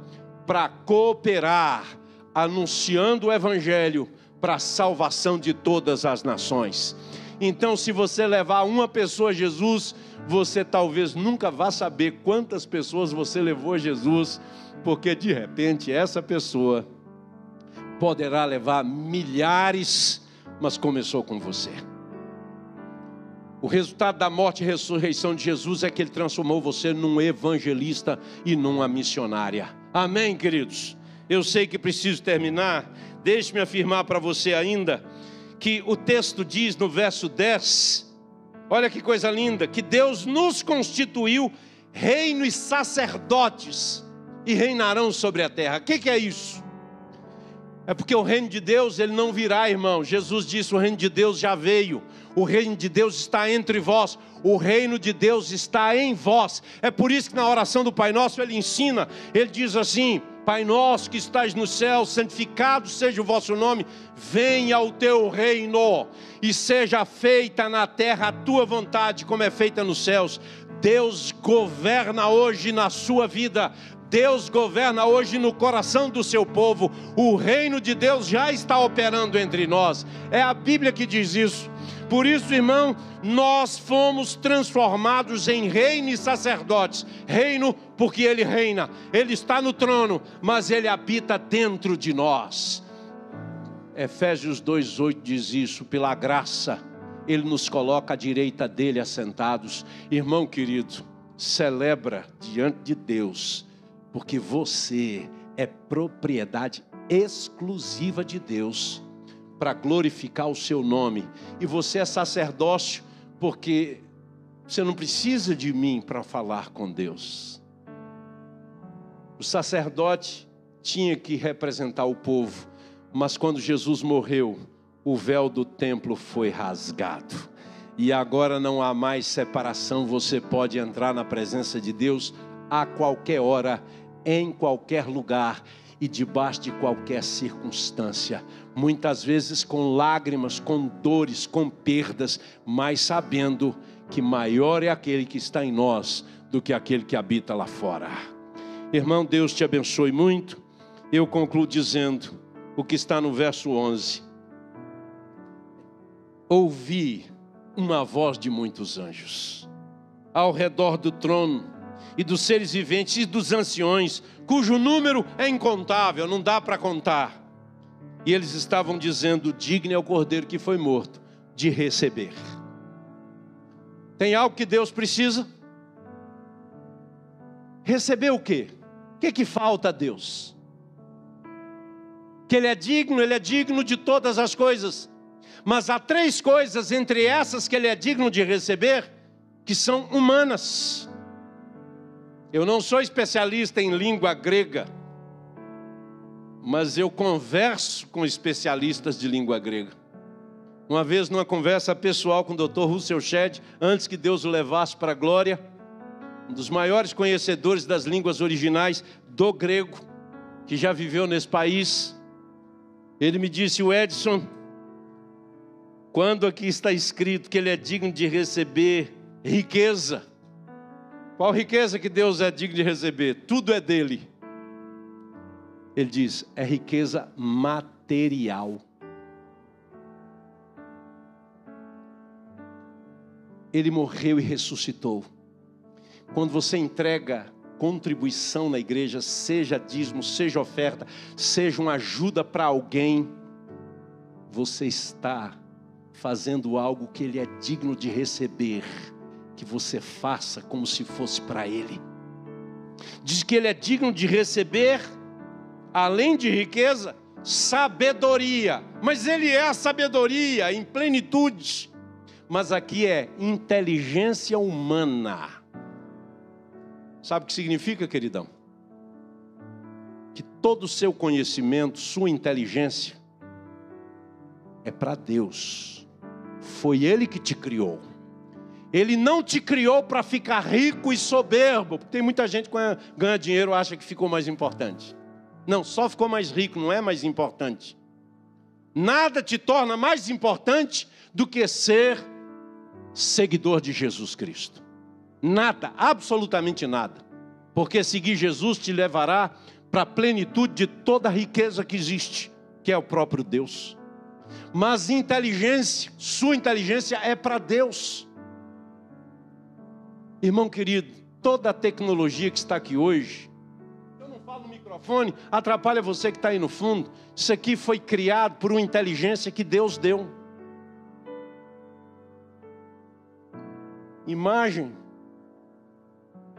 para 0.45 0.68
cooperar, 0.68 1.86
anunciando 2.34 3.28
o 3.28 3.32
Evangelho 3.32 4.10
para 4.41 4.56
a 4.56 4.60
salvação 4.60 5.39
de 5.39 5.53
todas 5.53 6.06
as 6.06 6.24
nações. 6.24 6.95
Então, 7.39 7.76
se 7.76 7.91
você 7.91 8.28
levar 8.28 8.64
uma 8.64 8.88
pessoa 8.88 9.30
a 9.30 9.34
Jesus, 9.34 9.95
você 10.28 10.64
talvez 10.64 11.16
nunca 11.16 11.51
vá 11.51 11.72
saber 11.72 12.20
quantas 12.24 12.66
pessoas 12.66 13.12
você 13.12 13.41
levou 13.41 13.74
a 13.74 13.78
Jesus, 13.78 14.41
porque 14.84 15.16
de 15.16 15.34
repente 15.34 15.91
essa 15.91 16.22
pessoa 16.22 16.86
poderá 17.99 18.45
levar 18.45 18.84
milhares 18.84 20.24
mas 20.60 20.78
começou 20.78 21.24
com 21.24 21.39
você. 21.39 21.72
O 23.62 23.68
resultado 23.68 24.18
da 24.18 24.30
morte 24.30 24.64
e 24.64 24.66
ressurreição 24.66 25.34
de 25.34 25.43
Jesus 25.43 25.84
é 25.84 25.89
que 25.89 26.01
ele 26.01 26.10
transformou 26.10 26.62
você 26.62 26.93
num 26.93 27.20
evangelista 27.20 28.20
e 28.45 28.56
numa 28.56 28.88
missionária. 28.88 29.70
Amém, 29.93 30.36
queridos? 30.36 30.95
Eu 31.30 31.43
sei 31.43 31.66
que 31.66 31.80
preciso 31.80 32.22
terminar. 32.22 32.91
Deixe-me 33.24 33.60
afirmar 33.60 34.03
para 34.03 34.20
você 34.20 34.53
ainda 34.53 35.03
que 35.60 35.84
o 35.86 35.95
texto 35.95 36.43
diz 36.43 36.76
no 36.76 36.89
verso 36.89 37.28
10, 37.28 38.14
olha 38.70 38.89
que 38.89 39.01
coisa 39.01 39.32
linda, 39.32 39.66
que 39.66 39.82
Deus 39.82 40.26
nos 40.26 40.62
constituiu 40.62 41.51
reino 41.91 42.45
e 42.45 42.51
sacerdotes 42.51 44.03
e 44.45 44.53
reinarão 44.53 45.12
sobre 45.12 45.41
a 45.41 45.49
terra. 45.49 45.78
O 45.78 45.82
que, 45.82 45.97
que 45.97 46.10
é 46.10 46.18
isso? 46.18 46.64
É 47.88 47.94
porque 47.94 48.16
o 48.16 48.24
reino 48.24 48.50
de 48.50 48.60
Deus 48.60 48.98
ele 49.00 49.14
não 49.14 49.32
virá, 49.32 49.70
irmão. 49.70 50.04
Jesus 50.04 50.46
disse: 50.46 50.74
o 50.74 50.78
reino 50.78 50.98
de 50.98 51.10
Deus 51.10 51.40
já 51.40 51.56
veio. 51.56 52.02
O 52.36 52.44
reino 52.44 52.76
de 52.76 52.90
Deus 52.90 53.16
está 53.16 53.50
entre 53.50 53.80
vós. 53.80 54.18
O 54.44 54.58
reino 54.58 55.00
de 55.00 55.14
Deus 55.14 55.52
está 55.52 55.96
em 55.96 56.14
vós. 56.14 56.62
É 56.82 56.92
por 56.92 57.12
isso 57.12 57.30
que 57.30 57.36
na 57.36 57.48
oração 57.48 57.84
do 57.84 57.94
Pai 57.94 58.12
Nosso 58.12 58.42
ele 58.42 58.56
ensina. 58.56 59.08
Ele 59.34 59.50
diz 59.50 59.76
assim: 59.76 60.22
Pai 60.46 60.64
nosso 60.64 61.10
que 61.10 61.18
estás 61.18 61.56
no 61.56 61.66
céu, 61.66 62.06
santificado 62.06 62.88
seja 62.88 63.20
o 63.20 63.26
vosso 63.26 63.56
nome. 63.56 63.84
Venha 64.16 64.80
o 64.80 64.92
teu 64.92 65.28
reino 65.28 66.08
e 66.40 66.54
seja 66.54 67.04
feita 67.04 67.68
na 67.68 67.88
terra 67.88 68.28
a 68.28 68.32
tua 68.32 68.64
vontade, 68.64 69.26
como 69.26 69.42
é 69.42 69.50
feita 69.50 69.84
nos 69.84 70.04
céus. 70.04 70.40
Deus 70.80 71.32
governa 71.32 72.28
hoje 72.30 72.72
na 72.72 72.92
sua 72.92 73.28
vida. 73.28 73.74
Deus 74.16 74.47
governa 74.47 75.05
hoje 75.05 75.38
no 75.38 75.53
coração 75.53 76.09
do 76.09 76.24
seu 76.24 76.45
povo, 76.45 76.89
o 77.18 77.36
reino 77.36 77.82
de 77.82 77.93
Deus 77.93 78.26
já 78.26 78.49
está 78.49 78.80
operando 78.80 79.38
entre 79.38 79.68
nós, 79.68 80.05
é 80.32 80.41
a 80.41 80.53
Bíblia 80.53 80.93
que 80.93 81.05
diz 81.05 81.36
isso. 81.36 81.70
Por 82.09 82.26
isso, 82.26 82.53
irmão, 82.53 82.95
nós 83.22 83.78
fomos 83.78 84.34
transformados 84.34 85.49
em 85.49 85.68
reino 85.68 86.07
e 86.07 86.16
sacerdotes. 86.16 87.05
Reino 87.28 87.74
porque 87.97 88.24
ele 88.24 88.45
reina, 88.45 88.89
ele 89.11 89.34
está 89.34 89.61
no 89.61 89.74
trono, 89.74 90.22
mas 90.41 90.72
ele 90.72 90.88
habita 90.88 91.38
dentro 91.38 91.97
de 91.97 92.13
nós. 92.13 92.82
Efésios 93.97 94.61
2:8 94.61 95.20
diz 95.22 95.53
isso, 95.53 95.84
pela 95.84 96.16
graça 96.16 96.80
ele 97.28 97.43
nos 97.43 97.68
coloca 97.68 98.13
à 98.13 98.16
direita 98.16 98.66
dele 98.66 99.01
assentados. 99.01 99.86
Irmão 100.09 100.47
querido, 100.47 101.05
celebra 101.36 102.26
diante 102.39 102.78
de 102.82 102.95
Deus 102.95 103.66
porque 104.16 104.39
você 104.39 105.30
é 105.57 105.68
propriedade 105.68 106.82
exclusiva 107.09 108.24
de 108.24 108.39
Deus 108.39 109.03
para 109.59 109.74
glorificar 109.74 110.47
o 110.47 110.55
seu 110.55 110.82
nome. 110.82 111.28
E 111.59 111.66
você 111.66 111.99
é 111.99 112.05
sacerdócio 112.05 113.03
porque 113.41 114.01
você 114.66 114.86
não 114.86 114.93
precisa 114.93 115.53
de 115.53 115.74
mim 115.74 115.99
para 115.99 116.24
falar 116.24 116.70
com 116.70 116.89
Deus. 116.89 117.61
O 119.38 119.43
sacerdote 119.43 120.47
tinha 120.82 121.18
que 121.18 121.36
representar 121.36 122.05
o 122.05 122.16
povo, 122.16 122.70
mas 123.11 123.36
quando 123.36 123.59
Jesus 123.59 124.01
morreu, 124.01 124.57
o 125.03 125.18
véu 125.18 125.49
do 125.49 125.66
templo 125.66 126.16
foi 126.16 126.47
rasgado. 126.47 127.36
E 127.97 128.13
agora 128.13 128.61
não 128.61 128.82
há 128.82 128.93
mais 128.93 129.26
separação, 129.26 130.05
você 130.05 130.39
pode 130.39 130.80
entrar 130.80 131.13
na 131.13 131.26
presença 131.26 131.82
de 131.82 131.91
Deus 131.91 132.34
a 132.70 132.86
qualquer 132.86 133.39
hora 133.39 133.84
em 134.26 134.51
qualquer 134.51 135.05
lugar 135.05 135.63
e 135.99 136.07
debaixo 136.07 136.61
de 136.61 136.71
qualquer 136.71 137.23
circunstância, 137.23 138.43
muitas 138.76 139.23
vezes 139.23 139.63
com 139.63 139.95
lágrimas, 139.95 140.59
com 140.59 140.88
dores, 140.88 141.47
com 141.47 141.69
perdas, 141.69 142.39
mas 142.65 142.99
sabendo 142.99 143.76
que 144.09 144.21
maior 144.21 144.84
é 144.84 144.89
aquele 144.89 145.26
que 145.26 145.38
está 145.38 145.63
em 145.63 145.71
nós 145.71 146.26
do 146.51 146.61
que 146.61 146.73
aquele 146.73 147.05
que 147.05 147.15
habita 147.15 147.55
lá 147.55 147.65
fora. 147.65 148.09
Irmão, 148.91 149.26
Deus 149.26 149.53
te 149.53 149.63
abençoe 149.63 150.11
muito. 150.11 150.61
Eu 151.11 151.26
concluo 151.26 151.65
dizendo 151.65 152.39
o 152.76 152.84
que 152.84 152.95
está 152.95 153.21
no 153.21 153.32
verso 153.32 153.71
11. 153.71 154.23
Ouvi 156.47 157.26
uma 157.76 158.03
voz 158.03 158.38
de 158.38 158.49
muitos 158.49 158.97
anjos 158.97 159.67
ao 160.34 160.51
redor 160.51 160.97
do 160.97 161.11
trono 161.11 161.63
e 162.18 162.24
dos 162.24 162.41
seres 162.41 162.74
viventes 162.74 163.18
e 163.18 163.26
dos 163.26 163.51
anciões, 163.51 164.24
cujo 164.45 164.78
número 164.78 165.26
é 165.38 165.47
incontável, 165.47 166.28
não 166.28 166.41
dá 166.41 166.62
para 166.62 166.78
contar. 166.78 167.43
E 168.26 168.34
eles 168.34 168.53
estavam 168.53 168.97
dizendo: 168.97 169.53
digno 169.53 169.93
é 169.93 169.97
o 169.97 170.03
cordeiro 170.03 170.47
que 170.47 170.58
foi 170.58 170.78
morto 170.78 171.22
de 171.56 171.70
receber. 171.70 172.34
Tem 174.18 174.34
algo 174.34 174.56
que 174.56 174.66
Deus 174.66 174.91
precisa? 174.91 175.47
Receber 177.84 178.32
o 178.32 178.39
quê? 178.39 178.70
O 179.16 179.20
que, 179.20 179.32
que 179.32 179.45
falta 179.45 179.89
a 179.89 179.91
Deus? 179.91 180.56
Que 182.47 182.56
Ele 182.56 182.68
é 182.68 182.76
digno, 182.76 183.22
Ele 183.22 183.34
é 183.34 183.39
digno 183.39 183.84
de 183.84 183.97
todas 183.97 184.39
as 184.39 184.56
coisas. 184.56 185.10
Mas 185.64 185.89
há 185.89 185.99
três 185.99 186.41
coisas 186.41 186.91
entre 186.91 187.26
essas 187.26 187.68
que 187.68 187.76
Ele 187.76 187.88
é 187.88 187.95
digno 187.95 188.30
de 188.32 188.43
receber 188.43 189.12
que 189.66 189.76
são 189.76 190.06
humanas. 190.06 191.05
Eu 192.56 192.66
não 192.66 192.80
sou 192.80 193.01
especialista 193.01 193.82
em 193.82 193.93
língua 193.97 194.34
grega, 194.34 194.86
mas 196.64 196.97
eu 196.97 197.12
converso 197.12 198.08
com 198.08 198.26
especialistas 198.26 199.20
de 199.20 199.28
língua 199.28 199.60
grega. 199.60 199.91
Uma 200.88 201.03
vez, 201.03 201.30
numa 201.30 201.43
conversa 201.43 201.93
pessoal 201.93 202.45
com 202.45 202.53
o 202.53 202.56
Dr. 202.56 202.86
Russell 202.86 203.20
Shedd, 203.20 203.60
antes 203.82 204.08
que 204.08 204.16
Deus 204.16 204.45
o 204.45 204.49
levasse 204.49 204.95
para 204.95 205.12
a 205.12 205.16
glória, 205.16 205.60
um 206.49 206.53
dos 206.53 206.70
maiores 206.70 207.12
conhecedores 207.12 207.86
das 207.86 208.06
línguas 208.06 208.39
originais 208.39 209.03
do 209.28 209.51
grego, 209.51 209.99
que 210.66 210.78
já 210.78 210.93
viveu 210.93 211.28
nesse 211.28 211.49
país, 211.49 212.16
ele 213.20 213.38
me 213.38 213.49
disse: 213.49 213.84
O 213.84 213.91
Edson, 213.91 214.47
quando 216.14 216.47
aqui 216.47 216.68
está 216.68 216.93
escrito 216.93 217.49
que 217.49 217.58
ele 217.58 217.70
é 217.70 217.76
digno 217.76 218.14
de 218.14 218.26
receber 218.28 219.14
riqueza, 219.43 220.26
qual 221.38 221.52
riqueza 221.52 222.00
que 222.00 222.10
Deus 222.10 222.42
é 222.42 222.50
digno 222.50 222.76
de 222.76 222.84
receber? 222.84 223.46
Tudo 223.46 223.74
é 223.74 223.82
dele. 223.82 224.28
Ele 225.96 226.10
diz: 226.10 226.46
é 226.56 226.64
riqueza 226.64 227.32
material. 227.36 228.82
Ele 233.74 233.92
morreu 233.92 234.40
e 234.40 234.44
ressuscitou. 234.44 235.24
Quando 236.34 236.52
você 236.52 236.78
entrega 236.78 237.54
contribuição 237.78 238.70
na 238.70 238.80
igreja, 238.80 239.22
seja 239.22 239.78
dízimo, 239.78 240.24
seja 240.24 240.60
oferta, 240.60 241.06
seja 241.36 241.82
uma 241.82 241.94
ajuda 241.94 242.44
para 242.44 242.66
alguém, 242.66 243.30
você 244.52 244.86
está 244.86 245.58
fazendo 246.14 246.78
algo 246.78 247.08
que 247.08 247.26
ele 247.26 247.40
é 247.40 247.46
digno 247.60 247.96
de 247.96 248.10
receber, 248.10 248.84
que 249.56 249.66
você 249.66 250.01
faça 250.01 250.62
como 250.62 250.86
se 250.86 251.03
fosse 251.03 251.41
para 251.41 251.68
ele. 251.68 252.01
Diz 253.24 253.43
que 253.43 253.56
ele 253.56 253.68
é 253.68 253.74
digno 253.74 254.12
de 254.12 254.28
receber, 254.28 255.01
além 255.93 256.36
de 256.36 256.49
riqueza, 256.49 257.16
sabedoria. 257.43 258.84
Mas 259.01 259.28
ele 259.28 259.49
é 259.49 259.68
a 259.68 259.74
sabedoria 259.74 260.72
em 260.74 260.84
plenitude. 260.84 261.91
Mas 262.47 262.72
aqui 262.72 263.06
é 263.06 263.30
inteligência 263.39 264.58
humana. 264.58 265.49
Sabe 267.22 267.43
o 267.43 267.47
que 267.47 267.53
significa, 267.53 268.08
queridão? 268.08 268.47
Que 270.34 270.43
todo 270.43 270.84
o 270.84 270.88
seu 270.88 271.12
conhecimento, 271.12 271.99
sua 271.99 272.30
inteligência, 272.30 273.16
é 274.84 274.91
para 274.91 275.16
Deus. 275.16 276.08
Foi 276.60 277.03
Ele 277.03 277.26
que 277.26 277.39
te 277.39 277.56
criou. 277.56 277.99
Ele 278.96 279.18
não 279.18 279.43
te 279.43 279.60
criou 279.60 280.02
para 280.04 280.24
ficar 280.24 280.62
rico 280.62 281.12
e 281.12 281.18
soberbo. 281.18 281.98
Porque 281.98 282.12
tem 282.14 282.22
muita 282.22 282.48
gente 282.48 282.70
que 282.70 282.78
ganha 283.18 283.38
dinheiro 283.38 283.74
acha 283.74 283.98
que 283.98 284.04
ficou 284.06 284.30
mais 284.30 284.48
importante. 284.48 285.14
Não, 285.68 285.84
só 285.84 286.08
ficou 286.08 286.30
mais 286.30 286.50
rico, 286.50 286.80
não 286.80 286.93
é 286.93 287.02
mais 287.02 287.22
importante. 287.22 287.98
Nada 288.96 289.43
te 289.43 289.58
torna 289.58 289.98
mais 289.98 290.30
importante 290.30 291.10
do 291.34 291.46
que 291.46 291.68
ser 291.68 292.24
seguidor 293.14 293.82
de 293.82 293.91
Jesus 293.91 294.34
Cristo. 294.34 294.82
Nada, 295.41 295.91
absolutamente 295.98 296.88
nada. 296.88 297.20
Porque 297.74 298.02
seguir 298.02 298.38
Jesus 298.38 298.78
te 298.78 298.93
levará 298.93 299.52
para 299.91 300.04
a 300.04 300.06
plenitude 300.06 300.74
de 300.74 300.88
toda 300.88 301.28
a 301.28 301.32
riqueza 301.34 301.84
que 301.84 301.98
existe, 301.98 302.50
que 302.82 302.93
é 302.93 302.98
o 302.98 303.04
próprio 303.04 303.43
Deus. 303.43 303.98
Mas 304.74 305.10
inteligência, 305.10 306.14
sua 306.18 306.56
inteligência 306.56 307.18
é 307.18 307.36
para 307.36 307.58
Deus. 307.58 308.26
Irmão 310.42 310.70
querido, 310.70 311.14
toda 311.42 311.70
a 311.70 311.74
tecnologia 311.74 312.50
que 312.52 312.58
está 312.58 312.76
aqui 312.76 312.98
hoje, 312.98 313.50
eu 314.20 314.28
não 314.28 314.40
falo 314.40 314.64
no 314.64 314.70
microfone, 314.70 315.34
atrapalha 315.52 316.02
você 316.02 316.32
que 316.32 316.38
está 316.38 316.50
aí 316.50 316.60
no 316.60 316.70
fundo. 316.70 317.12
Isso 317.36 317.52
aqui 317.52 317.76
foi 317.76 318.00
criado 318.00 318.58
por 318.58 318.72
uma 318.72 318.82
inteligência 318.82 319.52
que 319.52 319.64
Deus 319.64 319.98
deu. 319.98 320.28
Imagem 324.28 324.92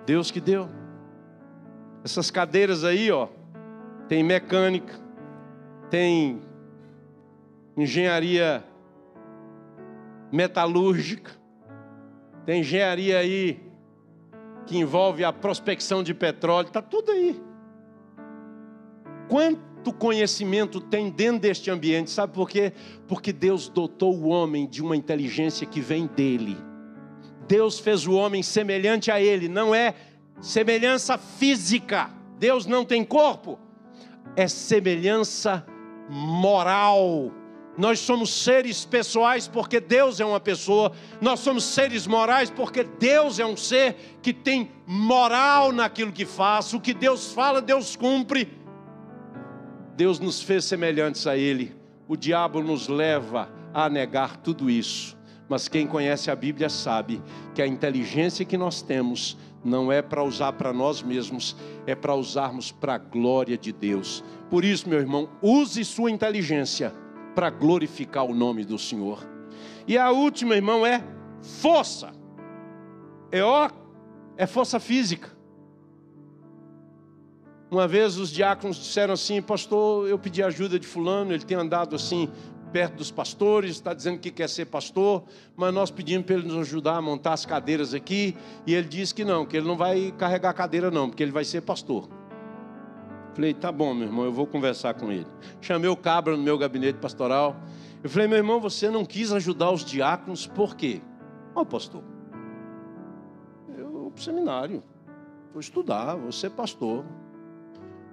Deus 0.07 0.31
que 0.31 0.41
deu. 0.41 0.69
Essas 2.05 2.31
cadeiras 2.31 2.85
aí, 2.85 3.11
ó, 3.11 3.29
tem 4.09 4.23
mecânica, 4.23 4.95
tem 5.91 6.41
engenharia 7.77 8.65
metalúrgica, 10.31 11.33
tem 12.45 12.61
engenharia 12.61 13.19
aí 13.19 13.66
que 14.67 14.77
envolve 14.77 15.25
a 15.25 15.33
prospecção 15.33 16.03
de 16.03 16.13
petróleo, 16.13 16.67
está 16.67 16.83
tudo 16.83 17.13
aí. 17.13 17.41
Quanto 19.29 19.93
conhecimento 19.93 20.81
tem 20.81 21.11
dentro 21.11 21.41
deste 21.41 21.71
ambiente, 21.71 22.11
sabe 22.11 22.33
por 22.33 22.49
quê? 22.49 22.73
Porque 23.07 23.33
Deus 23.33 23.69
dotou 23.69 24.17
o 24.17 24.29
homem 24.29 24.67
de 24.69 24.83
uma 24.83 24.97
inteligência 24.97 25.67
que 25.67 25.81
vem 25.81 26.07
dele. 26.07 26.57
Deus 27.47 27.79
fez 27.79 28.07
o 28.07 28.13
homem 28.13 28.43
semelhante 28.43 29.11
a 29.11 29.21
ele, 29.21 29.49
não 29.49 29.75
é 29.75 29.95
semelhança 30.41 31.17
física. 31.17 32.11
Deus 32.39 32.67
não 32.67 32.85
tem 32.85 33.05
corpo, 33.05 33.59
é 34.35 34.47
semelhança 34.47 35.65
moral. 36.09 37.33
Nós 37.77 38.01
somos 38.01 38.31
seres 38.31 38.85
pessoais 38.87 39.47
porque 39.47 39.79
Deus 39.81 40.19
é 40.19 40.25
uma 40.25 40.41
pessoa, 40.41 40.93
nós 41.21 41.41
somos 41.41 41.65
seres 41.65 42.07
morais 42.07 42.49
porque 42.49 42.83
Deus 42.83 43.39
é 43.39 43.45
um 43.45 43.57
ser 43.57 44.19
que 44.23 44.33
tem 44.33 44.71
moral 44.87 45.73
naquilo 45.73 46.11
que 46.11 46.25
faz, 46.25 46.73
o 46.73 46.81
que 46.81 46.95
Deus 46.95 47.33
fala, 47.33 47.61
Deus 47.61 47.95
cumpre. 47.95 48.49
Deus 49.95 50.19
nos 50.19 50.43
fez 50.43 50.65
semelhantes 50.65 51.27
a 51.27 51.37
Ele, 51.37 51.75
o 52.09 52.17
diabo 52.17 52.63
nos 52.63 52.89
leva 52.89 53.51
a 53.75 53.91
negar 53.91 54.37
tudo 54.39 54.71
isso. 54.71 55.17
Mas 55.49 55.69
quem 55.69 55.87
conhece 55.87 56.31
a 56.31 56.35
Bíblia 56.35 56.69
sabe 56.69 57.23
que 57.55 57.63
a 57.63 57.67
inteligência 57.67 58.45
que 58.45 58.57
nós 58.57 58.83
temos 58.83 59.37
não 59.63 59.93
é 59.93 60.01
para 60.01 60.23
usar 60.23 60.53
para 60.55 60.73
nós 60.73 61.03
mesmos, 61.03 61.57
é 61.87 61.95
para 61.95 62.15
usarmos 62.15 62.73
para 62.73 62.95
a 62.95 62.99
glória 62.99 63.57
de 63.57 63.73
Deus. 63.73 64.25
Por 64.51 64.65
isso, 64.65 64.89
meu 64.89 64.99
irmão, 64.99 65.29
use 65.43 65.85
sua 65.85 66.11
inteligência 66.11 66.93
para 67.37 67.51
glorificar 67.51 68.25
o 68.25 68.35
nome 68.35 68.65
do 68.65 68.79
Senhor. 68.79 69.23
E 69.87 69.99
a 69.99 70.11
última, 70.11 70.57
irmão, 70.57 70.87
é 70.87 71.05
força. 71.61 72.11
É 73.31 73.43
ó, 73.43 73.71
é 74.39 74.47
força 74.47 74.81
física. 74.81 75.37
Uma 77.71 77.87
vez 77.87 78.17
os 78.17 78.31
diáconos 78.31 78.79
disseram 78.79 79.13
assim, 79.13 79.43
pastor, 79.43 80.09
eu 80.09 80.19
pedi 80.19 80.43
ajuda 80.43 80.79
de 80.79 80.87
fulano, 80.87 81.35
ele 81.35 81.45
tem 81.45 81.59
andado 81.59 81.95
assim 81.95 82.31
perto 82.73 82.97
dos 82.97 83.11
pastores, 83.11 83.73
está 83.73 83.93
dizendo 83.93 84.19
que 84.19 84.31
quer 84.31 84.49
ser 84.49 84.67
pastor, 84.67 85.23
mas 85.55 85.75
nós 85.75 85.91
pedimos 85.91 86.27
para 86.27 86.37
ele 86.37 86.49
nos 86.49 86.69
ajudar 86.69 86.97
a 86.97 87.03
montar 87.03 87.35
as 87.35 87.45
cadeiras 87.45 87.93
aqui, 87.93 88.35
e 88.67 88.75
ele 88.75 88.89
disse 88.89 89.15
que 89.15 89.25
não, 89.25 89.45
que 89.45 89.57
ele 89.57 89.67
não 89.67 89.77
vai 89.77 90.13
carregar 90.17 90.51
a 90.51 90.55
cadeira 90.55 90.91
não, 90.91 91.09
porque 91.09 91.23
ele 91.23 91.33
vai 91.33 91.45
ser 91.45 91.61
pastor. 91.61 92.09
Falei, 93.37 93.55
tá 93.55 93.71
bom, 93.71 93.95
meu 93.95 94.09
irmão, 94.09 94.25
eu 94.25 94.33
vou 94.33 94.47
conversar 94.47 94.95
com 94.95 95.13
ele. 95.13 95.27
Chamei 95.61 95.89
o 95.89 95.97
cabra 95.97 96.37
no 96.37 96.43
meu 96.43 96.59
gabinete 96.59 96.99
pastoral. 96.99 97.55
Eu 98.03 98.11
falei, 98.11 98.27
meu 98.27 98.39
irmão, 98.39 98.59
você 98.61 98.91
não 98.91 99.05
quis 99.05 99.31
ajudar 99.31 99.71
os 99.71 99.85
diáconos, 99.85 100.47
por 100.47 100.75
quê? 100.75 101.01
Ó, 101.55 101.61
oh, 101.61 101.65
pastor, 101.65 102.03
eu 103.79 103.89
vou 103.91 104.11
para 104.11 104.21
o 104.21 104.25
seminário, 104.25 104.83
vou 105.53 105.61
estudar, 105.61 106.17
vou 106.17 106.33
ser 106.33 106.51
pastor. 106.51 107.05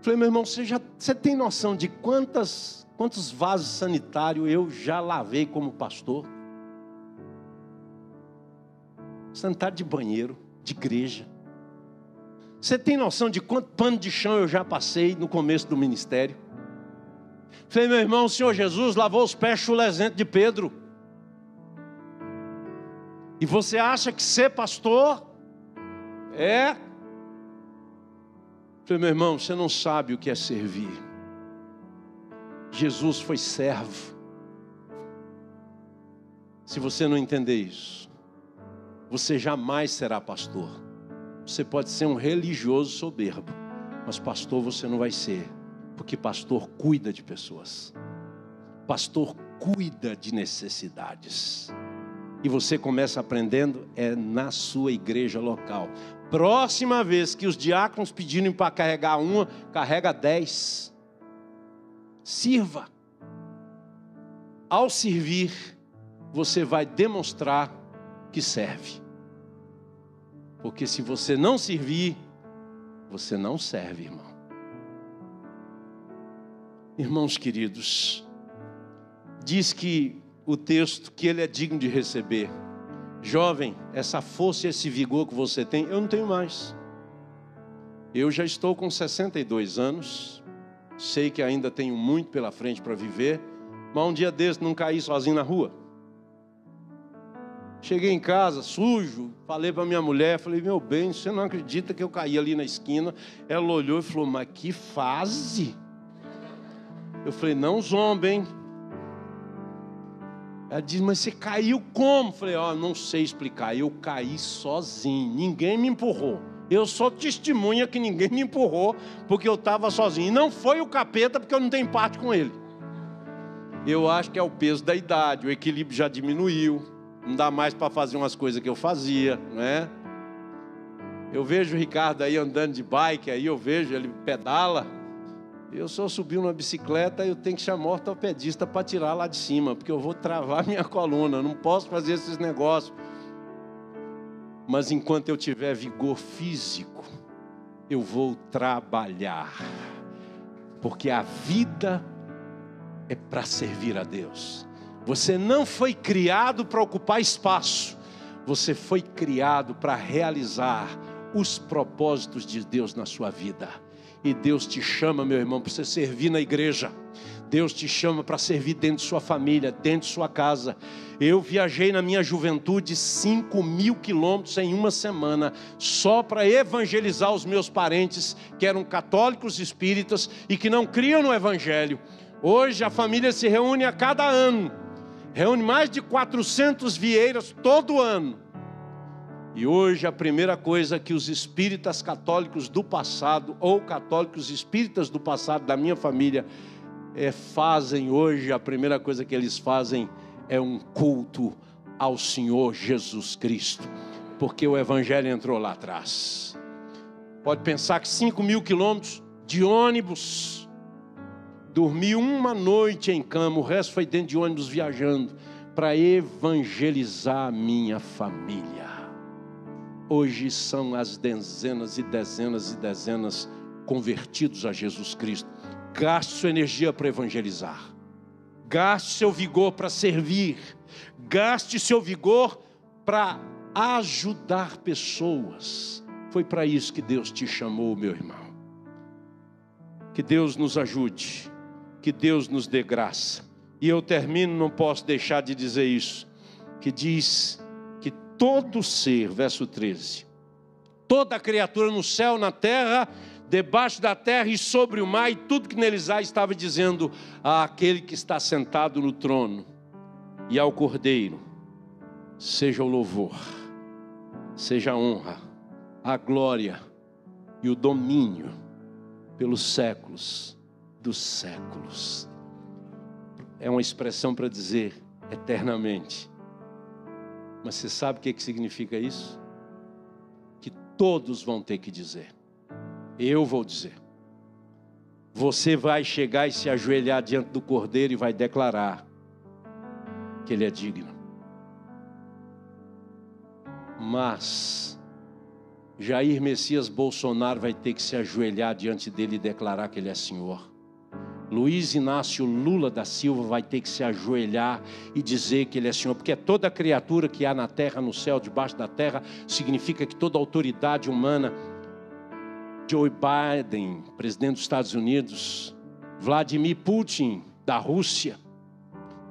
Falei, 0.01 0.17
meu 0.17 0.27
irmão, 0.27 0.45
você 0.45 0.63
já 0.63 0.79
você 0.97 1.15
tem 1.15 1.35
noção 1.35 1.75
de 1.75 1.87
quantas 1.87 2.83
Quantos 2.97 3.31
vasos 3.31 3.67
sanitários 3.67 4.49
eu 4.49 4.69
já 4.69 4.99
lavei 4.99 5.45
como 5.45 5.71
pastor? 5.71 6.25
Sanitário 9.33 9.75
de 9.75 9.83
banheiro, 9.83 10.37
de 10.63 10.73
igreja. 10.73 11.27
Você 12.63 12.79
tem 12.79 12.95
noção 12.95 13.29
de 13.29 13.41
quanto 13.41 13.67
pano 13.71 13.97
de 13.97 14.09
chão 14.09 14.37
eu 14.37 14.47
já 14.47 14.63
passei 14.63 15.17
no 15.17 15.27
começo 15.27 15.67
do 15.67 15.75
ministério? 15.75 16.37
Falei, 17.67 17.89
meu 17.89 17.97
irmão, 17.97 18.23
o 18.23 18.29
Senhor 18.29 18.53
Jesus 18.53 18.95
lavou 18.95 19.21
os 19.21 19.35
pés 19.35 19.59
chulesento 19.59 20.15
de 20.15 20.23
Pedro. 20.23 20.71
E 23.41 23.45
você 23.45 23.77
acha 23.77 24.13
que 24.13 24.23
ser 24.23 24.51
pastor 24.51 25.27
é. 26.37 26.77
Falei, 28.85 29.01
meu 29.01 29.09
irmão, 29.09 29.37
você 29.37 29.53
não 29.53 29.67
sabe 29.67 30.13
o 30.13 30.17
que 30.17 30.29
é 30.29 30.35
servir. 30.35 31.03
Jesus 32.71 33.19
foi 33.19 33.35
servo. 33.35 34.15
Se 36.63 36.79
você 36.79 37.09
não 37.09 37.17
entender 37.17 37.57
isso, 37.57 38.09
você 39.09 39.37
jamais 39.37 39.91
será 39.91 40.21
pastor. 40.21 40.82
Você 41.45 41.63
pode 41.63 41.89
ser 41.89 42.05
um 42.05 42.15
religioso 42.15 42.91
soberbo, 42.91 43.51
mas 44.05 44.17
pastor 44.17 44.61
você 44.61 44.87
não 44.87 44.97
vai 44.97 45.11
ser, 45.11 45.49
porque 45.97 46.15
pastor 46.15 46.69
cuida 46.69 47.11
de 47.11 47.21
pessoas. 47.21 47.93
Pastor 48.87 49.35
cuida 49.59 50.15
de 50.15 50.33
necessidades. 50.33 51.69
E 52.43 52.49
você 52.49 52.77
começa 52.77 53.19
aprendendo 53.19 53.87
é 53.95 54.15
na 54.15 54.51
sua 54.51 54.91
igreja 54.91 55.39
local. 55.39 55.89
Próxima 56.29 57.03
vez 57.03 57.35
que 57.35 57.45
os 57.45 57.55
diáconos 57.55 58.11
pedirem 58.11 58.51
para 58.51 58.71
carregar 58.71 59.17
uma, 59.17 59.45
carrega 59.71 60.11
dez. 60.11 60.93
Sirva. 62.23 62.87
Ao 64.69 64.89
servir, 64.89 65.77
você 66.33 66.63
vai 66.65 66.85
demonstrar 66.85 67.71
que 68.31 68.41
serve. 68.41 69.02
Porque 70.63 70.87
se 70.87 71.01
você 71.01 71.35
não 71.35 71.57
servir, 71.57 72.15
você 73.11 73.37
não 73.37 73.57
serve, 73.57 74.05
irmão. 74.05 74.33
Irmãos 76.97 77.37
queridos, 77.37 78.25
diz 79.43 79.73
que 79.73 80.21
o 80.45 80.55
texto 80.55 81.11
que 81.11 81.27
ele 81.27 81.41
é 81.41 81.47
digno 81.47 81.77
de 81.77 81.89
receber. 81.89 82.49
Jovem, 83.21 83.75
essa 83.93 84.21
força 84.21 84.67
e 84.67 84.69
esse 84.69 84.89
vigor 84.89 85.27
que 85.27 85.33
você 85.33 85.65
tem, 85.65 85.83
eu 85.85 85.99
não 85.99 86.07
tenho 86.07 86.25
mais. 86.25 86.73
Eu 88.13 88.31
já 88.31 88.45
estou 88.45 88.73
com 88.73 88.89
62 88.89 89.77
anos, 89.77 90.41
sei 90.97 91.29
que 91.29 91.41
ainda 91.41 91.69
tenho 91.69 91.97
muito 91.97 92.29
pela 92.29 92.51
frente 92.51 92.81
para 92.81 92.95
viver, 92.95 93.41
mas 93.93 94.07
um 94.07 94.13
dia 94.13 94.31
desse 94.31 94.63
não 94.63 94.73
caí 94.73 95.01
sozinho 95.01 95.35
na 95.35 95.41
rua. 95.41 95.82
Cheguei 97.83 98.11
em 98.11 98.19
casa 98.19 98.61
sujo, 98.61 99.33
falei 99.45 99.73
para 99.73 99.83
minha 99.83 100.01
mulher, 100.01 100.39
falei, 100.39 100.61
meu 100.61 100.79
bem, 100.79 101.11
você 101.11 101.29
não 101.29 101.43
acredita 101.43 101.93
que 101.93 102.01
eu 102.01 102.07
caí 102.07 102.37
ali 102.37 102.55
na 102.55 102.63
esquina? 102.63 103.13
Ela 103.49 103.69
olhou 103.73 103.99
e 103.99 104.01
falou, 104.01 104.25
mas 104.25 104.47
que 104.53 104.71
fase! 104.71 105.75
Eu 107.25 107.33
falei, 107.33 107.53
não 107.53 107.81
zomba, 107.81 108.29
hein? 108.29 108.47
Ela 110.69 110.79
diz, 110.81 111.01
mas 111.01 111.19
você 111.19 111.29
caiu 111.29 111.83
como? 111.91 112.29
Eu 112.29 112.33
falei, 112.33 112.55
ó, 112.55 112.71
oh, 112.71 112.73
não 112.73 112.95
sei 112.95 113.21
explicar, 113.21 113.75
eu 113.75 113.91
caí 114.01 114.39
sozinho, 114.39 115.35
ninguém 115.35 115.77
me 115.77 115.89
empurrou. 115.89 116.39
Eu 116.69 116.85
sou 116.85 117.11
testemunha 117.11 117.85
que 117.85 117.99
ninguém 117.99 118.29
me 118.29 118.41
empurrou, 118.43 118.95
porque 119.27 119.47
eu 119.47 119.55
estava 119.55 119.91
sozinho. 119.91 120.29
E 120.29 120.31
não 120.31 120.49
foi 120.49 120.79
o 120.79 120.87
capeta, 120.87 121.37
porque 121.37 121.53
eu 121.53 121.59
não 121.59 121.69
tenho 121.69 121.89
parte 121.89 122.17
com 122.17 122.33
ele. 122.33 122.53
Eu 123.85 124.09
acho 124.09 124.31
que 124.31 124.39
é 124.39 124.41
o 124.41 124.49
peso 124.49 124.81
da 124.85 124.95
idade, 124.95 125.45
o 125.45 125.51
equilíbrio 125.51 125.97
já 125.97 126.07
diminuiu, 126.07 126.92
não 127.25 127.35
dá 127.35 127.49
mais 127.49 127.73
para 127.73 127.89
fazer 127.89 128.17
umas 128.17 128.35
coisas 128.35 128.61
que 128.61 128.69
eu 128.69 128.75
fazia, 128.75 129.39
não 129.53 129.61
é? 129.61 129.89
Eu 131.31 131.43
vejo 131.43 131.75
o 131.75 131.79
Ricardo 131.79 132.21
aí 132.21 132.37
andando 132.37 132.73
de 132.73 132.83
bike, 132.83 133.31
aí 133.31 133.45
eu 133.45 133.57
vejo 133.57 133.93
ele 133.93 134.09
pedala. 134.23 134.85
Eu 135.71 135.87
só 135.87 136.07
subi 136.07 136.37
uma 136.37 136.53
bicicleta, 136.53 137.25
eu 137.25 137.35
tenho 137.35 137.55
que 137.55 137.61
chamar 137.63 137.85
o 137.85 137.93
ortopedista 137.93 138.67
para 138.67 138.83
tirar 138.83 139.15
lá 139.15 139.25
de 139.25 139.37
cima, 139.37 139.75
porque 139.75 139.91
eu 139.91 139.99
vou 139.99 140.13
travar 140.13 140.65
minha 140.67 140.83
coluna, 140.83 141.41
não 141.41 141.55
posso 141.55 141.89
fazer 141.89 142.13
esses 142.13 142.37
negócios. 142.37 142.93
Mas 144.67 144.91
enquanto 144.91 145.29
eu 145.29 145.35
tiver 145.35 145.73
vigor 145.73 146.15
físico, 146.15 147.03
eu 147.89 148.01
vou 148.01 148.35
trabalhar, 148.51 149.51
porque 150.81 151.09
a 151.09 151.23
vida 151.23 152.05
é 153.09 153.15
para 153.15 153.43
servir 153.43 153.97
a 153.97 154.03
Deus. 154.03 154.67
Você 155.05 155.37
não 155.37 155.65
foi 155.65 155.93
criado 155.93 156.65
para 156.65 156.81
ocupar 156.81 157.19
espaço, 157.19 157.97
você 158.45 158.73
foi 158.73 159.01
criado 159.01 159.75
para 159.75 159.95
realizar 159.95 160.87
os 161.33 161.57
propósitos 161.57 162.45
de 162.45 162.65
Deus 162.65 162.95
na 162.95 163.05
sua 163.05 163.29
vida. 163.29 163.69
E 164.23 164.33
Deus 164.33 164.65
te 164.65 164.81
chama, 164.81 165.25
meu 165.25 165.37
irmão, 165.37 165.59
para 165.59 165.71
você 165.71 165.83
servir 165.83 166.29
na 166.29 166.39
igreja. 166.39 166.89
Deus 167.49 167.73
te 167.73 167.87
chama 167.87 168.23
para 168.23 168.37
servir 168.37 168.73
dentro 168.73 168.97
de 168.97 169.03
sua 169.03 169.19
família, 169.19 169.71
dentro 169.71 170.07
de 170.07 170.13
sua 170.13 170.29
casa. 170.29 170.75
Eu 171.19 171.41
viajei 171.41 171.91
na 171.91 172.01
minha 172.01 172.23
juventude 172.23 172.95
5 172.95 173.61
mil 173.61 173.95
quilômetros 173.95 174.57
em 174.57 174.73
uma 174.73 174.89
semana, 174.89 175.51
só 175.77 176.23
para 176.23 176.47
evangelizar 176.47 177.31
os 177.31 177.45
meus 177.45 177.69
parentes, 177.69 178.35
que 178.57 178.65
eram 178.65 178.83
católicos 178.83 179.59
espíritas 179.59 180.29
e 180.47 180.55
que 180.55 180.69
não 180.69 180.85
criam 180.85 181.21
no 181.21 181.33
Evangelho. 181.33 181.99
Hoje 182.41 182.83
a 182.83 182.89
família 182.89 183.31
se 183.31 183.47
reúne 183.47 183.85
a 183.85 183.91
cada 183.91 184.27
ano, 184.27 184.71
reúne 185.33 185.63
mais 185.63 185.89
de 185.89 186.01
400 186.01 186.95
vieiras 186.95 187.55
todo 187.63 187.99
ano. 187.99 188.37
E 189.55 189.67
hoje 189.67 190.07
a 190.07 190.11
primeira 190.11 190.57
coisa 190.57 190.99
que 190.99 191.13
os 191.13 191.29
espíritas 191.29 192.01
católicos 192.01 192.67
do 192.67 192.83
passado, 192.83 193.55
ou 193.59 193.81
católicos 193.81 194.49
espíritas 194.49 195.09
do 195.09 195.19
passado 195.19 195.65
da 195.65 195.77
minha 195.77 195.95
família, 195.95 196.45
é, 197.15 197.31
fazem 197.31 198.09
hoje, 198.09 198.51
a 198.51 198.57
primeira 198.57 198.99
coisa 198.99 199.23
que 199.23 199.35
eles 199.35 199.57
fazem 199.57 200.09
é 200.49 200.59
um 200.59 200.79
culto 200.79 201.53
ao 201.99 202.17
Senhor 202.17 202.73
Jesus 202.73 203.35
Cristo, 203.35 203.87
porque 204.39 204.67
o 204.67 204.77
Evangelho 204.77 205.27
entrou 205.27 205.59
lá 205.59 205.73
atrás. 205.73 206.57
Pode 207.43 207.61
pensar 207.61 207.99
que 207.99 208.07
5 208.07 208.41
mil 208.41 208.61
quilômetros 208.61 209.21
de 209.45 209.63
ônibus, 209.63 210.62
dormi 211.73 212.15
uma 212.15 212.53
noite 212.53 213.11
em 213.11 213.21
cama, 213.21 213.57
o 213.57 213.63
resto 213.63 213.93
foi 213.93 214.05
dentro 214.05 214.27
de 214.27 214.37
ônibus 214.37 214.67
viajando, 214.67 215.33
para 215.75 215.97
evangelizar 215.97 217.47
a 217.47 217.51
minha 217.51 217.99
família. 217.99 218.93
Hoje 220.07 220.51
são 220.51 220.93
as 220.93 221.17
dezenas 221.17 221.97
e 221.97 222.03
dezenas 222.03 222.73
e 222.73 222.77
dezenas 222.77 223.49
convertidos 223.87 224.65
a 224.67 224.71
Jesus 224.71 225.15
Cristo. 225.15 225.49
Gaste 225.93 226.33
sua 226.33 226.51
energia 226.51 226.93
para 226.93 227.07
evangelizar. 227.07 227.91
Gaste 228.67 229.13
seu 229.13 229.31
vigor 229.31 229.71
para 229.71 229.89
servir. 229.89 230.57
Gaste 231.27 231.79
seu 231.79 231.99
vigor 231.99 232.61
para 233.03 233.39
ajudar 233.73 234.77
pessoas. 234.77 236.03
Foi 236.29 236.43
para 236.43 236.65
isso 236.65 236.93
que 236.93 237.01
Deus 237.01 237.31
te 237.31 237.47
chamou, 237.47 237.95
meu 237.95 238.11
irmão. 238.11 238.53
Que 240.13 240.21
Deus 240.21 240.55
nos 240.55 240.77
ajude. 240.77 241.51
Que 242.03 242.11
Deus 242.11 242.47
nos 242.47 242.67
dê 242.67 242.83
graça. 242.83 243.43
E 243.81 243.89
eu 243.89 243.99
termino, 243.99 244.55
não 244.55 244.69
posso 244.69 245.03
deixar 245.03 245.41
de 245.41 245.55
dizer 245.55 245.85
isso. 245.85 246.27
Que 246.79 246.91
diz 246.91 247.63
todo 248.37 248.83
ser, 248.83 249.29
verso 249.29 249.65
13, 249.65 250.25
toda 251.07 251.39
criatura 251.39 251.89
no 251.89 252.03
céu, 252.03 252.37
na 252.37 252.51
terra, 252.51 253.07
debaixo 253.49 254.01
da 254.01 254.15
terra 254.15 254.49
e 254.49 254.57
sobre 254.57 254.99
o 254.99 255.07
mar, 255.07 255.31
e 255.31 255.35
tudo 255.35 255.69
que 255.69 255.77
neles 255.77 256.09
há, 256.09 256.21
estava 256.21 256.53
dizendo 256.53 257.11
àquele 257.43 258.01
que 258.01 258.13
está 258.13 258.39
sentado 258.39 258.99
no 258.99 259.11
trono 259.11 259.65
e 260.49 260.59
ao 260.59 260.71
cordeiro: 260.73 261.39
seja 262.37 262.83
o 262.83 262.87
louvor, 262.87 263.35
seja 264.55 264.91
a 264.91 264.97
honra, 264.97 265.37
a 266.03 266.17
glória 266.17 266.81
e 267.61 267.69
o 267.69 267.75
domínio 267.75 268.51
pelos 269.37 269.61
séculos 269.61 270.57
dos 271.03 271.17
séculos. 271.17 272.29
É 273.59 273.69
uma 273.69 273.81
expressão 273.81 274.33
para 274.33 274.47
dizer 274.47 275.03
eternamente. 275.29 276.31
Mas 277.63 277.75
você 277.75 277.89
sabe 277.89 278.19
o 278.19 278.21
que, 278.21 278.33
que 278.33 278.41
significa 278.41 278.97
isso? 278.97 279.39
Que 280.61 280.71
todos 280.97 281.43
vão 281.43 281.61
ter 281.61 281.77
que 281.77 281.91
dizer. 281.91 282.33
Eu 283.19 283.45
vou 283.45 283.63
dizer. 283.63 283.93
Você 285.33 285.75
vai 285.75 286.03
chegar 286.03 286.47
e 286.47 286.51
se 286.51 286.69
ajoelhar 286.69 287.21
diante 287.21 287.49
do 287.49 287.61
Cordeiro 287.61 288.13
e 288.13 288.15
vai 288.15 288.31
declarar 288.31 289.05
que 290.45 290.53
Ele 290.53 290.65
é 290.65 290.71
digno. 290.71 291.13
Mas 293.99 294.99
Jair 295.97 296.41
Messias 296.41 296.87
Bolsonaro 296.89 297.59
vai 297.59 297.73
ter 297.73 297.93
que 297.93 298.01
se 298.01 298.15
ajoelhar 298.15 298.75
diante 298.75 299.09
dele 299.09 299.37
e 299.37 299.39
declarar 299.39 299.87
que 299.89 299.99
Ele 299.99 300.09
é 300.09 300.15
Senhor. 300.15 300.72
Luiz 301.53 301.93
Inácio 301.93 302.45
Lula 302.45 302.89
da 302.89 303.05
Silva 303.05 303.43
vai 303.43 303.61
ter 303.61 303.79
que 303.79 303.87
se 303.87 304.03
ajoelhar 304.03 304.81
e 305.13 305.21
dizer 305.21 305.65
que 305.65 305.77
Ele 305.77 305.87
é 305.87 305.93
Senhor, 305.93 306.15
porque 306.15 306.35
toda 306.35 306.71
criatura 306.71 307.29
que 307.29 307.45
há 307.45 307.53
na 307.53 307.67
terra, 307.67 308.01
no 308.01 308.11
céu, 308.11 308.39
debaixo 308.39 308.75
da 308.75 308.87
terra, 308.87 309.21
significa 309.47 310.03
que 310.03 310.15
toda 310.15 310.39
autoridade 310.39 311.11
humana, 311.11 311.53
Joe 312.89 313.09
Biden, 313.09 314.03
presidente 314.17 314.53
dos 314.53 314.61
Estados 314.61 314.95
Unidos, 314.95 315.75
Vladimir 316.19 316.75
Putin, 316.77 317.43
da 317.63 317.77
Rússia, 317.77 318.37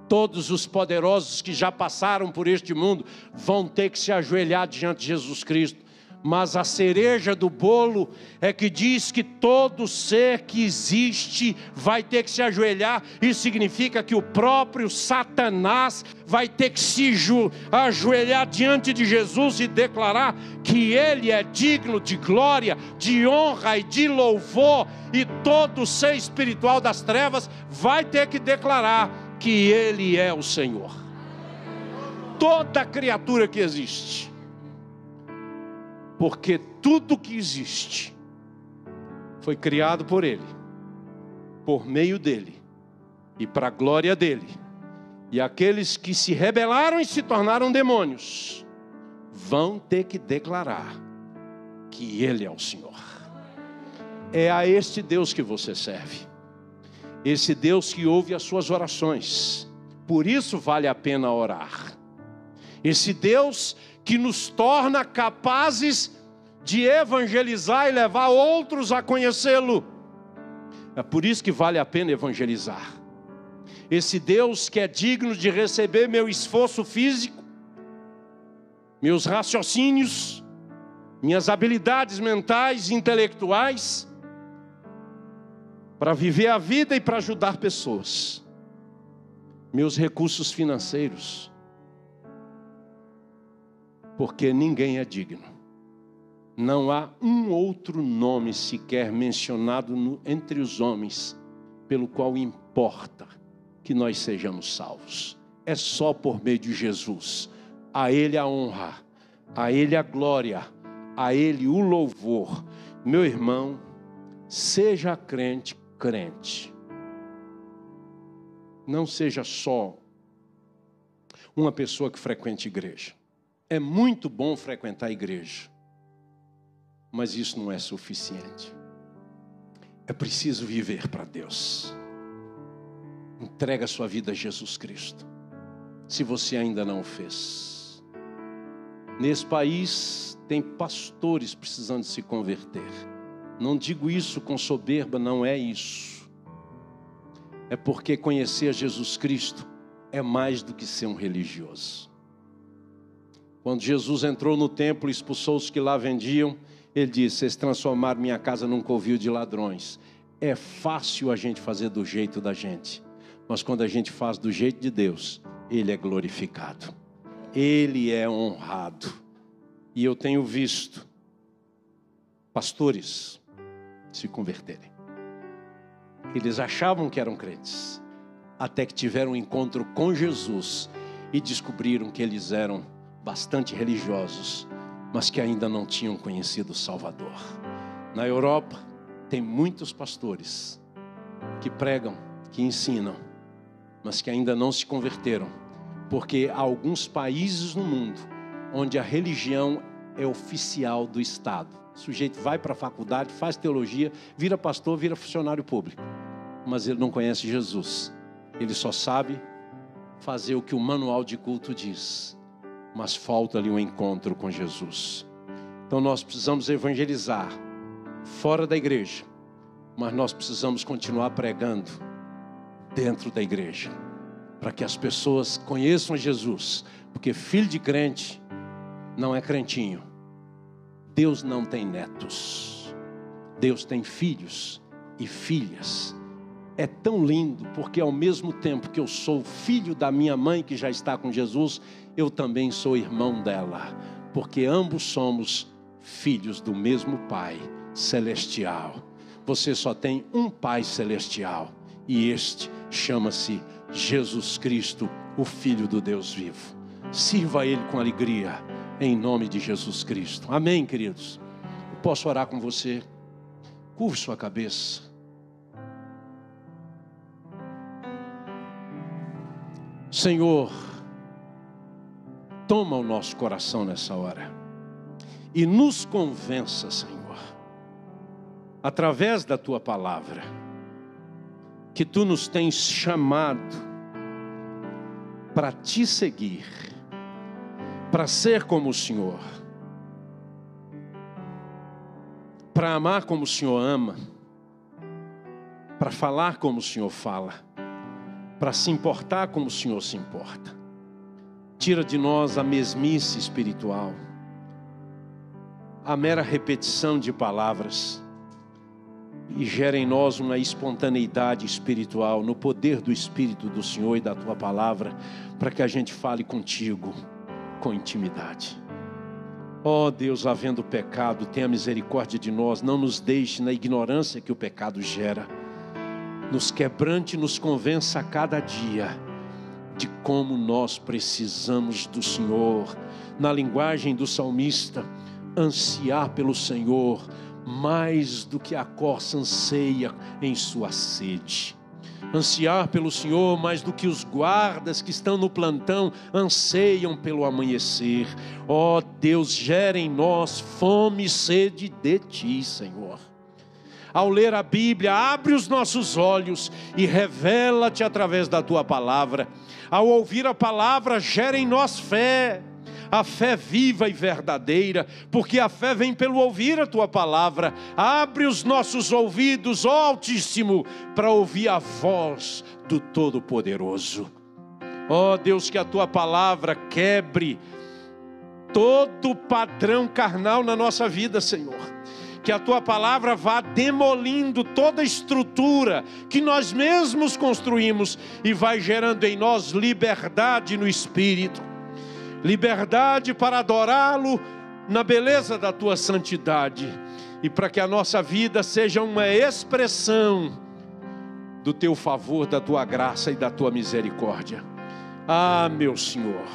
todos 0.09 0.51
os 0.51 0.65
poderosos 0.65 1.43
que 1.43 1.53
já 1.53 1.73
passaram 1.73 2.31
por 2.31 2.47
este 2.47 2.73
mundo 2.73 3.05
vão 3.35 3.67
ter 3.67 3.91
que 3.91 3.99
se 3.99 4.13
ajoelhar 4.13 4.69
diante 4.69 5.01
de 5.01 5.07
Jesus 5.07 5.43
Cristo 5.43 5.82
mas 6.23 6.57
a 6.57 6.63
cereja 6.63 7.35
do 7.35 7.51
bolo 7.51 8.11
é 8.41 8.53
que 8.53 8.71
diz 8.71 9.11
que 9.11 9.25
todo 9.25 9.89
ser 9.89 10.43
que 10.43 10.65
existe 10.65 11.57
vai 11.75 12.03
ter 12.03 12.23
que 12.23 12.31
se 12.31 12.41
ajoelhar. 12.41 13.03
Isso 13.21 13.41
significa 13.41 14.03
que 14.03 14.15
o 14.15 14.23
próprio 14.23 14.89
Satanás 14.89 16.05
vai 16.27 16.49
ter 16.49 16.71
que 16.71 16.81
se 16.81 17.13
ajoelhar 17.71 18.47
diante 18.47 18.93
de 18.93 19.05
Jesus 19.05 19.59
e 19.61 19.67
declarar 19.67 20.37
que 20.63 20.93
ele 20.93 21.31
é 21.31 21.43
digno 21.43 22.01
de 22.01 22.17
glória, 22.17 22.77
de 22.99 23.27
honra 23.27 23.79
e 23.79 23.83
de 23.83 24.07
louvor, 24.07 24.87
e 25.13 25.25
todo 25.43 25.85
ser 25.87 26.15
espiritual 26.15 26.81
das 26.81 27.03
trevas 27.03 27.51
vai 27.69 28.05
ter 28.05 28.29
que 28.29 28.39
declarar 28.39 29.37
que 29.41 29.51
ele 29.51 30.17
é 30.17 30.33
o 30.33 30.43
Senhor. 30.43 31.03
Toda 32.39 32.85
criatura 32.85 33.47
que 33.47 33.61
existe 33.61 34.32
porque 36.23 36.57
tudo 36.81 37.19
que 37.19 37.37
existe 37.37 38.17
foi 39.41 39.57
criado 39.57 40.05
por 40.05 40.23
Ele, 40.23 40.47
por 41.67 41.85
meio 41.85 42.17
dele 42.17 42.63
e 43.41 43.45
para 43.45 43.67
a 43.67 43.71
glória 43.71 44.15
dele. 44.15 44.47
E 45.33 45.41
aqueles 45.41 45.97
que 45.97 46.15
se 46.15 46.33
rebelaram 46.33 47.01
e 47.01 47.05
se 47.05 47.23
tornaram 47.23 47.73
demônios 47.73 48.65
vão 49.33 49.81
ter 49.81 50.05
que 50.05 50.17
declarar 50.17 50.95
que 51.91 52.23
ele 52.23 52.45
é 52.45 52.51
o 52.53 52.59
Senhor. 52.59 52.95
É 54.33 54.49
a 54.49 54.65
este 54.65 55.03
Deus 55.03 55.33
que 55.33 55.43
você 55.43 55.75
serve. 55.75 56.21
Esse 57.25 57.53
Deus 57.53 57.93
que 57.93 58.07
ouve 58.07 58.33
as 58.33 58.45
suas 58.45 58.71
orações. 58.71 59.69
Por 60.07 60.29
isso 60.29 60.57
vale 60.57 60.87
a 60.87 60.95
pena 60.95 61.33
orar. 61.33 61.99
Esse 62.85 63.13
Deus 63.13 63.77
que 64.05 64.19
nos 64.19 64.49
torna 64.49 65.05
capazes 65.05 66.17
de 66.65 66.85
evangelizar 66.85 67.89
e 67.89 67.93
levar 67.93 68.29
outros 68.29 68.93
a 68.93 69.03
conhecê-lo. 69.03 69.85
É 70.95 71.03
por 71.03 71.25
isso 71.25 71.43
que 71.43 71.53
vale 71.53 71.79
a 71.79 71.85
pena 71.85 72.13
evangelizar. 72.13 72.95
Esse 73.91 74.19
Deus 74.19 74.69
que 74.69 74.81
é 74.81 74.89
digno 74.89 75.35
de 75.35 75.51
receber 75.51 76.09
meu 76.09 76.29
esforço 76.29 76.85
físico, 76.85 77.43
meus 79.01 79.27
raciocínios, 79.27 80.43
minhas 81.23 81.49
habilidades 81.49 82.19
mentais 82.19 82.89
e 82.91 82.95
intelectuais, 82.95 84.09
para 85.99 86.15
viver 86.15 86.49
a 86.49 86.59
vida 86.59 86.97
e 86.97 87.01
para 87.01 87.19
ajudar 87.19 87.59
pessoas, 87.59 88.43
meus 89.73 89.97
recursos 89.97 90.51
financeiros, 90.51 91.52
porque 94.17 94.53
ninguém 94.53 94.99
é 94.99 95.05
digno. 95.05 95.53
Não 96.57 96.91
há 96.91 97.11
um 97.21 97.51
outro 97.51 98.03
nome 98.03 98.53
sequer 98.53 99.11
mencionado 99.11 99.97
no, 99.97 100.21
entre 100.25 100.61
os 100.61 100.81
homens, 100.81 101.39
pelo 101.89 102.07
qual 102.07 102.37
importa 102.37 103.27
que 103.83 103.95
nós 103.95 104.19
sejamos 104.19 104.75
salvos. 104.75 105.39
É 105.65 105.75
só 105.75 106.13
por 106.13 106.43
meio 106.43 106.59
de 106.59 106.73
Jesus. 106.73 107.49
A 107.93 108.13
Ele 108.13 108.37
a 108.37 108.47
honra, 108.47 109.03
a 109.55 109.73
Ele 109.73 109.97
a 109.97 110.03
glória, 110.03 110.67
a 111.17 111.35
Ele 111.35 111.67
o 111.67 111.81
louvor. 111.81 112.65
Meu 113.05 113.25
irmão, 113.25 113.81
seja 114.47 115.17
crente, 115.17 115.77
crente. 115.99 116.73
Não 118.87 119.07
seja 119.07 119.43
só 119.43 119.97
uma 121.57 121.73
pessoa 121.73 122.11
que 122.11 122.19
frequente 122.19 122.67
igreja. 122.69 123.15
É 123.73 123.79
muito 123.81 124.29
bom 124.29 124.55
frequentar 124.55 125.07
a 125.07 125.11
igreja, 125.11 125.71
mas 127.11 127.35
isso 127.35 127.59
não 127.59 127.73
é 127.73 127.79
suficiente. 127.79 128.71
É 130.07 130.13
preciso 130.13 130.67
viver 130.67 131.09
para 131.09 131.25
Deus. 131.25 131.97
Entrega 133.41 133.87
sua 133.87 134.07
vida 134.07 134.33
a 134.33 134.35
Jesus 134.35 134.77
Cristo, 134.77 135.27
se 136.07 136.23
você 136.23 136.59
ainda 136.59 136.85
não 136.85 137.01
o 137.01 137.03
fez. 137.03 138.05
Nesse 139.19 139.47
país 139.47 140.39
tem 140.47 140.61
pastores 140.61 141.55
precisando 141.55 142.05
se 142.05 142.21
converter. 142.21 142.93
Não 143.59 143.75
digo 143.75 144.11
isso 144.11 144.39
com 144.43 144.59
soberba, 144.59 145.19
não 145.19 145.47
é 145.47 145.57
isso. 145.57 146.31
É 147.71 147.77
porque 147.77 148.19
conhecer 148.19 148.75
Jesus 148.75 149.17
Cristo 149.17 149.67
é 150.11 150.21
mais 150.21 150.63
do 150.63 150.75
que 150.75 150.85
ser 150.85 151.07
um 151.07 151.15
religioso. 151.15 152.12
Quando 153.63 153.81
Jesus 153.81 154.25
entrou 154.25 154.57
no 154.57 154.69
templo 154.69 155.09
e 155.09 155.13
expulsou 155.13 155.57
os 155.57 155.71
que 155.71 155.79
lá 155.79 155.97
vendiam, 155.97 156.57
ele 156.95 157.11
disse: 157.11 157.37
Vocês 157.39 157.57
transformaram 157.57 158.21
minha 158.21 158.39
casa 158.39 158.67
num 158.67 158.83
covil 158.83 159.17
de 159.17 159.31
ladrões. 159.31 160.01
É 160.41 160.57
fácil 160.57 161.31
a 161.31 161.37
gente 161.37 161.61
fazer 161.61 161.89
do 161.89 162.05
jeito 162.05 162.41
da 162.41 162.53
gente, 162.53 163.03
mas 163.49 163.63
quando 163.63 163.83
a 163.83 163.89
gente 163.89 164.11
faz 164.11 164.39
do 164.39 164.51
jeito 164.51 164.81
de 164.81 164.91
Deus, 164.91 165.41
Ele 165.71 165.93
é 165.93 165.97
glorificado, 165.97 166.93
Ele 167.55 168.11
é 168.11 168.29
honrado. 168.29 169.13
E 169.95 170.05
eu 170.05 170.17
tenho 170.17 170.43
visto 170.43 171.07
pastores 172.53 173.41
se 174.11 174.27
converterem. 174.27 174.91
Eles 176.35 176.59
achavam 176.59 177.09
que 177.09 177.21
eram 177.21 177.37
crentes, 177.37 178.03
até 178.59 178.85
que 178.85 178.95
tiveram 178.95 179.33
um 179.33 179.37
encontro 179.37 179.85
com 179.95 180.15
Jesus 180.15 180.91
e 181.33 181.41
descobriram 181.41 182.11
que 182.11 182.23
eles 182.23 182.53
eram 182.53 182.85
bastante 183.25 183.75
religiosos, 183.75 184.67
mas 185.13 185.31
que 185.31 185.41
ainda 185.41 185.69
não 185.69 185.87
tinham 185.87 186.17
conhecido 186.17 186.73
o 186.73 186.75
Salvador. 186.75 187.33
Na 188.15 188.27
Europa, 188.27 188.79
tem 189.29 189.41
muitos 189.41 189.93
pastores 189.93 190.81
que 191.61 191.71
pregam, 191.71 192.15
que 192.51 192.63
ensinam, 192.63 193.17
mas 194.03 194.21
que 194.21 194.31
ainda 194.31 194.57
não 194.57 194.73
se 194.73 194.85
converteram, 194.85 195.49
porque 196.11 196.51
há 196.53 196.59
alguns 196.59 197.07
países 197.07 197.75
no 197.75 197.85
mundo 197.85 198.21
onde 198.75 198.99
a 198.99 199.03
religião 199.03 199.83
é 200.17 200.27
oficial 200.27 201.07
do 201.07 201.21
Estado. 201.21 201.69
O 201.95 201.99
sujeito 201.99 202.41
vai 202.41 202.59
para 202.59 202.73
a 202.73 202.77
faculdade, 202.77 203.33
faz 203.33 203.57
teologia, 203.57 204.11
vira 204.37 204.59
pastor, 204.59 204.97
vira 204.97 205.15
funcionário 205.15 205.63
público, 205.63 206.03
mas 206.67 206.89
ele 206.89 206.99
não 206.99 207.11
conhece 207.11 207.47
Jesus. 207.47 208.13
Ele 208.59 208.75
só 208.75 208.91
sabe 208.91 209.41
fazer 210.19 210.55
o 210.55 210.63
que 210.63 210.75
o 210.75 210.81
manual 210.81 211.23
de 211.23 211.37
culto 211.37 211.75
diz 211.75 212.37
mas 212.95 213.15
falta 213.15 213.59
ali 213.59 213.71
um 213.71 213.79
encontro 213.79 214.35
com 214.35 214.51
Jesus. 214.51 215.27
Então 215.87 216.01
nós 216.01 216.23
precisamos 216.23 216.69
evangelizar 216.69 217.49
fora 218.25 218.67
da 218.67 218.77
igreja, 218.77 219.25
mas 219.97 220.13
nós 220.13 220.33
precisamos 220.33 220.85
continuar 220.85 221.31
pregando 221.31 221.91
dentro 222.95 223.31
da 223.31 223.43
igreja, 223.43 223.91
para 224.61 224.73
que 224.73 224.85
as 224.85 224.97
pessoas 224.97 225.59
conheçam 225.59 226.17
Jesus, 226.17 226.85
porque 227.13 227.33
filho 227.33 227.69
de 227.69 227.79
crente 227.79 228.41
não 229.17 229.35
é 229.35 229.41
crentinho. 229.41 230.03
Deus 231.15 231.43
não 231.43 231.65
tem 231.65 231.85
netos. 231.85 232.95
Deus 233.61 233.85
tem 233.85 234.03
filhos 234.03 234.83
e 235.19 235.27
filhas. 235.27 236.17
É 236.77 236.87
tão 236.87 237.25
lindo, 237.25 237.65
porque 237.75 238.01
ao 238.01 238.11
mesmo 238.11 238.53
tempo 238.53 238.91
que 238.91 238.99
eu 238.99 239.07
sou 239.07 239.45
filho 239.45 239.95
da 239.95 240.11
minha 240.11 240.37
mãe 240.37 240.63
que 240.63 240.77
já 240.77 240.89
está 240.89 241.19
com 241.19 241.31
Jesus, 241.31 241.81
eu 242.17 242.31
também 242.31 242.71
sou 242.71 242.97
irmão 242.97 243.43
dela, 243.43 243.97
porque 244.33 244.65
ambos 244.65 245.03
somos 245.03 245.73
filhos 246.01 246.61
do 246.61 246.75
mesmo 246.75 247.19
Pai 247.29 247.59
celestial. 247.95 248.97
Você 249.47 249.75
só 249.75 249.95
tem 249.95 250.25
um 250.33 250.51
Pai 250.51 250.85
celestial, 250.85 251.73
e 252.07 252.31
este 252.31 252.71
chama-se 252.91 253.63
Jesus 253.91 254.59
Cristo, 254.59 255.09
o 255.37 255.45
Filho 255.45 255.89
do 255.89 256.01
Deus 256.01 256.33
vivo. 256.33 256.77
Sirva 257.11 257.63
a 257.63 257.67
Ele 257.67 257.83
com 257.91 257.99
alegria, 257.99 258.63
em 259.01 259.17
nome 259.17 259.49
de 259.49 259.59
Jesus 259.59 260.05
Cristo. 260.05 260.49
Amém, 260.51 260.87
queridos? 260.87 261.41
Eu 261.93 262.01
posso 262.01 262.29
orar 262.29 262.47
com 262.47 262.61
você? 262.61 263.03
Curve 263.97 264.17
sua 264.17 264.37
cabeça. 264.37 265.03
Senhor, 270.11 270.71
toma 272.73 272.97
o 272.97 273.03
nosso 273.03 273.37
coração 273.37 273.85
nessa 273.85 274.15
hora 274.15 274.51
e 275.55 275.67
nos 275.67 276.07
convença, 276.07 276.91
Senhor, 276.91 277.37
através 278.83 279.45
da 279.45 279.59
tua 279.59 279.79
palavra, 279.79 280.43
que 281.93 282.03
tu 282.03 282.25
nos 282.25 282.49
tens 282.49 282.77
chamado 282.77 283.77
para 285.55 285.71
te 285.71 286.07
seguir, 286.07 286.65
para 288.11 288.27
ser 288.27 288.65
como 288.65 288.89
o 288.89 288.95
Senhor, 288.95 289.39
para 292.73 292.95
amar 292.95 293.27
como 293.27 293.43
o 293.43 293.47
Senhor 293.47 293.79
ama, 293.79 294.17
para 295.99 296.11
falar 296.11 296.57
como 296.57 296.79
o 296.79 296.83
Senhor 296.83 297.11
fala, 297.11 297.53
para 298.59 298.73
se 298.73 298.91
importar 298.91 299.49
como 299.49 299.67
o 299.67 299.71
Senhor 299.71 300.01
se 300.01 300.17
importa. 300.17 300.81
Tira 301.83 302.05
de 302.05 302.17
nós 302.17 302.59
a 302.59 302.63
mesmice 302.63 303.41
espiritual, 303.41 304.15
a 306.05 306.17
mera 306.17 306.41
repetição 306.41 307.19
de 307.19 307.33
palavras, 307.33 308.23
e 309.57 309.65
gera 309.65 309.99
em 309.99 310.07
nós 310.07 310.39
uma 310.39 310.57
espontaneidade 310.57 311.67
espiritual, 311.67 312.41
no 312.45 312.55
poder 312.55 313.01
do 313.01 313.11
Espírito 313.11 313.69
do 313.69 313.83
Senhor 313.83 314.17
e 314.17 314.21
da 314.21 314.33
tua 314.33 314.55
palavra, 314.55 315.13
para 315.59 315.73
que 315.73 315.83
a 315.83 315.89
gente 315.89 316.13
fale 316.13 316.45
contigo 316.45 317.13
com 317.81 317.93
intimidade. 317.93 318.81
Ó 319.83 320.07
oh 320.07 320.11
Deus, 320.13 320.47
havendo 320.47 320.85
pecado, 320.85 321.47
tenha 321.47 321.67
misericórdia 321.67 322.39
de 322.39 322.53
nós, 322.53 322.81
não 322.81 322.97
nos 322.97 323.19
deixe 323.19 323.61
na 323.61 323.73
ignorância 323.73 324.41
que 324.41 324.53
o 324.53 324.57
pecado 324.57 325.03
gera. 325.03 325.49
Nos 326.53 326.71
quebrante, 326.71 327.37
nos 327.37 327.59
convença 327.59 328.21
a 328.21 328.23
cada 328.23 328.61
dia 328.61 329.32
de 329.97 330.09
como 330.23 330.57
nós 330.57 330.99
precisamos 330.99 332.07
do 332.07 332.23
Senhor. 332.23 332.97
Na 333.39 333.53
linguagem 333.53 334.15
do 334.15 334.27
salmista, 334.27 335.05
ansiar 335.57 336.31
pelo 336.31 336.55
Senhor 336.55 337.27
mais 337.67 338.45
do 338.45 338.59
que 338.59 338.75
a 338.75 338.85
corça 338.85 339.39
anseia 339.39 340.15
em 340.41 340.55
sua 340.55 340.91
sede. 340.91 341.77
ansiar 342.35 342.89
pelo 342.89 343.11
Senhor 343.11 343.59
mais 343.59 343.83
do 343.83 343.93
que 343.93 344.07
os 344.07 344.25
guardas 344.25 345.03
que 345.03 345.11
estão 345.11 345.37
no 345.37 345.51
plantão 345.51 346.13
anseiam 346.33 347.15
pelo 347.15 347.45
amanhecer. 347.45 348.27
Ó 348.67 348.99
oh, 348.99 349.03
Deus, 349.21 349.53
gera 349.53 349.99
em 349.99 350.09
nós 350.09 350.59
fome 350.59 351.25
e 351.25 351.29
sede 351.29 351.93
de 352.03 352.19
Ti, 352.19 352.65
Senhor. 352.65 353.32
Ao 354.13 354.29
ler 354.29 354.55
a 354.55 354.63
Bíblia, 354.63 355.15
abre 355.15 355.55
os 355.55 355.69
nossos 355.69 356.17
olhos 356.17 356.71
e 356.97 357.07
revela-te 357.07 358.05
através 358.05 358.49
da 358.49 358.63
Tua 358.63 358.85
palavra. 358.85 359.49
Ao 359.91 360.07
ouvir 360.07 360.47
a 360.47 360.55
palavra, 360.55 361.21
gera 361.21 361.59
em 361.59 361.67
nós 361.67 361.99
fé 361.99 362.63
a 363.13 363.23
fé 363.23 363.55
viva 363.55 364.09
e 364.09 364.13
verdadeira, 364.13 365.07
porque 365.31 365.61
a 365.61 365.69
fé 365.69 365.95
vem 365.95 366.15
pelo 366.15 366.39
ouvir 366.39 366.81
a 366.81 366.87
tua 366.87 367.07
palavra. 367.07 367.75
Abre 367.95 368.47
os 368.47 368.65
nossos 368.65 369.13
ouvidos, 369.13 369.85
ó 369.85 370.07
Altíssimo, 370.07 370.87
para 371.15 371.31
ouvir 371.31 371.69
a 371.69 371.79
voz 371.79 372.65
do 372.89 372.99
Todo-Poderoso. 372.99 374.33
Ó 375.11 375.37
Deus, 375.37 375.69
que 375.69 375.77
a 375.77 375.85
tua 375.85 376.07
palavra 376.07 376.75
quebre 376.75 377.61
todo 378.73 379.35
padrão 379.35 380.09
carnal 380.09 380.65
na 380.65 380.75
nossa 380.75 381.07
vida, 381.07 381.39
Senhor. 381.39 381.93
Que 382.43 382.51
a 382.51 382.59
tua 382.59 382.81
palavra 382.81 383.37
vá 383.37 383.61
demolindo 383.61 384.65
toda 384.65 385.03
estrutura 385.03 386.05
que 386.29 386.41
nós 386.41 386.73
mesmos 386.73 387.37
construímos 387.37 388.19
e 388.43 388.53
vai 388.53 388.81
gerando 388.81 389.25
em 389.25 389.37
nós 389.37 389.71
liberdade 389.71 390.77
no 390.77 390.89
espírito 390.89 391.73
liberdade 392.43 393.33
para 393.33 393.59
adorá-lo 393.61 394.41
na 394.89 395.05
beleza 395.05 395.57
da 395.57 395.73
tua 395.73 395.97
santidade 395.97 396.89
e 397.43 397.49
para 397.49 397.71
que 397.71 397.81
a 397.81 397.87
nossa 397.87 398.23
vida 398.23 398.63
seja 398.63 399.03
uma 399.03 399.29
expressão 399.29 400.59
do 401.63 401.73
teu 401.73 401.95
favor, 401.95 402.47
da 402.47 402.61
tua 402.61 402.85
graça 402.85 403.31
e 403.31 403.37
da 403.37 403.51
tua 403.51 403.71
misericórdia. 403.71 404.65
Ah, 405.27 405.71
meu 405.73 405.97
Senhor, 405.97 406.47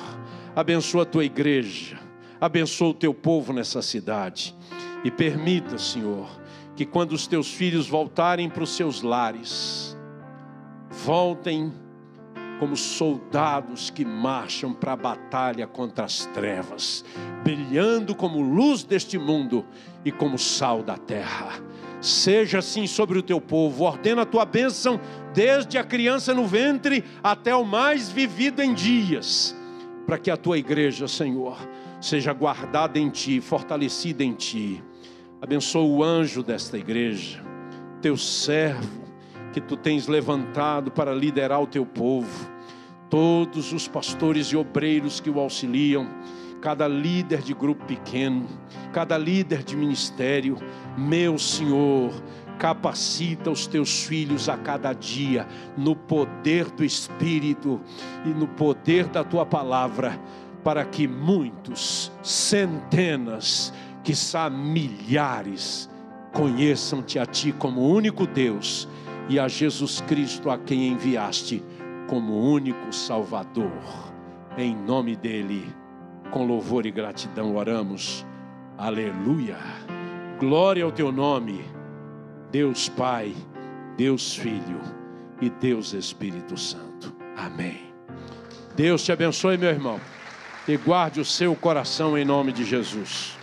abençoa 0.56 1.04
a 1.04 1.06
tua 1.06 1.24
igreja, 1.24 1.98
abençoa 2.40 2.90
o 2.90 2.94
teu 2.94 3.14
povo 3.14 3.54
nessa 3.54 3.82
cidade 3.82 4.56
e 5.04 5.12
permita, 5.12 5.78
Senhor, 5.78 6.30
que 6.76 6.86
quando 6.86 7.14
os 7.14 7.28
teus 7.28 7.52
filhos 7.52 7.88
voltarem 7.88 8.50
para 8.50 8.64
os 8.64 8.76
seus 8.76 9.02
lares, 9.02 9.98
voltem 10.90 11.74
como 12.60 12.76
soldados 12.76 13.90
que 13.90 14.04
marcham 14.04 14.74
para 14.74 14.94
a 14.94 14.98
batalha 14.98 15.68
contra 15.68 16.06
as 16.06 16.26
trevas, 16.28 17.06
brilhando 17.44 18.16
como 18.16 18.42
luz 18.42 18.84
deste 18.84 19.18
mundo 19.18 19.66
e 20.04 20.12
como 20.12 20.38
sal 20.38 20.82
da 20.84 20.98
terra. 20.98 21.62
Seja 22.02 22.60
assim 22.60 22.86
sobre 22.86 23.18
o 23.18 23.24
teu 23.24 23.42
povo, 23.42 23.84
ordena 23.84 24.22
a 24.22 24.26
tua 24.26 24.46
bênção 24.46 25.00
desde 25.34 25.78
a 25.78 25.84
criança 25.84 26.34
no 26.34 26.46
ventre 26.46 27.04
até 27.24 27.56
o 27.56 27.64
mais 27.64 28.10
vivido 28.10 28.62
em 28.62 28.74
dias, 28.74 29.56
para 30.06 30.18
que 30.18 30.30
a 30.30 30.38
tua 30.38 30.58
igreja, 30.58 31.08
Senhor, 31.08 31.58
seja 32.08 32.32
guardada 32.32 32.97
em 32.97 33.10
ti, 33.10 33.41
fortalecida 33.41 34.24
em 34.24 34.34
ti. 34.34 34.82
Abençoa 35.41 35.84
o 35.84 36.01
anjo 36.01 36.41
desta 36.41 36.78
igreja, 36.78 37.43
teu 38.01 38.16
servo, 38.16 39.05
que 39.51 39.60
tu 39.60 39.76
tens 39.76 40.08
levantado 40.08 40.89
para 40.89 41.14
liderar 41.14 41.62
o 41.62 41.68
teu 41.68 41.86
povo, 41.86 42.49
todos 43.10 43.74
os 43.74 43.88
pastores 43.88 44.47
e 44.47 44.55
obreiros 44.55 45.20
que 45.20 45.30
o 45.30 45.39
auxiliam, 45.39 46.08
cada 46.62 46.88
líder 46.88 47.41
de 47.41 47.53
grupo 47.53 47.86
pequeno, 47.86 48.47
cada 48.93 49.18
líder 49.18 49.62
de 49.64 49.76
ministério, 49.76 50.58
meu 50.97 51.38
Senhor, 51.38 52.12
capacita 52.58 53.51
os 53.51 53.68
teus 53.68 54.03
filhos 54.03 54.49
a 54.49 54.58
cada 54.58 54.93
dia 54.93 55.47
no 55.78 55.95
poder 55.95 56.72
do 56.72 56.84
Espírito 56.84 57.80
e 58.26 58.30
no 58.30 58.47
poder 58.47 59.08
da 59.08 59.24
tua 59.24 59.45
palavra, 59.45 60.20
para 60.68 60.84
que 60.84 61.07
muitos, 61.07 62.11
centenas, 62.22 63.74
quiçá 64.03 64.49
milhares, 64.49 65.89
conheçam-te 66.34 67.18
a 67.18 67.26
ti 67.26 67.53
como 67.53 67.88
único 67.88 68.28
Deus 68.28 68.86
e 69.30 69.39
a 69.39 69.47
Jesus 69.47 70.01
Cristo 70.01 70.49
a 70.49 70.57
quem 70.57 70.89
enviaste 70.89 71.63
como 72.09 72.38
único 72.51 72.91
Salvador. 72.91 73.72
Em 74.57 74.76
nome 74.76 75.15
dele, 75.15 75.74
com 76.32 76.45
louvor 76.45 76.86
e 76.86 76.91
gratidão 76.91 77.55
oramos. 77.55 78.26
Aleluia. 78.78 79.55
Glória 80.38 80.84
ao 80.84 80.91
teu 80.91 81.13
nome, 81.13 81.63
Deus 82.51 82.89
Pai, 82.89 83.34
Deus 83.95 84.36
Filho 84.36 84.82
e 85.39 85.49
Deus 85.49 85.93
Espírito 85.93 86.57
Santo. 86.57 87.15
Amém. 87.38 87.80
Deus 88.76 89.05
te 89.05 89.13
abençoe, 89.13 89.57
meu 89.57 89.70
irmão, 89.70 89.97
e 90.68 90.76
guarde 90.76 91.22
o 91.22 91.26
seu 91.26 91.55
coração 91.55 92.18
em 92.18 92.26
nome 92.26 92.51
de 92.51 92.65
Jesus. 92.65 93.37